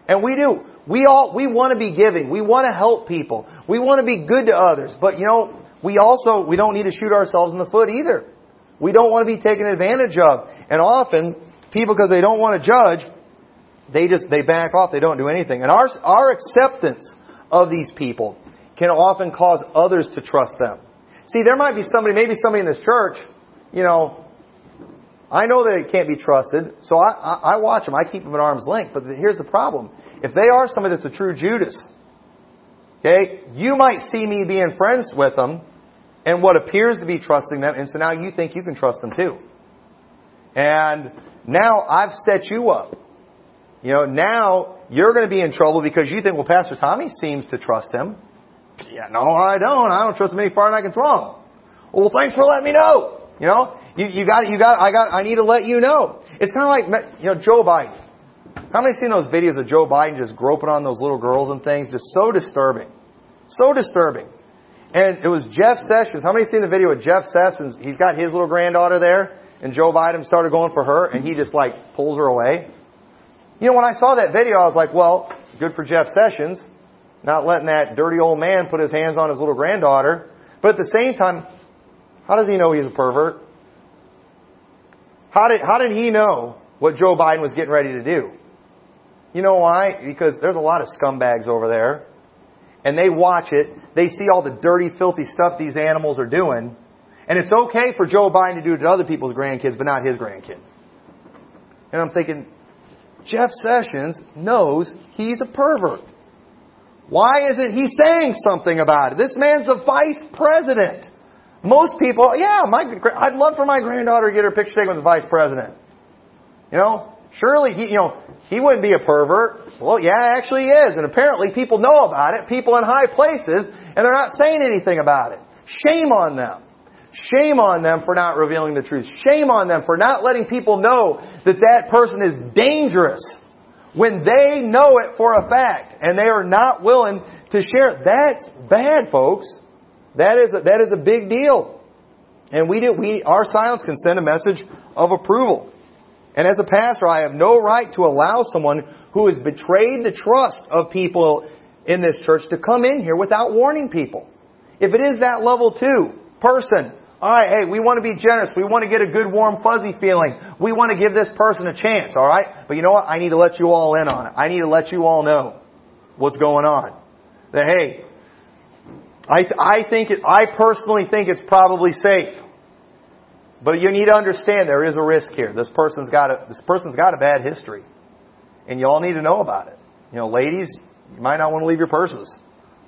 And 0.07 0.22
we 0.22 0.36
do. 0.36 0.61
We 0.86 1.07
all, 1.07 1.32
we 1.34 1.47
want 1.47 1.72
to 1.72 1.78
be 1.78 1.97
giving. 1.97 2.28
We 2.28 2.43
want 2.43 2.70
to 2.70 2.76
help 2.76 3.09
people. 3.09 3.49
We 3.66 3.78
want 3.78 4.01
to 4.01 4.05
be 4.05 4.26
good 4.26 4.47
to 4.47 4.53
others. 4.53 4.93
But 5.01 5.18
you 5.18 5.24
know, 5.24 5.64
we 5.82 5.97
also, 5.97 6.45
we 6.47 6.57
don't 6.57 6.74
need 6.74 6.84
to 6.84 6.93
shoot 6.93 7.12
ourselves 7.12 7.53
in 7.55 7.59
the 7.59 7.70
foot 7.70 7.88
either. 7.88 8.26
We 8.78 8.93
don't 8.93 9.11
want 9.11 9.26
to 9.26 9.34
be 9.34 9.41
taken 9.41 9.64
advantage 9.64 10.18
of. 10.18 10.47
And 10.68 10.78
often, 10.80 11.36
people, 11.72 11.95
because 11.95 12.11
they 12.11 12.20
don't 12.20 12.38
want 12.38 12.61
to 12.61 12.68
judge, 12.68 13.11
they 13.93 14.09
just, 14.09 14.26
they 14.30 14.43
back 14.43 14.74
off. 14.74 14.91
They 14.93 15.01
don't 15.01 15.18
do 15.18 15.28
anything. 15.28 15.62
And 15.62 15.70
our, 15.70 15.88
our 16.03 16.30
acceptance 16.32 17.07
of 17.51 17.70
these 17.70 17.91
people 17.97 18.36
can 18.76 18.88
often 18.91 19.30
cause 19.30 19.61
others 19.74 20.07
to 20.14 20.20
trust 20.20 20.55
them. 20.59 20.78
See, 21.32 21.43
there 21.45 21.57
might 21.57 21.74
be 21.74 21.84
somebody, 21.95 22.14
maybe 22.14 22.38
somebody 22.43 22.61
in 22.61 22.66
this 22.66 22.82
church, 22.84 23.18
you 23.72 23.82
know, 23.82 24.24
I 25.30 25.47
know 25.47 25.62
that 25.62 25.84
it 25.84 25.93
can't 25.93 26.09
be 26.09 26.16
trusted, 26.16 26.74
so 26.82 26.99
I, 26.99 27.11
I, 27.12 27.32
I 27.53 27.57
watch 27.59 27.86
them. 27.86 27.95
I 27.95 28.03
keep 28.11 28.24
them 28.24 28.34
at 28.34 28.41
arm's 28.41 28.64
length. 28.66 28.91
But 28.93 29.05
here's 29.05 29.36
the 29.36 29.45
problem. 29.45 29.91
If 30.22 30.34
they 30.34 30.49
are 30.53 30.66
somebody 30.74 30.97
that's 30.97 31.05
a 31.05 31.16
true 31.16 31.34
Judas, 31.36 31.74
okay, 32.99 33.43
you 33.55 33.76
might 33.76 34.09
see 34.11 34.26
me 34.26 34.45
being 34.47 34.74
friends 34.76 35.07
with 35.14 35.36
them 35.36 35.61
and 36.26 36.43
what 36.43 36.57
appears 36.57 36.99
to 36.99 37.07
be 37.07 37.20
trusting 37.20 37.61
them, 37.61 37.74
and 37.76 37.88
so 37.93 37.99
now 37.99 38.11
you 38.11 38.32
think 38.34 38.55
you 38.57 38.62
can 38.62 38.74
trust 38.74 39.01
them 39.01 39.12
too. 39.16 39.38
And 40.55 41.12
now 41.47 41.82
I've 41.88 42.12
set 42.24 42.51
you 42.51 42.70
up. 42.70 42.97
You 43.82 43.92
know, 43.92 44.04
now 44.04 44.76
you're 44.90 45.12
going 45.12 45.24
to 45.24 45.30
be 45.30 45.40
in 45.40 45.52
trouble 45.52 45.82
because 45.82 46.04
you 46.08 46.20
think, 46.22 46.34
well, 46.34 46.44
Pastor 46.44 46.76
Tommy 46.78 47.08
seems 47.20 47.44
to 47.50 47.58
trust 47.58 47.88
him. 47.92 48.16
Yeah, 48.92 49.08
no, 49.10 49.20
I 49.20 49.58
don't. 49.58 49.90
I 49.92 50.04
don't 50.04 50.16
trust 50.16 50.32
him 50.32 50.40
any 50.40 50.54
farther 50.54 50.76
than 50.76 50.80
I 50.80 50.82
can 50.82 50.92
throw 50.92 51.12
him. 51.16 51.42
Well, 51.92 52.10
thanks 52.14 52.34
for 52.34 52.44
letting 52.44 52.64
me 52.64 52.72
know. 52.72 53.28
You 53.40 53.46
know, 53.46 53.80
you, 53.96 54.06
you 54.12 54.26
got, 54.26 54.48
you 54.48 54.58
got, 54.58 54.78
I 54.78 54.92
got, 54.92 55.12
I 55.12 55.22
need 55.22 55.36
to 55.36 55.44
let 55.44 55.64
you 55.64 55.80
know. 55.80 56.22
It's 56.40 56.52
kind 56.52 56.68
of 56.68 56.92
like, 56.92 57.20
you 57.20 57.26
know, 57.26 57.40
Joe 57.40 57.64
Biden. 57.64 57.96
How 58.72 58.82
many 58.82 58.94
seen 59.00 59.10
those 59.10 59.32
videos 59.32 59.58
of 59.58 59.66
Joe 59.66 59.86
Biden 59.86 60.18
just 60.20 60.36
groping 60.36 60.68
on 60.68 60.84
those 60.84 61.00
little 61.00 61.18
girls 61.18 61.50
and 61.50 61.62
things? 61.64 61.88
Just 61.90 62.04
so 62.12 62.30
disturbing. 62.30 62.88
So 63.58 63.72
disturbing. 63.72 64.28
And 64.92 65.24
it 65.24 65.28
was 65.28 65.44
Jeff 65.50 65.78
Sessions. 65.88 66.22
How 66.22 66.32
many 66.32 66.44
seen 66.50 66.60
the 66.62 66.68
video 66.68 66.90
of 66.90 67.00
Jeff 67.00 67.24
Sessions? 67.32 67.76
He's 67.80 67.96
got 67.96 68.18
his 68.18 68.30
little 68.30 68.48
granddaughter 68.48 68.98
there, 68.98 69.40
and 69.62 69.72
Joe 69.72 69.92
Biden 69.92 70.24
started 70.24 70.50
going 70.50 70.72
for 70.74 70.84
her, 70.84 71.06
and 71.10 71.24
he 71.24 71.34
just 71.34 71.54
like 71.54 71.94
pulls 71.94 72.18
her 72.18 72.26
away. 72.26 72.68
You 73.61 73.66
know, 73.68 73.74
when 73.74 73.84
I 73.84 73.92
saw 73.98 74.16
that 74.16 74.32
video, 74.32 74.56
I 74.56 74.64
was 74.64 74.74
like, 74.74 74.94
well, 74.94 75.30
good 75.58 75.74
for 75.74 75.84
Jeff 75.84 76.06
Sessions, 76.16 76.58
not 77.22 77.46
letting 77.46 77.66
that 77.66 77.94
dirty 77.94 78.18
old 78.18 78.40
man 78.40 78.68
put 78.70 78.80
his 78.80 78.90
hands 78.90 79.18
on 79.18 79.28
his 79.28 79.38
little 79.38 79.54
granddaughter. 79.54 80.30
But 80.62 80.72
at 80.72 80.76
the 80.78 80.90
same 80.90 81.18
time, 81.18 81.46
how 82.26 82.36
does 82.36 82.46
he 82.48 82.56
know 82.56 82.72
he's 82.72 82.86
a 82.86 82.90
pervert? 82.90 83.42
How 85.30 85.48
did, 85.48 85.61
how 85.61 85.76
did 85.76 85.92
he 85.92 86.11
know 86.11 86.56
what 86.78 86.96
Joe 86.96 87.14
Biden 87.16 87.42
was 87.42 87.52
getting 87.54 87.70
ready 87.70 87.92
to 87.92 88.02
do? 88.02 88.32
You 89.34 89.42
know 89.42 89.56
why? 89.56 89.92
Because 90.04 90.34
there's 90.40 90.56
a 90.56 90.61
lot 90.61 90.80
of 90.80 90.88
scumbags 91.00 91.46
over 91.46 91.68
there. 91.68 92.06
And 92.82 92.96
they 92.96 93.11
watch 93.11 93.52
it. 93.52 93.68
They 93.94 94.08
see 94.08 94.26
all 94.32 94.42
the 94.42 94.58
dirty, 94.62 94.88
filthy 94.96 95.24
stuff 95.34 95.58
these 95.58 95.76
animals 95.76 96.18
are 96.18 96.26
doing. 96.26 96.74
And 97.28 97.38
it's 97.38 97.50
okay 97.52 97.92
for 97.96 98.06
Joe 98.06 98.30
Biden 98.30 98.54
to 98.56 98.62
do 98.62 98.74
it 98.74 98.78
to 98.78 98.88
other 98.88 99.04
people's 99.04 99.36
grandkids, 99.36 99.76
but 99.76 99.84
not 99.84 100.04
his 100.04 100.18
grandkid. 100.18 100.58
And 101.92 102.00
I'm 102.00 102.11
thinking, 102.11 102.46
Jeff 103.24 103.50
Sessions 103.62 104.16
knows 104.36 104.90
he's 105.12 105.38
a 105.42 105.50
pervert. 105.52 106.04
Why 107.08 107.50
isn't 107.50 107.76
he 107.76 107.86
saying 108.00 108.34
something 108.48 108.78
about 108.78 109.12
it? 109.12 109.18
This 109.18 109.34
man's 109.36 109.66
the 109.66 109.82
vice 109.84 110.30
president. 110.32 111.10
Most 111.62 111.98
people, 111.98 112.32
yeah, 112.38 112.62
my, 112.66 112.84
I'd 113.18 113.34
love 113.34 113.54
for 113.56 113.66
my 113.66 113.80
granddaughter 113.80 114.30
to 114.30 114.34
get 114.34 114.44
her 114.44 114.52
picture 114.52 114.72
taken 114.72 114.94
with 114.94 114.96
the 114.96 115.02
vice 115.02 115.26
president. 115.28 115.74
You 116.72 116.78
know, 116.78 117.18
surely 117.32 117.74
he, 117.74 117.90
you 117.90 117.98
know, 117.98 118.22
he 118.48 118.60
wouldn't 118.60 118.82
be 118.82 118.92
a 118.94 119.04
pervert. 119.04 119.80
Well, 119.80 120.00
yeah, 120.00 120.38
actually 120.38 120.62
he 120.62 120.70
is. 120.70 120.94
And 120.96 121.04
apparently 121.04 121.52
people 121.52 121.78
know 121.78 122.06
about 122.06 122.34
it, 122.38 122.48
people 122.48 122.76
in 122.78 122.84
high 122.84 123.10
places, 123.12 123.74
and 123.74 124.00
they're 124.06 124.14
not 124.14 124.30
saying 124.38 124.62
anything 124.62 125.00
about 125.00 125.32
it. 125.32 125.40
Shame 125.84 126.14
on 126.14 126.36
them. 126.36 126.62
Shame 127.12 127.58
on 127.58 127.82
them 127.82 128.02
for 128.04 128.14
not 128.14 128.36
revealing 128.36 128.74
the 128.74 128.82
truth. 128.82 129.06
Shame 129.26 129.50
on 129.50 129.66
them 129.66 129.82
for 129.84 129.96
not 129.96 130.22
letting 130.22 130.44
people 130.44 130.80
know 130.80 131.20
that 131.44 131.56
that 131.56 131.90
person 131.90 132.22
is 132.22 132.54
dangerous 132.54 133.20
when 133.94 134.22
they 134.22 134.61
know 134.61 134.98
it 135.02 135.16
for 135.16 135.34
a 135.34 135.48
fact 135.48 135.94
and 136.00 136.16
they 136.16 136.30
are 136.30 136.44
not 136.44 136.84
willing 136.84 137.20
to 137.50 137.62
share 137.62 137.90
it. 137.90 138.04
That's 138.04 138.48
bad, 138.68 139.11
folks. 139.11 139.46
That 140.16 140.38
is 140.38 140.54
a, 140.54 140.62
that 140.62 140.80
is 140.86 140.92
a 140.92 140.96
big 140.96 141.28
deal. 141.28 141.80
And 142.52 142.68
we 142.68 142.80
do, 142.80 142.92
we, 142.92 143.22
our 143.24 143.44
silence 143.50 143.82
can 143.84 143.96
send 143.98 144.18
a 144.18 144.22
message 144.22 144.64
of 144.96 145.11
approval. 145.11 145.72
And 146.36 146.46
as 146.46 146.54
a 146.58 146.64
pastor, 146.64 147.08
I 147.08 147.22
have 147.22 147.32
no 147.32 147.61
right 147.61 147.92
to 147.94 148.02
allow 148.02 148.44
someone 148.52 148.82
who 149.12 149.26
has 149.26 149.36
betrayed 149.38 150.04
the 150.04 150.12
trust 150.12 150.61
of 150.70 150.92
people 150.92 151.48
in 151.86 152.00
this 152.00 152.24
church 152.24 152.42
to 152.50 152.58
come 152.58 152.84
in 152.84 153.02
here 153.02 153.16
without 153.16 153.52
warning 153.52 153.88
people. 153.88 154.28
If 154.78 154.94
it 154.94 155.00
is 155.00 155.20
that 155.20 155.42
level 155.42 155.72
two 155.72 156.18
person, 156.40 156.92
all 157.20 157.30
right, 157.30 157.64
hey, 157.64 157.70
we 157.70 157.80
want 157.80 158.02
to 158.02 158.08
be 158.08 158.16
generous. 158.16 158.48
We 158.56 158.64
want 158.64 158.82
to 158.82 158.88
get 158.88 159.02
a 159.02 159.12
good, 159.12 159.30
warm, 159.30 159.62
fuzzy 159.62 159.92
feeling. 160.00 160.40
We 160.58 160.72
want 160.72 160.92
to 160.92 160.98
give 160.98 161.12
this 161.12 161.28
person 161.36 161.66
a 161.66 161.74
chance, 161.74 162.14
all 162.16 162.26
right? 162.26 162.64
But 162.66 162.78
you 162.78 162.82
know 162.82 162.92
what? 162.92 163.04
I 163.04 163.18
need 163.18 163.28
to 163.28 163.36
let 163.36 163.60
you 163.60 163.72
all 163.72 163.94
in 164.00 164.08
on 164.08 164.26
it. 164.26 164.32
I 164.36 164.48
need 164.48 164.60
to 164.60 164.68
let 164.68 164.90
you 164.90 165.04
all 165.04 165.22
know 165.22 165.60
what's 166.16 166.38
going 166.38 166.64
on. 166.64 166.98
That, 167.52 167.64
hey, 167.68 168.04
I, 169.28 169.44
I 169.60 169.90
think 169.90 170.10
it, 170.10 170.20
I 170.24 170.56
personally 170.56 171.04
think 171.10 171.28
it's 171.28 171.42
probably 171.46 171.92
safe. 172.02 172.40
But 173.62 173.80
you 173.80 173.90
need 173.92 174.06
to 174.06 174.14
understand 174.14 174.66
there 174.66 174.88
is 174.88 174.94
a 174.96 175.02
risk 175.02 175.28
here. 175.36 175.52
This 175.52 175.68
person's 175.74 176.08
got 176.08 176.30
a, 176.30 176.46
this 176.48 176.60
person's 176.66 176.96
got 176.96 177.12
a 177.12 177.18
bad 177.18 177.44
history. 177.44 177.84
And 178.66 178.80
you 178.80 178.86
all 178.86 179.00
need 179.00 179.12
to 179.12 179.22
know 179.22 179.40
about 179.40 179.68
it. 179.68 179.78
You 180.10 180.18
know, 180.20 180.28
ladies, 180.30 180.68
you 181.14 181.20
might 181.20 181.36
not 181.36 181.52
want 181.52 181.64
to 181.64 181.66
leave 181.66 181.78
your 181.78 181.88
purses 181.88 182.34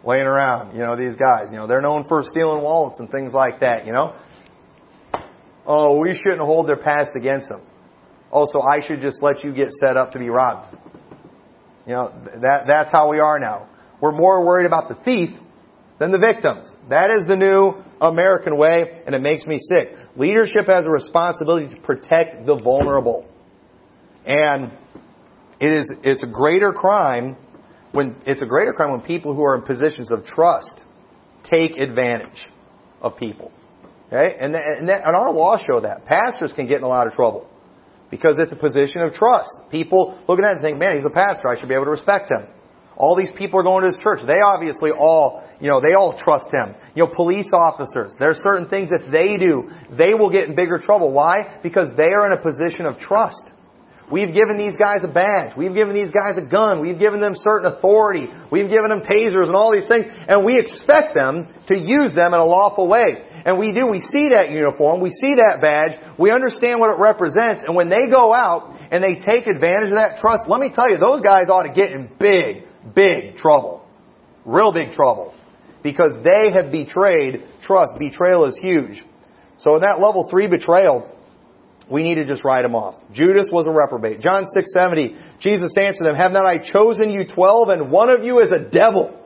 laying 0.05 0.27
around. 0.27 0.75
You 0.75 0.83
know, 0.83 0.97
these 0.97 1.17
guys, 1.17 1.49
you 1.51 1.57
know, 1.57 1.67
they're 1.67 1.81
known 1.81 2.07
for 2.09 2.23
stealing 2.23 2.63
wallets 2.63 2.99
and 2.99 3.11
things 3.11 3.33
like 3.33 3.61
that, 3.61 3.87
you 3.87 3.93
know. 3.93 4.15
Oh, 5.67 5.99
we 5.99 6.15
shouldn't 6.15 6.41
hold 6.41 6.69
their 6.69 6.77
past 6.77 7.11
against 7.17 7.49
them. 7.49 7.63
Oh, 8.33 8.49
so 8.53 8.63
I 8.63 8.87
should 8.87 9.01
just 9.01 9.23
let 9.23 9.45
you 9.45 9.53
get 9.53 9.69
set 9.81 9.97
up 9.97 10.13
to 10.13 10.19
be 10.19 10.29
robbed. 10.29 10.77
You 11.87 11.95
know, 11.95 12.13
that, 12.41 12.65
that's 12.67 12.91
how 12.91 13.11
we 13.11 13.19
are 13.21 13.39
now. 13.39 13.69
We're 14.01 14.13
more 14.13 14.45
worried 14.45 14.67
about 14.67 14.89
the 14.89 14.97
thief 15.05 15.31
than 15.99 16.11
the 16.11 16.19
victims. 16.19 16.69
That 16.89 17.11
is 17.11 17.29
the 17.29 17.37
new 17.37 17.85
American 18.01 18.57
way, 18.57 19.03
and 19.07 19.15
it 19.15 19.23
makes 19.23 19.47
me 19.47 19.59
sick. 19.69 19.95
Leadership 20.17 20.67
has 20.67 20.85
a 20.85 20.91
responsibility 20.91 21.75
to 21.75 21.81
protect 21.81 22.47
the 22.47 22.57
vulnerable. 22.57 23.27
And 24.27 24.73
it 25.61 25.73
is, 25.73 25.91
it's 26.03 26.23
a 26.23 26.27
greater 26.27 26.73
crime 26.73 27.37
when, 27.93 28.17
it's 28.27 28.43
a 28.43 28.47
greater 28.47 28.73
crime 28.73 28.91
when 28.91 29.03
people 29.03 29.35
who 29.35 29.43
are 29.43 29.55
in 29.55 29.63
positions 29.63 30.11
of 30.11 30.25
trust 30.25 30.83
take 31.51 31.77
advantage 31.79 32.47
of 33.01 33.17
people. 33.17 33.53
Okay? 34.09 34.37
And, 34.41 34.55
that, 34.55 34.63
and, 34.79 34.89
that, 34.89 35.03
and 35.05 35.17
our 35.17 35.33
laws 35.33 35.61
show 35.71 35.81
that. 35.81 36.05
Pastors 36.07 36.53
can 36.55 36.67
get 36.67 36.79
in 36.79 36.85
a 36.85 36.89
lot 36.89 37.07
of 37.07 37.13
trouble 37.15 37.49
because 38.11 38.35
it's 38.39 38.53
a 38.53 38.57
position 38.57 39.01
of 39.01 39.15
trust. 39.15 39.51
People 39.71 40.19
looking 40.29 40.45
at 40.45 40.53
it 40.53 40.55
and 40.57 40.63
think, 40.63 40.79
man, 40.79 40.97
he's 40.97 41.07
a 41.07 41.15
pastor. 41.15 41.49
I 41.49 41.59
should 41.59 41.69
be 41.69 41.75
able 41.75 41.87
to 41.87 41.93
respect 41.93 42.31
him. 42.31 42.47
All 42.97 43.17
these 43.17 43.33
people 43.37 43.59
are 43.61 43.63
going 43.63 43.83
to 43.83 43.89
his 43.89 44.03
church. 44.03 44.21
They 44.27 44.41
obviously 44.45 44.91
all, 44.91 45.43
you 45.61 45.69
know, 45.69 45.81
they 45.81 45.95
all 45.95 46.13
trust 46.19 46.47
him. 46.53 46.75
You 46.95 47.05
know, 47.05 47.11
police 47.15 47.49
officers, 47.53 48.13
there 48.19 48.31
are 48.31 48.41
certain 48.45 48.69
things 48.69 48.91
that 48.91 49.11
they 49.11 49.41
do, 49.41 49.71
they 49.97 50.13
will 50.13 50.31
get 50.31 50.49
in 50.49 50.55
bigger 50.55 50.79
trouble. 50.79 51.11
Why? 51.11 51.59
Because 51.63 51.89
they 51.97 52.13
are 52.13 52.31
in 52.31 52.39
a 52.39 52.43
position 52.43 52.85
of 52.85 52.99
trust. 52.99 53.45
We've 54.13 54.35
given 54.35 54.59
these 54.59 54.77
guys 54.77 55.01
a 55.03 55.09
badge. 55.09 55.57
We've 55.57 55.75
given 55.75 55.95
these 55.95 56.13
guys 56.13 56.37
a 56.37 56.45
gun. 56.45 56.83
We've 56.83 56.99
given 56.99 57.21
them 57.21 57.33
certain 57.35 57.73
authority. 57.73 58.29
We've 58.53 58.69
given 58.69 58.91
them 58.91 59.01
tasers 59.01 59.49
and 59.49 59.57
all 59.57 59.73
these 59.73 59.89
things. 59.89 60.05
And 60.29 60.45
we 60.45 60.61
expect 60.61 61.15
them 61.15 61.49
to 61.69 61.75
use 61.75 62.13
them 62.13 62.35
in 62.35 62.41
a 62.41 62.45
lawful 62.45 62.87
way. 62.87 63.25
And 63.47 63.59
we 63.59 63.73
do. 63.73 63.87
We 63.87 64.01
see 64.13 64.37
that 64.37 64.51
uniform. 64.51 65.01
We 65.01 65.11
see 65.11 65.35
that 65.41 65.63
badge. 65.63 65.99
We 66.19 66.31
understand 66.31 66.79
what 66.79 66.93
it 66.93 67.01
represents. 67.01 67.65
And 67.67 67.75
when 67.75 67.89
they 67.89 68.05
go 68.13 68.35
out 68.35 68.77
and 68.93 69.03
they 69.03 69.17
take 69.25 69.47
advantage 69.47 69.91
of 69.91 69.97
that 69.97 70.21
trust, 70.21 70.43
let 70.47 70.61
me 70.61 70.71
tell 70.75 70.91
you, 70.91 70.99
those 70.99 71.23
guys 71.23 71.49
ought 71.49 71.67
to 71.67 71.73
get 71.73 71.91
in 71.93 72.11
big, 72.21 72.69
big 72.95 73.39
trouble. 73.39 73.83
Real 74.45 74.73
big 74.73 74.93
trouble. 74.93 75.33
Because 75.83 76.23
they 76.23 76.53
have 76.55 76.71
betrayed 76.71 77.49
trust. 77.63 77.93
Betrayal 77.99 78.45
is 78.45 78.57
huge. 78.61 79.03
So 79.65 79.77
in 79.77 79.81
that 79.81 80.05
level 80.05 80.29
three 80.31 80.49
betrayal, 80.49 81.09
we 81.93 82.03
need 82.03 82.17
to 82.17 82.25
just 82.25 82.43
write 82.45 82.63
them 82.63 82.75
off. 82.75 82.95
Judas 83.13 83.47
was 83.53 83.67
a 83.67 83.71
reprobate. 83.71 84.21
John 84.21 84.45
6:70, 84.45 85.41
Jesus 85.41 85.71
answered 85.77 86.05
them, 86.05 86.17
Have 86.17 86.33
not 86.33 86.47
I 86.47 86.59
chosen 86.59 87.11
you 87.11 87.25
twelve, 87.29 87.69
and 87.69 87.91
one 87.91 88.09
of 88.09 88.25
you 88.25 88.41
is 88.41 88.51
a 88.51 88.71
devil? 88.71 89.19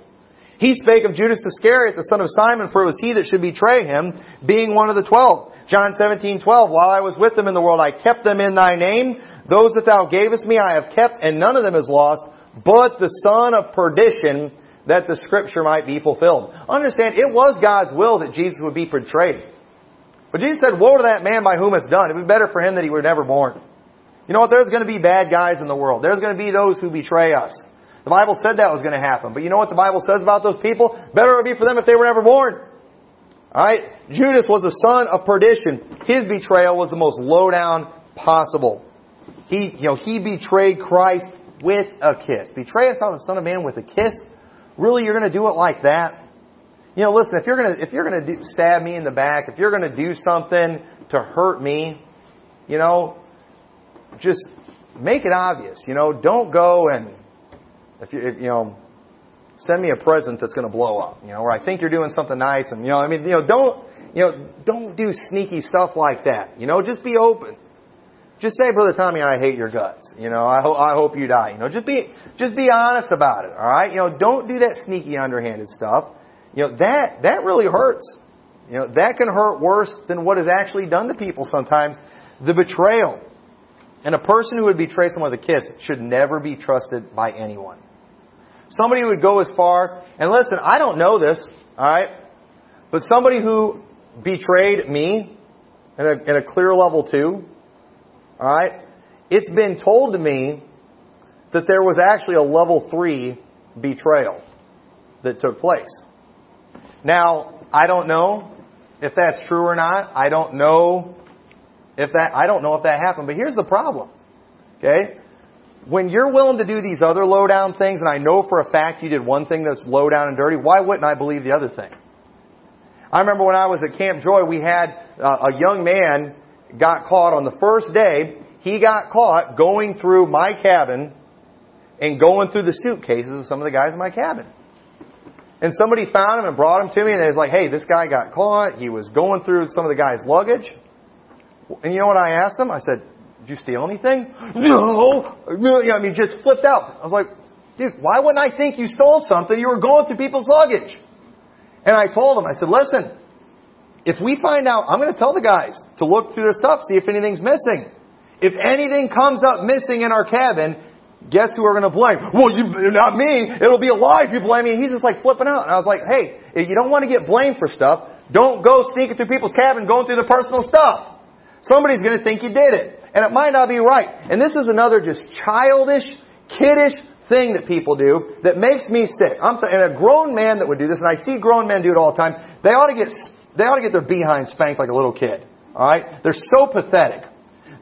He 0.59 0.75
spake 0.83 1.05
of 1.05 1.15
Judas 1.15 1.39
Iscariot, 1.47 1.97
the 1.97 2.09
son 2.09 2.21
of 2.21 2.29
Simon, 2.35 2.71
for 2.73 2.83
it 2.83 2.87
was 2.87 2.99
he 3.01 3.13
that 3.13 3.27
should 3.29 3.43
betray 3.43 3.85
him, 3.85 4.19
being 4.45 4.75
one 4.75 4.89
of 4.89 4.97
the 4.97 5.03
twelve. 5.05 5.53
John 5.69 5.95
17:12, 5.95 6.45
While 6.45 6.91
I 6.91 7.01
was 7.01 7.15
with 7.19 7.37
them 7.37 7.47
in 7.47 7.55
the 7.55 7.61
world, 7.61 7.81
I 7.81 7.91
kept 7.93 8.25
them 8.25 8.41
in 8.41 8.55
thy 8.55 8.77
name. 8.77 9.21
Those 9.49 9.73
that 9.75 9.87
thou 9.87 10.07
gavest 10.07 10.45
me 10.47 10.59
I 10.59 10.75
have 10.75 10.93
kept, 10.95 11.23
and 11.23 11.39
none 11.39 11.57
of 11.57 11.63
them 11.63 11.75
is 11.75 11.89
lost, 11.89 12.33
but 12.65 12.99
the 12.99 13.09
son 13.23 13.55
of 13.55 13.73
perdition, 13.75 14.51
that 14.87 15.07
the 15.07 15.19
scripture 15.25 15.63
might 15.63 15.87
be 15.87 16.01
fulfilled. 16.01 16.55
Understand, 16.69 17.15
it 17.15 17.33
was 17.35 17.59
God's 17.61 17.91
will 17.93 18.21
that 18.21 18.33
Jesus 18.33 18.59
would 18.61 18.75
be 18.75 18.87
betrayed. 18.87 19.45
But 20.33 20.41
Jesus 20.41 20.59
said, 20.61 20.79
Woe 20.79 20.99
to 20.99 21.05
that 21.05 21.23
man 21.23 21.45
by 21.45 21.57
whom 21.57 21.75
it's 21.75 21.89
done. 21.89 22.11
It 22.11 22.15
would 22.15 22.27
be 22.27 22.33
better 22.33 22.49
for 22.53 22.61
him 22.61 22.75
that 22.75 22.85
he 22.85 22.91
were 22.91 23.03
never 23.03 23.25
born. 23.25 23.61
You 24.29 24.35
know 24.35 24.41
what? 24.41 24.51
There's 24.51 24.69
going 24.69 24.83
to 24.83 24.89
be 24.89 24.99
bad 24.99 25.31
guys 25.31 25.57
in 25.61 25.69
the 25.69 25.77
world. 25.77 26.03
There's 26.03 26.21
going 26.21 26.37
to 26.37 26.43
be 26.43 26.51
those 26.51 26.79
who 26.81 26.91
betray 26.91 27.33
us. 27.33 27.55
The 28.05 28.11
Bible 28.11 28.35
said 28.43 28.59
that 28.59 28.71
was 28.71 28.83
going 28.83 28.95
to 28.95 29.03
happen. 29.03 29.35
But 29.35 29.43
you 29.43 29.51
know 29.51 29.59
what 29.59 29.71
the 29.71 29.79
Bible 29.79 30.03
says 30.07 30.23
about 30.23 30.43
those 30.43 30.59
people? 30.63 30.95
Better 31.15 31.35
it 31.35 31.37
would 31.43 31.51
be 31.51 31.59
for 31.59 31.65
them 31.65 31.79
if 31.79 31.87
they 31.87 31.95
were 31.95 32.07
never 32.07 32.23
born. 32.23 32.63
Alright? 33.55 34.11
Judas 34.11 34.47
was 34.49 34.63
the 34.63 34.75
son 34.83 35.09
of 35.09 35.27
perdition. 35.27 36.03
His 36.07 36.27
betrayal 36.29 36.77
was 36.77 36.91
the 36.91 36.97
most 36.97 37.19
low 37.19 37.51
down 37.51 37.91
possible. 38.15 38.85
He, 39.49 39.75
you 39.79 39.89
know, 39.89 39.97
he 39.97 40.19
betrayed 40.19 40.79
Christ 40.79 41.35
with 41.63 41.87
a 42.03 42.15
kiss. 42.15 42.53
Betray 42.55 42.91
us 42.91 42.99
on 43.01 43.19
the 43.19 43.25
Son 43.25 43.39
of 43.39 43.45
Man 43.45 43.65
with 43.65 43.77
a 43.77 43.83
kiss? 43.83 44.15
Really, 44.77 45.05
you're 45.05 45.19
going 45.19 45.31
to 45.31 45.37
do 45.37 45.47
it 45.49 45.57
like 45.57 45.83
that? 45.83 46.26
You 46.97 47.05
know, 47.05 47.13
listen, 47.13 47.33
if 47.39 47.47
you're 47.47 47.57
to, 47.57 47.83
if 47.83 47.93
you're 47.93 48.09
to 48.09 48.25
do, 48.25 48.39
stab 48.41 48.83
me 48.83 48.97
in 48.97 49.05
the 49.05 49.11
back, 49.11 49.45
if 49.49 49.59
you're 49.59 49.71
to 49.71 49.95
do 49.95 50.15
something 50.27 50.79
to 51.11 51.19
hurt 51.19 51.63
me, 51.63 52.01
you 52.67 52.79
know, 52.79 53.19
just 54.19 54.45
make 54.99 55.27
it 55.27 55.33
obvious. 55.33 55.77
You 55.87 55.95
know, 55.95 56.13
don't 56.13 56.51
go 56.51 56.89
and 56.91 57.11
if 58.01 58.13
you, 58.13 58.21
if, 58.21 58.37
you 58.37 58.49
know, 58.49 58.77
send 59.67 59.83
me 59.83 59.91
a 59.91 60.03
present 60.03 60.41
that's 60.41 60.55
going 60.55 60.67
to 60.67 60.73
blow 60.73 60.99
up, 60.99 61.21
you 61.23 61.33
know, 61.33 61.41
or 61.41 61.51
I 61.51 61.63
think 61.63 61.81
you're 61.81 61.91
doing 61.91 62.11
something 62.15 62.39
nice 62.39 62.65
and, 62.71 62.81
you 62.83 62.89
know, 62.89 62.99
I 62.99 63.09
mean, 63.09 63.25
you 63.25 63.31
know, 63.31 63.47
don't, 63.47 63.85
you 64.15 64.23
know, 64.23 64.49
don't 64.65 64.97
do 64.97 65.13
sneaky 65.29 65.61
stuff 65.61 65.91
like 65.97 66.25
that. 66.25 66.59
You 66.59 66.67
know, 66.67 66.81
just 66.83 67.05
be 67.05 67.17
open. 67.17 67.57
Just 68.39 68.57
say, 68.59 68.71
Brother 68.73 68.95
Tommy, 68.97 69.23
I 69.23 69.39
hate 69.39 69.57
your 69.57 69.71
guts. 69.71 70.07
You 70.19 70.29
know, 70.29 70.45
I, 70.45 70.61
ho- 70.63 70.75
I 70.77 70.93
hope 70.95 71.17
you 71.17 71.27
die. 71.27 71.53
You 71.53 71.59
know, 71.59 71.69
just 71.69 71.87
be, 71.87 72.13
just 72.39 72.55
be 72.55 72.69
honest 72.73 73.09
about 73.15 73.45
it. 73.47 73.53
All 73.53 73.69
right. 73.69 73.91
You 73.91 73.97
know, 73.97 74.17
don't 74.19 74.47
do 74.47 74.59
that 74.59 74.79
sneaky, 74.85 75.17
underhanded 75.17 75.69
stuff. 75.71 76.05
You 76.57 76.63
know, 76.63 76.77
that, 76.79 77.23
that 77.23 77.45
really 77.45 77.67
hurts. 77.67 78.05
You 78.69 78.79
know, 78.79 78.87
that 78.89 79.15
can 79.19 79.29
hurt 79.29 79.61
worse 79.61 79.93
than 80.09 80.25
what 80.25 80.39
is 80.39 80.47
actually 80.61 80.87
done 80.87 81.07
to 81.09 81.15
people 81.15 81.47
sometimes. 81.53 81.97
The 82.45 82.55
betrayal. 82.55 83.21
And 84.05 84.15
a 84.15 84.19
person 84.19 84.59
who 84.59 84.65
would 84.65 84.79
betray 84.79 85.11
someone 85.13 85.31
with 85.31 85.41
a 85.41 85.47
kiss 85.47 85.63
should 85.83 86.01
never 86.01 86.41
be 86.41 86.57
trusted 86.57 87.15
by 87.15 87.31
anyone. 87.31 87.79
Somebody 88.71 89.03
who 89.03 89.09
would 89.09 89.23
go 89.23 89.41
as 89.41 89.47
far, 89.57 90.03
and 90.19 90.31
listen, 90.31 90.59
I 90.61 90.79
don't 90.79 90.99
know 90.99 91.21
this, 91.21 91.39
alright? 91.79 92.09
But 92.91 93.03
somebody 93.13 93.41
who 93.41 93.83
betrayed 94.23 94.89
me 94.89 95.39
in 95.99 96.07
a, 96.07 96.13
in 96.13 96.37
a 96.37 96.43
clear 96.43 96.75
level 96.75 97.09
two, 97.11 97.45
alright? 98.41 98.83
It's 99.31 99.49
been 99.51 99.79
told 99.83 100.15
to 100.15 100.19
me 100.19 100.63
that 101.53 101.65
there 101.69 101.83
was 101.83 101.99
actually 102.11 102.37
a 102.37 102.43
level 102.43 102.89
three 102.91 103.39
betrayal 103.81 104.43
that 105.23 105.41
took 105.41 105.61
place. 105.61 105.87
Now, 107.07 107.61
I 107.73 107.87
don't 107.87 108.09
know 108.09 108.53
if 109.01 109.15
that's 109.15 109.49
true 109.49 109.63
or 109.63 109.77
not. 109.77 110.13
I 110.15 110.29
don't 110.29 110.55
know 110.55 111.15
if 111.97 112.11
that, 112.13 112.33
I 112.35 112.47
don't 112.47 112.63
know 112.63 112.75
if 112.75 112.83
that 112.83 112.99
happened, 113.01 113.29
but 113.29 113.37
here's 113.37 113.55
the 113.55 113.65
problem. 113.65 114.11
Okay? 114.79 115.21
when 115.87 116.09
you're 116.09 116.33
willing 116.33 116.59
to 116.59 116.65
do 116.65 116.83
these 116.83 116.99
other 117.01 117.25
low 117.25 117.47
down 117.47 117.75
things, 117.75 118.01
and 118.01 118.09
I 118.09 118.19
know 118.19 118.45
for 118.49 118.61
a 118.61 118.71
fact 118.71 119.03
you 119.03 119.09
did 119.09 119.25
one 119.25 119.47
thing 119.47 119.65
that's 119.65 119.87
low 119.87 120.11
down 120.11 120.29
and 120.29 120.37
dirty, 120.37 120.57
why 120.57 120.81
wouldn't 120.81 121.05
I 121.05 121.15
believe 121.15 121.45
the 121.45 121.53
other 121.53 121.69
thing? 121.69 121.91
I 123.13 123.21
remember 123.21 123.45
when 123.45 123.55
I 123.55 123.69
was 123.69 123.81
at 123.89 123.97
Camp 123.97 124.23
Joy, 124.23 124.45
we 124.45 124.57
had 124.57 124.87
uh, 125.23 125.47
a 125.47 125.53
young 125.59 125.85
man 125.85 126.35
got 126.77 127.07
caught 127.09 127.33
on 127.33 127.45
the 127.45 127.57
first 127.61 127.95
day. 127.95 128.43
He 128.63 128.81
got 128.81 129.13
caught 129.13 129.57
going 129.57 129.99
through 130.01 130.27
my 130.27 130.61
cabin 130.61 131.15
and 132.01 132.19
going 132.19 132.51
through 132.51 132.63
the 132.63 132.79
suitcases 132.83 133.31
of 133.31 133.47
some 133.47 133.61
of 133.61 133.65
the 133.65 133.71
guys 133.71 133.93
in 133.93 133.99
my 133.99 134.11
cabin. 134.11 134.47
And 135.61 135.73
somebody 135.79 136.05
found 136.13 136.41
him 136.41 136.49
and 136.49 136.57
brought 136.57 136.85
him 136.85 136.93
to 136.93 137.05
me, 137.05 137.13
and 137.13 137.23
it 137.23 137.33
was 137.33 137.37
like, 137.37 137.51
hey, 137.51 137.69
this 137.69 137.83
guy 137.89 138.07
got 138.07 138.33
caught. 138.33 138.79
He 138.79 138.89
was 138.89 139.09
going 139.15 139.43
through 139.43 139.69
some 139.75 139.85
of 139.87 139.91
the 139.91 139.97
guy's 139.97 140.21
luggage. 140.27 140.69
And 141.83 141.93
you 141.95 142.01
know 142.01 142.07
what 142.07 142.21
I 142.21 142.45
asked 142.45 142.61
him? 142.61 142.71
I 142.71 142.79
said, 142.81 143.03
did 143.41 143.49
you 143.49 143.57
steal 143.57 143.85
anything? 143.89 144.35
No. 144.55 145.37
I 145.49 146.03
mean, 146.03 146.15
just 146.15 146.43
flipped 146.43 146.65
out. 146.65 147.01
I 147.01 147.05
was 147.05 147.13
like, 147.13 147.33
dude, 147.79 148.01
why 148.01 148.21
wouldn't 148.21 148.39
I 148.39 148.55
think 148.57 148.79
you 148.79 148.87
stole 148.95 149.25
something? 149.29 149.59
You 149.59 149.69
were 149.69 149.81
going 149.81 150.07
through 150.07 150.17
people's 150.19 150.47
luggage. 150.49 150.93
And 151.85 151.97
I 151.97 152.13
told 152.13 152.39
him, 152.39 152.45
I 152.45 152.59
said, 152.59 152.69
listen, 152.69 153.17
if 154.05 154.21
we 154.21 154.39
find 154.43 154.67
out, 154.67 154.87
I'm 154.89 155.01
going 155.01 155.13
to 155.13 155.19
tell 155.19 155.33
the 155.33 155.41
guys 155.41 155.75
to 155.99 156.05
look 156.05 156.35
through 156.35 156.51
their 156.51 156.59
stuff, 156.59 156.81
see 156.89 156.97
if 156.97 157.09
anything's 157.09 157.41
missing. 157.41 157.91
If 158.43 158.53
anything 158.59 159.09
comes 159.09 159.41
up 159.43 159.65
missing 159.65 160.03
in 160.03 160.13
our 160.13 160.25
cabin, 160.25 160.77
guess 161.31 161.51
who 161.57 161.63
we're 161.63 161.79
going 161.79 161.89
to 161.89 161.95
blame? 161.95 162.19
Well, 162.33 162.51
you, 162.53 162.71
not 162.93 163.17
me. 163.17 163.51
It'll 163.51 163.83
be 163.83 163.89
a 163.89 163.99
lie 163.99 164.25
if 164.25 164.33
you 164.33 164.41
blame 164.41 164.65
me. 164.65 164.77
He's 164.77 164.93
just 164.93 165.05
like 165.05 165.23
flipping 165.23 165.49
out. 165.49 165.67
And 165.67 165.73
I 165.73 165.79
was 165.81 165.89
like, 165.89 166.05
hey, 166.07 166.41
if 166.55 166.69
you 166.69 166.75
don't 166.75 166.91
want 166.91 167.03
to 167.05 167.11
get 167.11 167.27
blamed 167.27 167.57
for 167.59 167.69
stuff, 167.69 168.09
don't 168.31 168.63
go 168.63 168.91
sneaking 168.95 169.17
through 169.17 169.31
people's 169.31 169.55
cabin 169.55 169.87
going 169.87 170.07
through 170.07 170.19
their 170.19 170.31
personal 170.31 170.67
stuff. 170.67 171.23
Somebody's 171.67 172.03
going 172.03 172.19
to 172.19 172.25
think 172.25 172.43
you 172.43 172.51
did 172.51 172.73
it. 172.75 173.01
And 173.15 173.25
it 173.25 173.33
might 173.33 173.51
not 173.51 173.69
be 173.69 173.79
right. 173.79 174.07
And 174.31 174.41
this 174.41 174.53
is 174.53 174.69
another 174.69 175.01
just 175.01 175.23
childish, 175.43 176.05
kiddish 176.53 176.95
thing 177.29 177.55
that 177.59 177.67
people 177.67 177.97
do 177.97 178.39
that 178.45 178.57
makes 178.57 178.87
me 178.91 179.09
sick. 179.19 179.39
I'm 179.43 179.59
saying, 179.59 179.75
and 179.75 179.95
a 179.95 179.99
grown 179.99 180.35
man 180.35 180.59
that 180.59 180.69
would 180.69 180.79
do 180.79 180.87
this, 180.87 180.99
and 181.01 181.09
I 181.09 181.19
see 181.25 181.41
grown 181.41 181.67
men 181.67 181.83
do 181.83 181.91
it 181.91 181.99
all 181.99 182.15
the 182.15 182.21
time, 182.23 182.39
they 182.63 182.71
ought 182.71 182.87
to 182.87 182.95
get, 182.95 183.11
they 183.57 183.65
ought 183.65 183.77
to 183.77 183.83
get 183.83 183.91
their 183.91 184.07
behind 184.07 184.47
spanked 184.49 184.79
like 184.79 184.91
a 184.91 184.95
little 184.95 185.13
kid. 185.13 185.43
Alright? 185.75 186.23
They're 186.23 186.39
so 186.55 186.71
pathetic. 186.71 187.25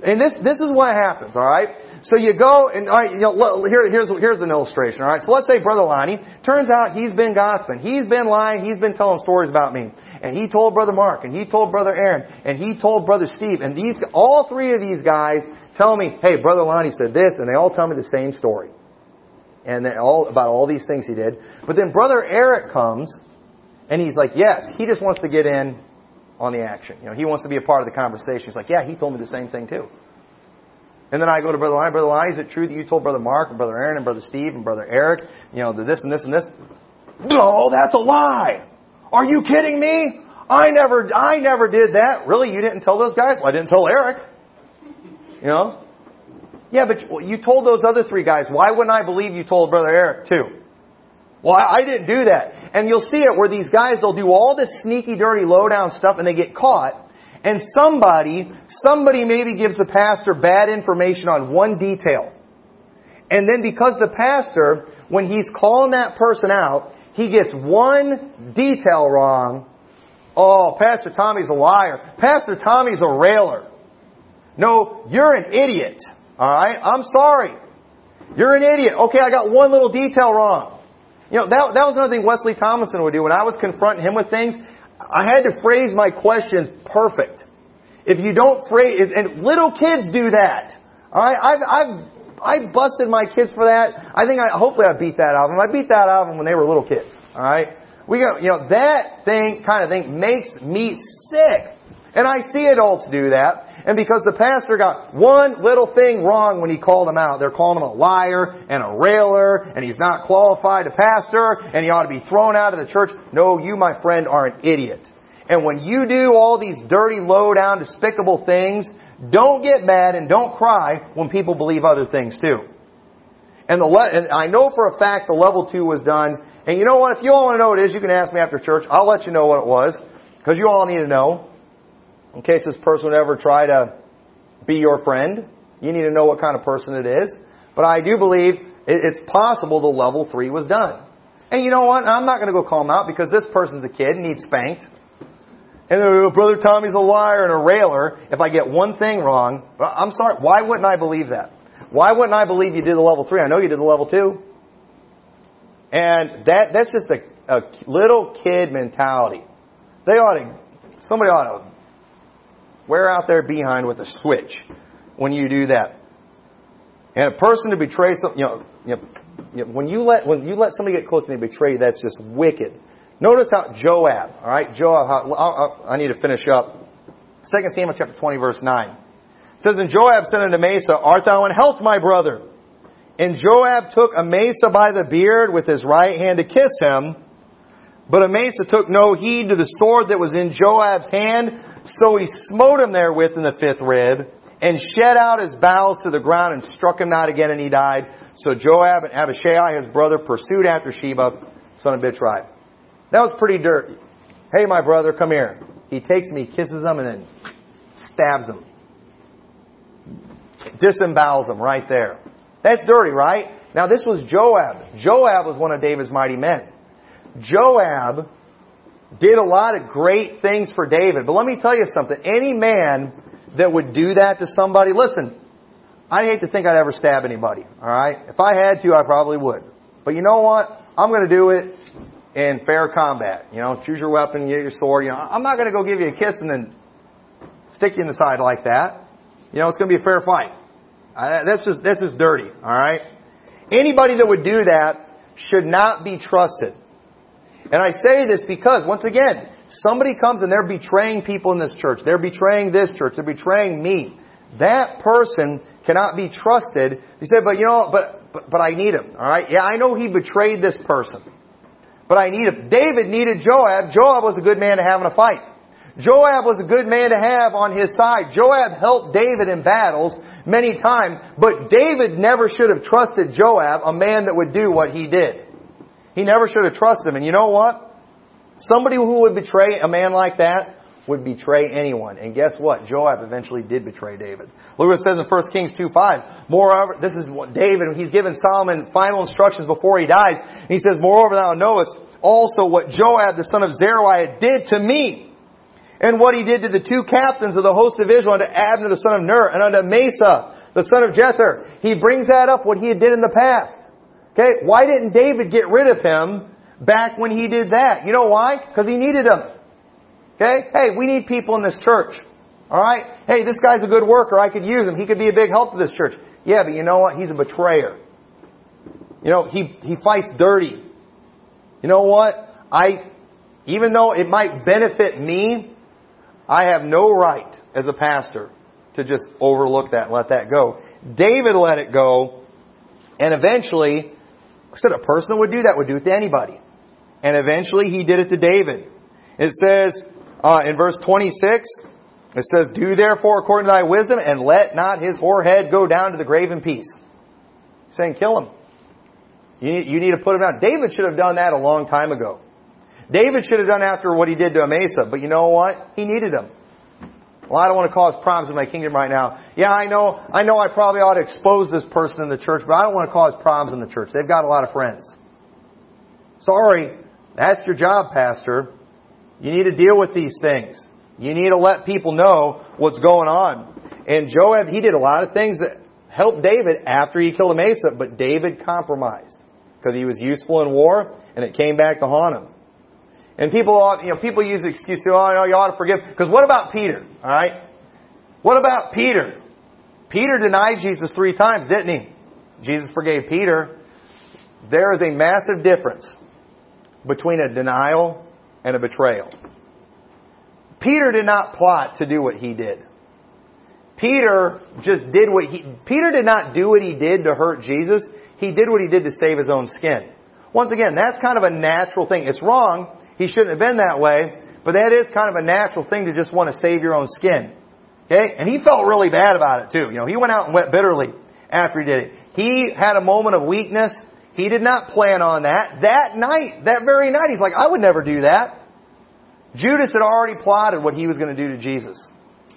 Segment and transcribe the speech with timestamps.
[0.03, 1.69] And this, this is what happens, alright?
[2.05, 3.33] So you go and all right, you know,
[3.65, 5.01] here, here's here's an illustration.
[5.01, 6.19] All right, so let's say Brother Lonnie.
[6.45, 7.81] Turns out he's been gossiping.
[7.81, 8.65] He's been lying.
[8.65, 9.91] He's been telling stories about me
[10.25, 13.61] and he told Brother Mark, and he told Brother Aaron, and he told Brother Steve,
[13.61, 15.41] and these, all three of these guys
[15.77, 18.71] tell me, hey, Brother Lonnie said this, and they all tell me the same story.
[19.67, 21.37] And then all, about all these things he did.
[21.67, 23.13] But then Brother Eric comes,
[23.91, 25.79] and he's like, yes, he just wants to get in
[26.41, 26.97] on the action.
[27.03, 28.47] You know, he wants to be a part of the conversation.
[28.47, 29.89] He's like, yeah, he told me the same thing too.
[31.15, 33.05] And then I go to Brother Lyon, Brother Lyon, is it true that you told
[33.05, 36.11] Brother Mark and Brother Aaron and Brother Steve and Brother Eric, you know, this and
[36.11, 36.43] this and this?
[37.25, 38.67] No, that's a lie.
[39.13, 40.19] Are you kidding me?
[40.51, 42.27] I never, I never did that.
[42.27, 42.51] Really?
[42.51, 43.37] You didn't tell those guys?
[43.39, 44.25] Well, I didn't tell Eric.
[45.41, 45.85] You know?
[46.73, 48.47] Yeah, but you told those other three guys.
[48.51, 50.63] Why wouldn't I believe you told Brother Eric too?
[51.45, 52.75] Well, I didn't do that.
[52.75, 56.17] And you'll see it where these guys, they'll do all this sneaky, dirty, low-down stuff
[56.19, 57.04] and they get caught.
[57.45, 58.51] And somebody,
[58.87, 62.33] somebody maybe gives the pastor bad information on one detail.
[63.31, 69.09] And then because the pastor, when he's calling that person out, he gets one detail
[69.09, 69.67] wrong.
[70.37, 72.15] Oh, Pastor Tommy's a liar.
[72.19, 73.71] Pastor Tommy's a railer.
[74.57, 76.03] No, you're an idiot.
[76.39, 76.79] Alright?
[76.83, 77.55] I'm sorry.
[78.37, 78.95] You're an idiot.
[78.99, 80.81] Okay, I got one little detail wrong.
[81.31, 83.23] You know, that, that was another thing Wesley Thomason would do.
[83.23, 84.55] When I was confronting him with things,
[85.13, 87.45] I had to phrase my questions perfect.
[88.07, 90.75] If you don't phrase, and little kids do that.
[91.13, 92.09] Alright, I've, I've,
[92.43, 94.13] I busted my kids for that.
[94.15, 95.61] I think I, hopefully I beat that out of them.
[95.61, 97.09] I beat that out of them when they were little kids.
[97.35, 97.69] Alright?
[98.07, 101.01] We got, you know, that thing, kind of thing makes me
[101.31, 101.73] sick.
[102.15, 103.64] And I see adults do that.
[103.87, 107.51] And because the pastor got one little thing wrong when he called him out, they're
[107.51, 111.91] calling him a liar and a railer, and he's not qualified to pastor, and he
[111.91, 113.11] ought to be thrown out of the church.
[113.33, 115.01] No, you, my friend, are an idiot.
[115.51, 118.87] And when you do all these dirty, low down, despicable things,
[119.31, 122.61] don't get mad and don't cry when people believe other things too.
[123.69, 126.37] And the le- and I know for a fact the level two was done.
[126.67, 127.19] And you know what?
[127.19, 128.85] If you all want to know what it is, you can ask me after church.
[128.91, 129.95] I'll let you know what it was
[130.39, 131.51] because you all need to know
[132.35, 133.99] in case this person would ever try to
[134.67, 135.47] be your friend.
[135.81, 137.31] You need to know what kind of person it is.
[137.77, 138.55] But I do believe
[138.87, 141.03] it's possible the level three was done.
[141.51, 142.07] And you know what?
[142.07, 144.43] I'm not going to go call him out because this person's a kid and needs
[144.43, 144.85] spanked.
[145.91, 149.63] And uh, Brother Tommy's a liar and a railer if I get one thing wrong.
[149.79, 150.37] I'm sorry.
[150.41, 151.53] Why wouldn't I believe that?
[151.91, 153.41] Why wouldn't I believe you did the level three?
[153.41, 154.43] I know you did the level two.
[155.93, 157.23] And that, that's just a,
[157.55, 159.45] a little kid mentality.
[160.07, 160.59] They ought to,
[161.09, 161.74] somebody ought to
[162.89, 164.57] wear out their behind with a switch
[165.17, 166.01] when you do that.
[167.17, 168.97] And a person to betray, some, you know, you
[169.65, 172.01] know, when you let when you let somebody get close and they betray you, that's
[172.01, 172.73] just wicked.
[173.21, 175.07] Notice how Joab, all right, Joab.
[175.07, 176.77] How, I need to finish up.
[177.45, 178.97] Second Samuel chapter twenty, verse nine.
[179.57, 182.43] It says, And Joab said unto Amasa, Art thou in health, my brother?
[183.19, 187.15] And Joab took Amasa by the beard with his right hand to kiss him.
[188.11, 192.29] But Amasa took no heed to the sword that was in Joab's hand, so he
[192.49, 194.27] smote him therewith in the fifth rib,
[194.61, 197.69] and shed out his bowels to the ground, and struck him not again, and he
[197.69, 198.07] died.
[198.37, 201.31] So Joab and Abishai, his brother, pursued after Sheba,
[201.83, 202.47] son of Bichri.
[203.11, 203.95] That was pretty dirty.
[204.57, 205.61] Hey, my brother, come here.
[205.91, 207.27] He takes me, kisses him, and then
[208.13, 208.65] stabs him.
[210.79, 212.19] Disembowels him right there.
[212.63, 213.47] That's dirty, right?
[213.75, 214.97] Now, this was Joab.
[214.99, 216.69] Joab was one of David's mighty men.
[217.41, 218.29] Joab
[219.21, 221.27] did a lot of great things for David.
[221.27, 222.17] But let me tell you something.
[222.25, 223.13] Any man
[223.57, 225.39] that would do that to somebody, listen,
[226.11, 228.29] I hate to think I'd ever stab anybody, alright?
[228.29, 229.63] If I had to, I probably would.
[230.05, 230.81] But you know what?
[230.97, 231.75] I'm to do it
[232.35, 233.47] in fair combat.
[233.53, 235.05] You know, choose your weapon, get your sword.
[235.05, 236.75] You know, I'm not to go give you a kiss and then
[237.77, 239.09] stick you in the side like that.
[239.53, 240.53] You know, it's to be a fair fight.
[241.17, 242.51] Uh, that's just that's just dirty.
[242.63, 243.01] All right.
[243.71, 246.75] Anybody that would do that should not be trusted.
[247.73, 249.49] And I say this because, once again,
[249.87, 252.01] somebody comes and they're betraying people in this church.
[252.05, 253.15] They're betraying this church.
[253.17, 254.19] They're betraying me.
[254.59, 257.03] That person cannot be trusted.
[257.21, 259.17] He said, but you know, but, but, but I need him.
[259.19, 259.47] All right.
[259.51, 261.23] Yeah, I know he betrayed this person.
[262.09, 262.69] But I need him.
[262.69, 263.93] David needed Joab.
[263.93, 265.41] Joab was a good man to have in a fight.
[265.99, 268.35] Joab was a good man to have on his side.
[268.35, 270.13] Joab helped David in battles
[270.45, 274.91] many times, but David never should have trusted Joab, a man that would do what
[274.91, 275.44] he did.
[276.15, 277.17] He never should have trusted him.
[277.17, 277.91] And you know what?
[278.69, 282.19] Somebody who would betray a man like that would betray anyone.
[282.19, 282.87] And guess what?
[282.87, 284.49] Joab eventually did betray David.
[284.79, 286.49] Look what it says in 1 Kings 2 5.
[286.49, 290.41] Moreover, this is what David, he's given Solomon final instructions before he dies.
[290.41, 291.91] And He says, Moreover, thou knowest
[292.23, 295.33] also what Joab the son of Zeruiah did to me.
[296.01, 298.89] And what he did to the two captains of the host of Israel, unto Abner
[298.89, 301.81] the son of Ner, and unto Amasa the son of Jether.
[301.81, 303.84] He brings that up, what he had did in the past.
[304.35, 308.05] Okay, why didn't David get rid of him back when he did that?
[308.05, 308.57] You know why?
[308.57, 309.43] Because he needed him.
[310.35, 312.15] Okay, hey, we need people in this church.
[312.71, 313.05] Alright?
[313.27, 314.41] Hey, this guy's a good worker.
[314.41, 314.97] I could use him.
[314.97, 316.15] He could be a big help to this church.
[316.45, 317.17] Yeah, but you know what?
[317.17, 317.99] He's a betrayer.
[319.23, 320.83] You know, he, he fights dirty.
[321.83, 322.35] You know what?
[322.73, 323.11] I,
[323.67, 325.73] even though it might benefit me,
[326.49, 328.51] I have no right as a pastor
[328.97, 330.81] to just overlook that and let that go.
[331.03, 332.45] David let it go,
[333.19, 334.13] and eventually,
[334.75, 336.59] I said a person would do that would do it to anybody.
[337.23, 338.91] And eventually he did it to David.
[339.39, 339.95] It says
[340.43, 341.65] uh, in verse 26,
[342.37, 346.13] it says, Do therefore according to thy wisdom, and let not his forehead go down
[346.13, 346.89] to the grave in peace.
[347.89, 348.49] He's saying, kill him.
[349.61, 350.61] You need, you need to put him down.
[350.61, 352.41] David should have done that a long time ago.
[353.11, 355.93] David should have done after what he did to Amasa, but you know what?
[355.95, 356.51] He needed him.
[357.49, 359.45] Well, I don't want to cause problems in my kingdom right now.
[359.57, 362.63] Yeah, I know, I know I probably ought to expose this person in the church,
[362.67, 364.11] but I don't want to cause problems in the church.
[364.13, 365.05] They've got a lot of friends.
[366.41, 366.97] Sorry,
[367.37, 368.73] that's your job, Pastor.
[369.41, 370.81] You need to deal with these things.
[371.19, 373.75] You need to let people know what's going on.
[374.07, 377.97] And Joab, he did a lot of things that helped David after he killed Amasa,
[377.97, 379.37] but David compromised
[379.79, 382.54] because he was useful in war, and it came back to haunt him.
[383.37, 385.99] And people, you know, people use the excuse, oh, you ought to forgive.
[386.09, 387.05] Because what about Peter?
[387.23, 387.63] All right,
[388.43, 389.41] what about Peter?
[390.09, 392.09] Peter denied Jesus three times, didn't he?
[392.63, 393.81] Jesus forgave Peter.
[394.71, 396.07] There is a massive difference
[397.07, 398.25] between a denial
[398.65, 399.31] and a betrayal.
[400.81, 402.85] Peter did not plot to do what he did.
[403.97, 408.03] Peter just did what he, Peter did not do what he did to hurt Jesus.
[408.39, 410.11] He did what he did to save his own skin.
[410.53, 412.27] Once again, that's kind of a natural thing.
[412.27, 412.99] It's wrong.
[413.19, 414.41] He shouldn't have been that way.
[414.65, 417.09] But that is kind of a natural thing to just want to save your own
[417.09, 417.53] skin.
[418.07, 418.35] Okay?
[418.39, 419.93] And he felt really bad about it too.
[419.93, 421.13] You know, he went out and wept bitterly
[421.51, 422.13] after he did it.
[422.35, 423.93] He had a moment of weakness.
[424.35, 425.83] He did not plan on that.
[425.83, 428.63] That night, that very night, he's like, I would never do that.
[429.55, 431.97] Judas had already plotted what he was going to do to Jesus.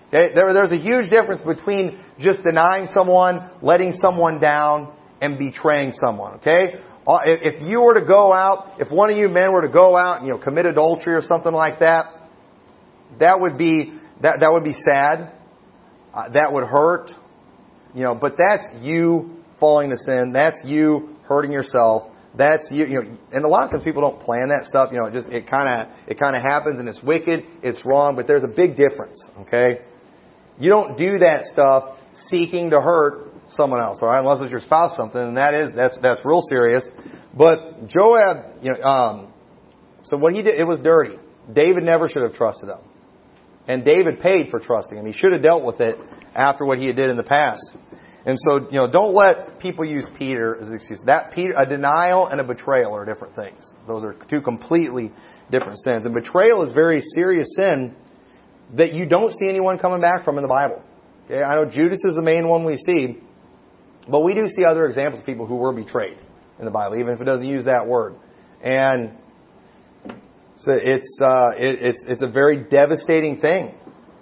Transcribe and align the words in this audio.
Okay? 0.07 0.33
There, 0.33 0.53
there's 0.53 0.71
a 0.71 0.81
huge 0.81 1.09
difference 1.11 1.41
between 1.45 1.99
just 2.19 2.43
denying 2.43 2.87
someone, 2.93 3.51
letting 3.61 3.99
someone 4.01 4.39
down, 4.39 4.95
and 5.21 5.37
betraying 5.37 5.91
someone. 6.03 6.35
Okay? 6.35 6.79
Uh, 7.07 7.19
if 7.25 7.65
you 7.65 7.79
were 7.79 7.93
to 7.93 8.05
go 8.05 8.33
out, 8.33 8.73
if 8.79 8.91
one 8.91 9.09
of 9.09 9.17
you 9.17 9.29
men 9.29 9.53
were 9.53 9.61
to 9.61 9.71
go 9.71 9.97
out 9.97 10.17
and 10.17 10.27
you 10.27 10.33
know 10.33 10.39
commit 10.39 10.65
adultery 10.65 11.13
or 11.13 11.23
something 11.25 11.53
like 11.53 11.79
that, 11.79 12.29
that 13.19 13.39
would 13.39 13.57
be 13.57 13.97
that 14.21 14.37
that 14.41 14.51
would 14.51 14.65
be 14.65 14.73
sad. 14.73 15.31
Uh, 16.13 16.23
that 16.33 16.51
would 16.51 16.65
hurt. 16.65 17.11
You 17.95 18.03
know, 18.03 18.13
but 18.13 18.33
that's 18.37 18.65
you 18.83 19.37
falling 19.57 19.89
to 19.91 19.95
sin. 19.95 20.33
That's 20.33 20.57
you 20.65 21.15
hurting 21.29 21.51
yourself. 21.51 22.11
That's 22.37 22.63
you, 22.69 22.85
you 22.85 23.01
know, 23.01 23.17
and 23.31 23.45
a 23.45 23.47
lot 23.47 23.63
of 23.63 23.71
times 23.71 23.83
people 23.85 24.01
don't 24.01 24.19
plan 24.19 24.49
that 24.49 24.67
stuff. 24.67 24.89
You 24.91 24.99
know, 24.99 25.05
it 25.05 25.13
just 25.13 25.29
it 25.29 25.49
kind 25.49 25.87
of 25.87 25.95
it 26.07 26.19
kind 26.19 26.35
of 26.35 26.41
happens 26.41 26.77
and 26.77 26.89
it's 26.89 27.01
wicked, 27.01 27.45
it's 27.63 27.79
wrong. 27.85 28.17
But 28.17 28.27
there's 28.27 28.43
a 28.43 28.53
big 28.53 28.75
difference. 28.75 29.17
Okay, 29.41 29.79
you 30.59 30.69
don't 30.69 30.97
do 30.97 31.19
that 31.19 31.45
stuff 31.53 31.97
seeking 32.29 32.71
to 32.71 32.81
hurt 32.81 33.26
someone 33.49 33.81
else, 33.81 33.97
all 34.01 34.09
right? 34.09 34.19
Unless 34.19 34.41
it's 34.41 34.51
your 34.51 34.59
spouse 34.59 34.91
something, 34.97 35.21
and 35.21 35.37
that 35.37 35.53
is 35.53 35.75
that's 35.75 35.97
that's 36.01 36.21
real 36.25 36.41
serious. 36.49 36.83
But 37.35 37.87
Joab, 37.87 38.63
you 38.63 38.73
know, 38.73 38.81
um, 38.81 39.33
so 40.03 40.17
what 40.17 40.33
he 40.33 40.41
did, 40.41 40.55
it 40.55 40.63
was 40.63 40.79
dirty. 40.79 41.17
David 41.51 41.83
never 41.83 42.09
should 42.09 42.23
have 42.23 42.33
trusted 42.33 42.69
him, 42.69 42.79
and 43.67 43.85
David 43.85 44.19
paid 44.19 44.49
for 44.49 44.59
trusting 44.59 44.97
him. 44.97 45.05
He 45.05 45.13
should 45.13 45.33
have 45.33 45.43
dealt 45.43 45.63
with 45.63 45.79
it 45.81 45.95
after 46.35 46.65
what 46.65 46.77
he 46.77 46.87
had 46.87 46.95
did 46.95 47.09
in 47.09 47.17
the 47.17 47.23
past. 47.23 47.75
And 48.25 48.37
so, 48.45 48.67
you 48.69 48.77
know, 48.77 48.91
don't 48.91 49.15
let 49.15 49.57
people 49.57 49.85
use 49.85 50.05
Peter 50.19 50.57
as 50.59 50.67
an 50.67 50.73
excuse. 50.73 50.99
That 51.05 51.31
Peter, 51.33 51.53
a 51.57 51.65
denial 51.65 52.27
and 52.27 52.41
a 52.41 52.43
betrayal 52.43 52.93
are 52.93 53.05
different 53.05 53.35
things. 53.37 53.69
Those 53.87 54.03
are 54.03 54.17
two 54.29 54.41
completely 54.41 55.13
different 55.49 55.79
sins. 55.85 56.05
And 56.05 56.13
betrayal 56.13 56.61
is 56.63 56.73
very 56.73 57.01
serious 57.15 57.47
sin 57.55 57.95
that 58.75 58.93
you 58.93 59.05
don't 59.05 59.31
see 59.31 59.47
anyone 59.47 59.77
coming 59.77 60.01
back 60.01 60.25
from 60.25 60.37
in 60.37 60.41
the 60.41 60.49
Bible. 60.49 60.83
Okay? 61.25 61.41
I 61.41 61.55
know 61.55 61.71
Judas 61.71 61.99
is 62.05 62.15
the 62.15 62.21
main 62.21 62.49
one 62.49 62.65
we 62.65 62.77
see, 62.85 63.17
but 64.09 64.21
we 64.21 64.33
do 64.33 64.47
see 64.55 64.63
other 64.63 64.85
examples 64.85 65.19
of 65.21 65.25
people 65.25 65.45
who 65.45 65.55
were 65.55 65.73
betrayed 65.73 66.17
in 66.59 66.65
the 66.65 66.71
Bible, 66.71 66.97
even 66.97 67.13
if 67.13 67.21
it 67.21 67.25
doesn't 67.25 67.45
use 67.45 67.65
that 67.65 67.87
word. 67.87 68.15
And 68.63 69.17
so 70.59 70.71
it's, 70.73 71.17
uh, 71.21 71.49
it, 71.55 71.79
it's, 71.81 72.03
it's 72.07 72.23
a 72.23 72.27
very 72.27 72.63
devastating 72.63 73.39
thing. 73.39 73.75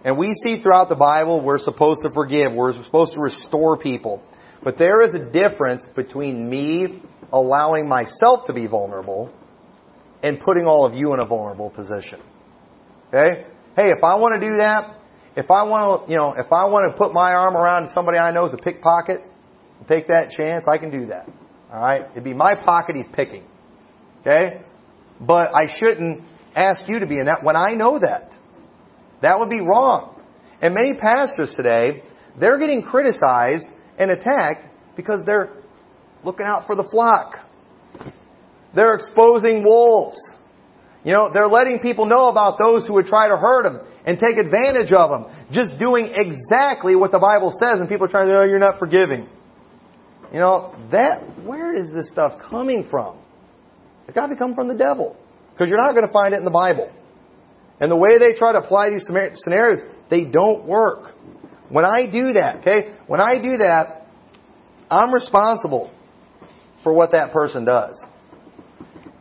And 0.03 0.17
we 0.17 0.33
see 0.43 0.61
throughout 0.61 0.89
the 0.89 0.95
Bible 0.95 1.41
we're 1.41 1.63
supposed 1.63 2.01
to 2.03 2.11
forgive, 2.11 2.53
we're 2.53 2.73
supposed 2.83 3.13
to 3.13 3.19
restore 3.19 3.77
people. 3.77 4.21
But 4.63 4.77
there 4.77 5.01
is 5.01 5.13
a 5.13 5.31
difference 5.31 5.81
between 5.95 6.49
me 6.49 7.01
allowing 7.31 7.87
myself 7.87 8.45
to 8.47 8.53
be 8.53 8.67
vulnerable 8.67 9.31
and 10.21 10.39
putting 10.39 10.65
all 10.65 10.85
of 10.85 10.93
you 10.93 11.13
in 11.13 11.19
a 11.19 11.25
vulnerable 11.25 11.69
position. 11.69 12.19
Okay? 13.09 13.45
Hey, 13.75 13.89
if 13.95 14.03
I 14.03 14.15
want 14.15 14.39
to 14.41 14.47
do 14.49 14.57
that, 14.57 14.99
if 15.35 15.51
I 15.51 15.63
want 15.63 16.05
to, 16.05 16.11
you 16.11 16.17
know, 16.17 16.33
if 16.37 16.51
I 16.51 16.65
want 16.65 16.91
to 16.91 16.97
put 16.97 17.13
my 17.13 17.33
arm 17.33 17.55
around 17.55 17.89
somebody 17.93 18.17
I 18.17 18.31
know 18.31 18.47
is 18.47 18.53
a 18.53 18.61
pickpocket, 18.61 19.21
take 19.87 20.07
that 20.07 20.33
chance, 20.35 20.65
I 20.71 20.77
can 20.77 20.91
do 20.91 21.07
that. 21.07 21.27
All 21.71 21.79
right? 21.79 22.01
It'd 22.11 22.23
be 22.23 22.33
my 22.33 22.55
pocket 22.55 22.95
he's 22.95 23.05
picking. 23.13 23.43
Okay? 24.21 24.61
But 25.19 25.49
I 25.49 25.73
shouldn't 25.79 26.23
ask 26.55 26.87
you 26.87 26.99
to 26.99 27.05
be 27.05 27.15
in 27.15 27.25
that 27.25 27.43
when 27.43 27.55
I 27.55 27.73
know 27.73 27.99
that. 27.99 28.31
That 29.21 29.39
would 29.39 29.49
be 29.49 29.61
wrong. 29.61 30.21
And 30.61 30.73
many 30.73 30.97
pastors 30.97 31.51
today, 31.55 32.03
they're 32.39 32.59
getting 32.59 32.81
criticized 32.81 33.65
and 33.97 34.11
attacked 34.11 34.95
because 34.95 35.19
they're 35.25 35.53
looking 36.23 36.45
out 36.45 36.65
for 36.65 36.75
the 36.75 36.83
flock. 36.83 37.35
They're 38.73 38.93
exposing 38.93 39.63
wolves. 39.63 40.17
You 41.03 41.13
know, 41.13 41.29
they're 41.31 41.47
letting 41.47 41.79
people 41.79 42.07
know 42.07 42.29
about 42.29 42.57
those 42.59 42.85
who 42.87 42.93
would 42.93 43.05
try 43.05 43.27
to 43.29 43.37
hurt 43.37 43.63
them 43.63 43.79
and 44.05 44.19
take 44.19 44.37
advantage 44.37 44.91
of 44.91 45.09
them. 45.09 45.25
Just 45.51 45.79
doing 45.79 46.11
exactly 46.13 46.95
what 46.95 47.11
the 47.11 47.19
Bible 47.19 47.51
says, 47.51 47.79
and 47.79 47.87
people 47.87 48.05
are 48.05 48.09
trying 48.09 48.27
to 48.27 48.31
say, 48.31 48.35
oh, 48.35 48.45
you're 48.45 48.59
not 48.59 48.79
forgiving. 48.79 49.29
You 50.33 50.39
know, 50.39 50.75
that, 50.91 51.43
where 51.43 51.73
is 51.73 51.91
this 51.93 52.07
stuff 52.09 52.33
coming 52.49 52.87
from? 52.89 53.17
It's 54.07 54.15
got 54.15 54.27
to 54.27 54.35
come 54.35 54.53
from 54.55 54.67
the 54.67 54.75
devil. 54.75 55.15
Because 55.51 55.67
you're 55.69 55.81
not 55.81 55.93
going 55.93 56.05
to 56.05 56.13
find 56.13 56.33
it 56.33 56.37
in 56.37 56.45
the 56.45 56.51
Bible. 56.51 56.91
And 57.79 57.91
the 57.91 57.95
way 57.95 58.17
they 58.17 58.37
try 58.37 58.53
to 58.53 58.59
apply 58.59 58.89
these 58.89 59.05
scenarios, 59.05 59.91
they 60.09 60.23
don't 60.23 60.65
work. 60.65 61.13
When 61.69 61.85
I 61.85 62.05
do 62.05 62.33
that, 62.33 62.57
okay, 62.57 62.93
when 63.07 63.19
I 63.19 63.41
do 63.41 63.57
that, 63.57 64.07
I'm 64.89 65.13
responsible 65.13 65.91
for 66.83 66.93
what 66.93 67.11
that 67.13 67.33
person 67.33 67.65
does. 67.65 67.99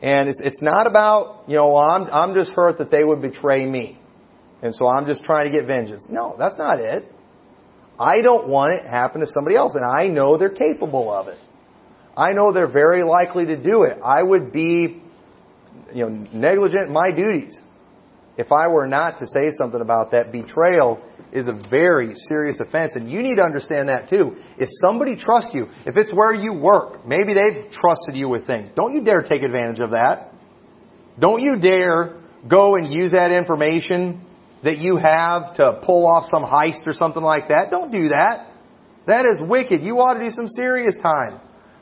And 0.02 0.28
it's, 0.28 0.38
it's 0.42 0.60
not 0.60 0.86
about, 0.86 1.44
you 1.48 1.56
know, 1.56 1.76
I'm, 1.78 2.04
I'm 2.12 2.34
just 2.34 2.50
hurt 2.50 2.78
that 2.78 2.90
they 2.90 3.02
would 3.02 3.22
betray 3.22 3.64
me. 3.64 3.98
And 4.62 4.74
so 4.74 4.86
I'm 4.86 5.06
just 5.06 5.22
trying 5.24 5.50
to 5.50 5.58
get 5.58 5.66
vengeance. 5.66 6.02
No, 6.08 6.36
that's 6.38 6.58
not 6.58 6.78
it. 6.80 7.10
I 7.98 8.22
don't 8.22 8.48
want 8.48 8.74
it 8.74 8.82
to 8.82 8.88
happen 8.88 9.20
to 9.20 9.26
somebody 9.34 9.56
else, 9.56 9.74
and 9.74 9.84
I 9.84 10.06
know 10.06 10.36
they're 10.36 10.48
capable 10.48 11.12
of 11.12 11.28
it. 11.28 11.38
I 12.16 12.32
know 12.32 12.52
they're 12.52 12.70
very 12.70 13.04
likely 13.04 13.46
to 13.46 13.56
do 13.56 13.84
it. 13.84 13.98
I 14.04 14.22
would 14.22 14.52
be, 14.52 15.02
you 15.92 16.08
know, 16.08 16.28
negligent 16.32 16.88
in 16.88 16.92
my 16.92 17.10
duties 17.14 17.56
if 18.36 18.50
I 18.50 18.66
were 18.66 18.86
not 18.86 19.18
to 19.20 19.26
say 19.26 19.50
something 19.58 19.80
about 19.80 20.10
that. 20.10 20.32
Betrayal 20.32 21.00
is 21.32 21.46
a 21.46 21.68
very 21.68 22.12
serious 22.28 22.56
offense, 22.60 22.92
and 22.94 23.10
you 23.10 23.22
need 23.22 23.36
to 23.36 23.42
understand 23.42 23.88
that 23.88 24.08
too. 24.08 24.36
If 24.58 24.68
somebody 24.86 25.16
trusts 25.16 25.50
you, 25.52 25.66
if 25.86 25.96
it's 25.96 26.12
where 26.12 26.34
you 26.34 26.52
work, 26.52 27.06
maybe 27.06 27.34
they've 27.34 27.70
trusted 27.70 28.14
you 28.14 28.28
with 28.28 28.46
things. 28.46 28.70
Don't 28.76 28.94
you 28.94 29.04
dare 29.04 29.22
take 29.22 29.42
advantage 29.42 29.80
of 29.80 29.90
that. 29.90 30.32
Don't 31.18 31.42
you 31.42 31.58
dare 31.60 32.20
go 32.48 32.74
and 32.74 32.92
use 32.92 33.12
that 33.12 33.30
information 33.30 34.24
that 34.64 34.78
you 34.78 34.96
have 34.96 35.54
to 35.56 35.80
pull 35.84 36.06
off 36.06 36.24
some 36.30 36.42
heist 36.42 36.86
or 36.86 36.94
something 36.98 37.22
like 37.22 37.48
that. 37.48 37.68
Don't 37.70 37.92
do 37.92 38.08
that. 38.08 38.50
That 39.06 39.26
is 39.30 39.38
wicked. 39.40 39.82
You 39.82 39.96
ought 39.98 40.14
to 40.14 40.24
do 40.24 40.30
some 40.30 40.48
serious 40.48 40.94
time 41.02 41.40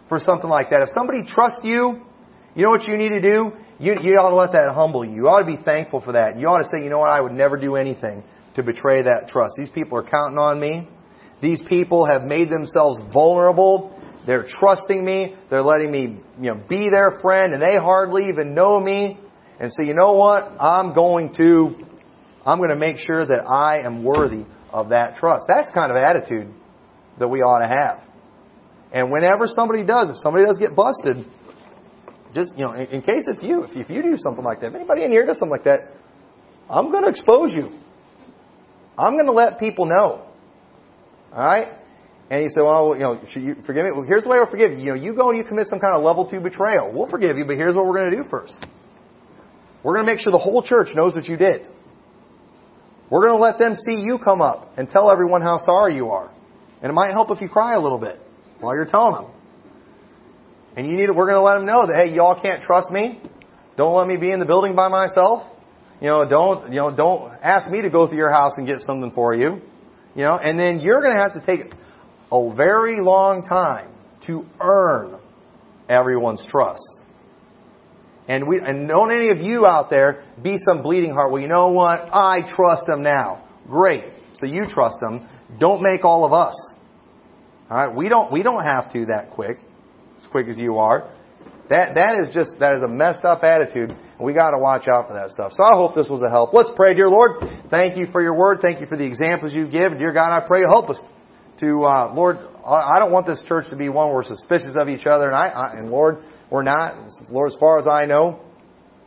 for 0.09 0.19
something 0.19 0.51
like 0.51 0.71
that. 0.71 0.83
If 0.83 0.89
somebody 0.95 1.23
trusts 1.25 1.61
you, 1.63 2.03
you 2.55 2.63
know 2.65 2.71
what 2.71 2.87
you 2.87 2.97
need 2.97 3.11
to 3.11 3.21
do? 3.21 3.53
You, 3.79 3.95
you 4.03 4.13
ought 4.19 4.31
to 4.31 4.37
let 4.37 4.53
that 4.53 4.75
humble 4.75 5.05
you. 5.05 5.15
You 5.15 5.29
ought 5.29 5.41
to 5.41 5.47
be 5.47 5.63
thankful 5.63 6.01
for 6.01 6.13
that. 6.13 6.39
You 6.39 6.47
ought 6.49 6.63
to 6.63 6.69
say, 6.69 6.83
you 6.83 6.91
know 6.91 6.99
what, 6.99 7.11
I 7.11 7.21
would 7.21 7.33
never 7.33 7.57
do 7.57 7.77
anything 7.77 8.25
to 8.57 8.63
betray 8.63 9.03
that 9.03 9.29
trust. 9.29 9.55
These 9.57 9.71
people 9.71 9.99
are 9.99 10.03
counting 10.03 10.39
on 10.39 10.61
me. 10.61 10.89
These 11.41 11.61
people 11.69 12.07
have 12.07 12.23
made 12.23 12.51
themselves 12.51 13.01
vulnerable. 13.13 13.99
They're 14.27 14.47
trusting 14.61 15.05
me. 15.05 15.35
They're 15.51 15.65
letting 15.65 15.91
me, 15.91 16.21
you 16.39 16.55
know, 16.55 16.61
be 16.69 16.89
their 16.91 17.19
friend 17.23 17.55
and 17.55 17.63
they 17.63 17.77
hardly 17.77 18.23
even 18.33 18.55
know 18.55 18.79
me. 18.79 19.19
And 19.59 19.73
so 19.77 19.83
you 19.83 19.95
know 19.95 20.13
what? 20.13 20.43
I'm 20.61 20.95
going 20.95 21.35
to, 21.37 21.92
I'm 22.45 22.59
going 22.59 22.71
to 22.71 22.77
make 22.77 22.97
sure 23.07 23.25
that 23.25 23.47
I 23.49 23.87
am 23.87 24.03
worthy 24.05 24.45
of 24.73 24.89
that 24.89 25.17
trust. 25.19 25.45
That's 25.49 25.71
kind 25.73 25.91
of 25.91 25.97
attitude 25.97 26.53
that 27.19 27.29
we 27.29 27.41
ought 27.41 27.61
to 27.61 27.69
have. 27.69 28.01
And 28.93 29.11
whenever 29.11 29.47
somebody 29.47 29.85
does, 29.85 30.09
if 30.11 30.17
somebody 30.23 30.45
does 30.45 30.59
get 30.59 30.75
busted, 30.75 31.25
just, 32.35 32.53
you 32.57 32.65
know, 32.65 32.73
in, 32.73 32.87
in 32.87 33.03
case 33.03 33.23
it's 33.27 33.43
you, 33.43 33.65
if, 33.65 33.71
if 33.75 33.91
you 33.91 34.03
do 34.03 34.17
something 34.17 34.45
like 34.45 34.61
that, 34.61 34.69
if 34.69 34.75
anybody 34.75 35.05
in 35.05 35.11
here 35.11 35.25
does 35.25 35.39
something 35.39 35.51
like 35.51 35.65
that, 35.65 35.95
I'm 36.69 36.91
going 36.91 37.05
to 37.05 37.11
expose 37.11 37.53
you. 37.53 37.79
I'm 38.99 39.15
going 39.15 39.27
to 39.27 39.33
let 39.33 39.59
people 39.59 39.87
know. 39.87 40.27
Alright? 41.33 41.79
And 42.31 42.43
he 42.43 42.49
said, 42.49 42.63
well, 42.65 42.95
you 42.95 43.03
know, 43.03 43.21
should 43.33 43.43
you 43.43 43.57
forgive 43.67 43.85
me? 43.85 43.91
Well, 43.95 44.05
here's 44.07 44.23
the 44.23 44.29
way 44.29 44.39
I'll 44.39 44.51
forgive 44.51 44.73
you. 44.73 44.79
You 44.79 44.87
know, 44.87 44.95
you 44.95 45.15
go 45.15 45.31
and 45.31 45.39
you 45.39 45.45
commit 45.45 45.69
some 45.69 45.81
kind 45.81 45.97
of 45.97 46.03
level 46.03 46.29
two 46.29 46.41
betrayal. 46.41 46.91
We'll 46.93 47.11
forgive 47.11 47.37
you, 47.37 47.45
but 47.45 47.57
here's 47.57 47.75
what 47.75 47.87
we're 47.87 47.99
going 47.99 48.11
to 48.11 48.17
do 48.17 48.25
first. 48.31 48.55
We're 49.83 49.95
going 49.95 50.07
to 50.07 50.13
make 50.13 50.21
sure 50.21 50.33
the 50.33 50.39
whole 50.39 50.63
church 50.63 50.89
knows 50.95 51.15
what 51.15 51.27
you 51.29 51.37
did. 51.37 51.67
We're 53.13 53.29
going 53.29 53.39
to 53.39 53.45
let 53.45 53.59
them 53.59 53.77
see 53.77 54.03
you 54.03 54.17
come 54.25 54.41
up 54.41 54.73
and 54.79 54.89
tell 54.89 55.11
everyone 55.11 55.43
how 55.43 55.63
sorry 55.67 55.97
you 55.97 56.09
are. 56.09 56.33
And 56.81 56.89
it 56.89 56.95
might 56.95 57.11
help 57.11 57.31
if 57.31 57.43
you 57.43 57.49
cry 57.51 57.75
a 57.75 57.79
little 57.79 57.99
bit 57.99 58.19
while 58.59 58.75
you're 58.75 58.87
telling 58.87 59.13
them. 59.13 59.31
And 60.79 60.87
you 60.87 60.97
need 60.97 61.09
to, 61.09 61.13
we're 61.13 61.27
going 61.27 61.37
to 61.37 61.43
let 61.43 61.57
them 61.57 61.67
know 61.67 61.85
that, 61.87 62.07
hey, 62.07 62.15
y'all 62.15 62.41
can't 62.41 62.63
trust 62.63 62.91
me. 62.91 63.21
Don't 63.77 63.95
let 63.95 64.07
me 64.07 64.17
be 64.17 64.31
in 64.31 64.39
the 64.39 64.47
building 64.47 64.75
by 64.75 64.89
myself. 64.89 65.43
You 66.01 66.09
know, 66.09 66.27
don't, 66.27 66.71
you 66.73 66.79
know, 66.79 66.91
don't 66.91 67.35
ask 67.43 67.71
me 67.71 67.83
to 67.83 67.91
go 67.91 68.07
through 68.07 68.17
your 68.17 68.33
house 68.33 68.53
and 68.57 68.67
get 68.67 68.79
something 68.87 69.11
for 69.15 69.35
you. 69.35 69.61
You 70.17 70.23
know, 70.23 70.39
and 70.43 70.59
then 70.59 70.81
you're 70.81 71.03
going 71.03 71.15
to 71.15 71.21
have 71.23 71.35
to 71.35 71.45
take 71.45 71.71
a 72.33 72.55
very 72.55 73.03
long 73.03 73.47
time 73.47 73.93
to 74.27 74.47
earn 74.59 75.21
everyone's 75.87 76.41
trust. 76.51 77.02
And 78.29 78.47
we, 78.47 78.61
and 78.65 78.89
don't 78.89 79.11
any 79.11 79.31
of 79.31 79.39
you 79.39 79.67
out 79.67 79.91
there 79.91 80.25
be 80.43 80.57
some 80.69 80.83
bleeding 80.83 81.13
heart. 81.13 81.33
Well, 81.33 81.43
you 81.43 81.49
know 81.49 81.69
what? 81.69 82.09
I 82.13 82.41
trust 82.55 82.85
them 82.87 83.03
now. 83.03 83.49
Great. 83.67 84.05
So 84.41 84.47
you 84.47 84.67
trust 84.73 84.97
them. 85.01 85.29
Don't 85.59 85.83
make 85.83 86.05
all 86.05 86.25
of 86.25 86.33
us. 86.33 86.55
All 87.71 87.77
right. 87.77 87.95
We 87.95 88.09
don't, 88.09 88.31
we 88.31 88.43
don't 88.43 88.65
have 88.65 88.93
to 88.93 89.07
that 89.07 89.33
quick, 89.33 89.59
as 90.17 90.25
quick 90.31 90.49
as 90.49 90.57
you 90.57 90.79
are. 90.79 91.13
That, 91.69 91.95
that 91.95 92.23
is 92.23 92.35
just, 92.35 92.59
that 92.61 92.77
is 92.77 92.83
a 92.83 92.89
messed 92.89 93.25
up 93.25 93.43
attitude. 93.43 93.97
We 94.21 94.35
got 94.35 94.51
to 94.51 94.59
watch 94.59 94.87
out 94.89 95.09
for 95.09 95.15
that 95.15 95.31
stuff. 95.31 95.53
So 95.57 95.65
I 95.65 95.75
hope 95.75 95.95
this 95.95 96.07
was 96.09 96.23
a 96.23 96.31
help. 96.31 96.53
Let's 96.53 96.71
pray, 96.77 96.95
dear 96.95 97.09
Lord. 97.09 97.43
Thank 97.71 97.97
you 97.97 98.07
for 98.13 98.23
your 98.23 98.35
word. 98.35 98.59
Thank 98.63 98.81
you 98.81 98.87
for 98.87 98.97
the 98.97 99.05
examples 99.05 99.53
you 99.53 99.65
give. 99.65 99.99
Dear 99.99 100.13
God, 100.13 100.37
I 100.37 100.47
pray 100.47 100.63
help 100.63 100.91
us 100.91 100.99
to, 101.61 101.85
uh, 101.85 102.13
Lord, 102.15 102.39
I 102.67 102.99
don't 102.99 103.11
want 103.11 103.27
this 103.27 103.39
church 103.49 103.71
to 103.71 103.77
be 103.77 103.89
one 103.89 104.09
where 104.09 104.17
we're 104.17 104.37
suspicious 104.37 104.73
of 104.77 104.89
each 104.89 105.07
other. 105.07 105.27
And 105.27 105.35
I, 105.35 105.47
I 105.47 105.73
and 105.79 105.91
Lord, 105.91 106.23
we're 106.53 106.63
not. 106.63 106.95
Lord, 107.31 107.51
as 107.51 107.59
far 107.59 107.79
as 107.79 107.87
I 107.91 108.05
know, 108.05 108.43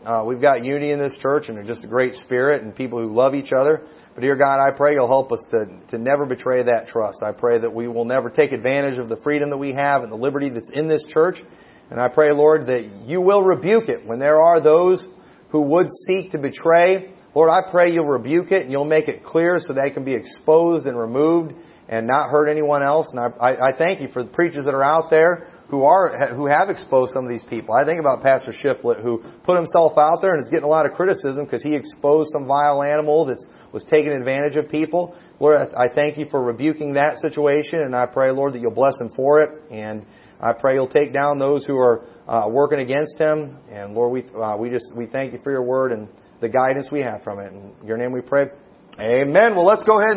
uh, 0.04 0.24
we've 0.26 0.42
got 0.42 0.66
unity 0.66 0.90
in 0.90 1.00
this 1.00 1.12
church 1.22 1.48
and 1.48 1.64
just 1.68 1.84
a 1.84 1.88
great 1.88 2.16
spirit 2.16 2.64
and 2.64 2.76
people 2.76 3.00
who 3.00 3.14
love 3.14 3.36
each 3.36 3.52
other. 3.52 3.84
But 4.16 4.22
dear 4.22 4.36
God, 4.36 4.60
I 4.60 4.76
pray 4.76 4.94
you'll 4.94 5.08
help 5.08 5.32
us 5.32 5.44
to, 5.52 5.66
to 5.92 6.00
never 6.00 6.26
betray 6.26 6.64
that 6.64 6.88
trust. 6.88 7.20
I 7.22 7.34
pray 7.34 7.60
that 7.60 7.72
we 7.72 7.88
will 7.88 8.06
never 8.06 8.32
take 8.32 8.52
advantage 8.52 8.98
of 8.98 9.10
the 9.10 9.18
freedom 9.18 9.52
that 9.52 9.58
we 9.58 9.74
have 9.74 10.02
and 10.02 10.12
the 10.12 10.16
liberty 10.16 10.50
that's 10.50 10.70
in 10.74 10.88
this 10.88 11.04
church. 11.14 11.38
And 11.92 12.02
I 12.02 12.08
pray, 12.08 12.34
Lord, 12.34 12.66
that 12.66 13.06
you 13.06 13.22
will 13.22 13.44
rebuke 13.44 13.90
it 13.90 14.08
when 14.08 14.18
there 14.18 14.42
are 14.42 14.60
those 14.60 15.04
who 15.50 15.62
would 15.62 15.86
seek 16.08 16.32
to 16.32 16.40
betray. 16.40 17.14
Lord, 17.36 17.52
I 17.52 17.70
pray 17.70 17.92
you'll 17.92 18.08
rebuke 18.08 18.52
it 18.52 18.64
and 18.64 18.72
you'll 18.72 18.86
make 18.86 19.08
it 19.08 19.24
clear 19.24 19.60
so 19.60 19.72
they 19.72 19.92
can 19.92 20.04
be 20.04 20.16
exposed 20.16 20.88
and 20.88 20.98
removed 20.98 21.54
and 21.88 22.08
not 22.08 22.32
hurt 22.32 22.50
anyone 22.50 22.82
else. 22.82 23.06
And 23.12 23.20
I, 23.20 23.28
I, 23.40 23.52
I 23.68 23.78
thank 23.78 24.02
you 24.02 24.08
for 24.12 24.24
the 24.24 24.32
preachers 24.32 24.66
that 24.66 24.74
are 24.74 24.84
out 24.84 25.12
there 25.12 25.52
who 25.70 25.84
are 25.84 26.34
who 26.36 26.48
have 26.48 26.70
exposed 26.70 27.14
some 27.14 27.26
of 27.26 27.30
these 27.30 27.44
people. 27.50 27.74
I 27.74 27.86
think 27.86 28.00
about 28.00 28.22
Pastor 28.22 28.54
Shiflett 28.64 29.02
who 29.02 29.24
put 29.44 29.56
himself 29.56 29.98
out 29.98 30.20
there 30.22 30.36
and 30.36 30.46
is 30.46 30.52
getting 30.52 30.66
a 30.66 30.70
lot 30.70 30.86
of 30.86 30.94
criticism 30.94 31.46
because 31.46 31.64
he 31.64 31.76
exposed 31.76 32.30
some 32.32 32.46
vile 32.46 32.84
animal 32.84 33.26
that 33.26 33.44
was 33.72 33.84
taking 33.90 34.12
advantage 34.12 34.56
of 34.56 34.70
people. 34.70 35.16
Lord, 35.40 35.58
I 35.76 35.94
thank 35.94 36.18
you 36.18 36.28
for 36.30 36.42
rebuking 36.42 36.94
that 36.94 37.18
situation, 37.18 37.82
and 37.82 37.96
I 37.96 38.06
pray, 38.06 38.32
Lord, 38.32 38.54
that 38.54 38.62
you'll 38.62 38.72
bless 38.72 39.00
him 39.02 39.10
for 39.16 39.42
it. 39.42 39.50
And 39.72 40.06
I 40.40 40.54
pray 40.54 40.76
you'll 40.76 40.88
take 40.88 41.14
down 41.14 41.40
those 41.40 41.66
who 41.66 41.78
are 41.78 42.08
uh, 42.28 42.48
working 42.48 42.80
against 42.80 43.20
him. 43.20 43.58
And 43.72 43.94
Lord, 43.96 44.12
we 44.12 44.40
uh, 44.40 44.56
we 44.58 44.70
just 44.70 44.86
we 44.96 45.08
thank 45.08 45.34
you 45.34 45.40
for 45.44 45.52
your 45.52 45.64
word 45.64 45.92
and 45.92 46.08
the 46.42 46.50
guidance 46.50 46.88
we 46.92 47.02
have 47.02 47.24
from 47.24 47.40
it. 47.40 47.52
In 47.52 47.74
your 47.86 47.98
name 47.98 48.12
we 48.12 48.22
pray. 48.22 48.46
Amen. 49.00 49.56
Well, 49.56 49.66
let's 49.66 49.84
go 49.84 50.00
ahead. 50.00 50.14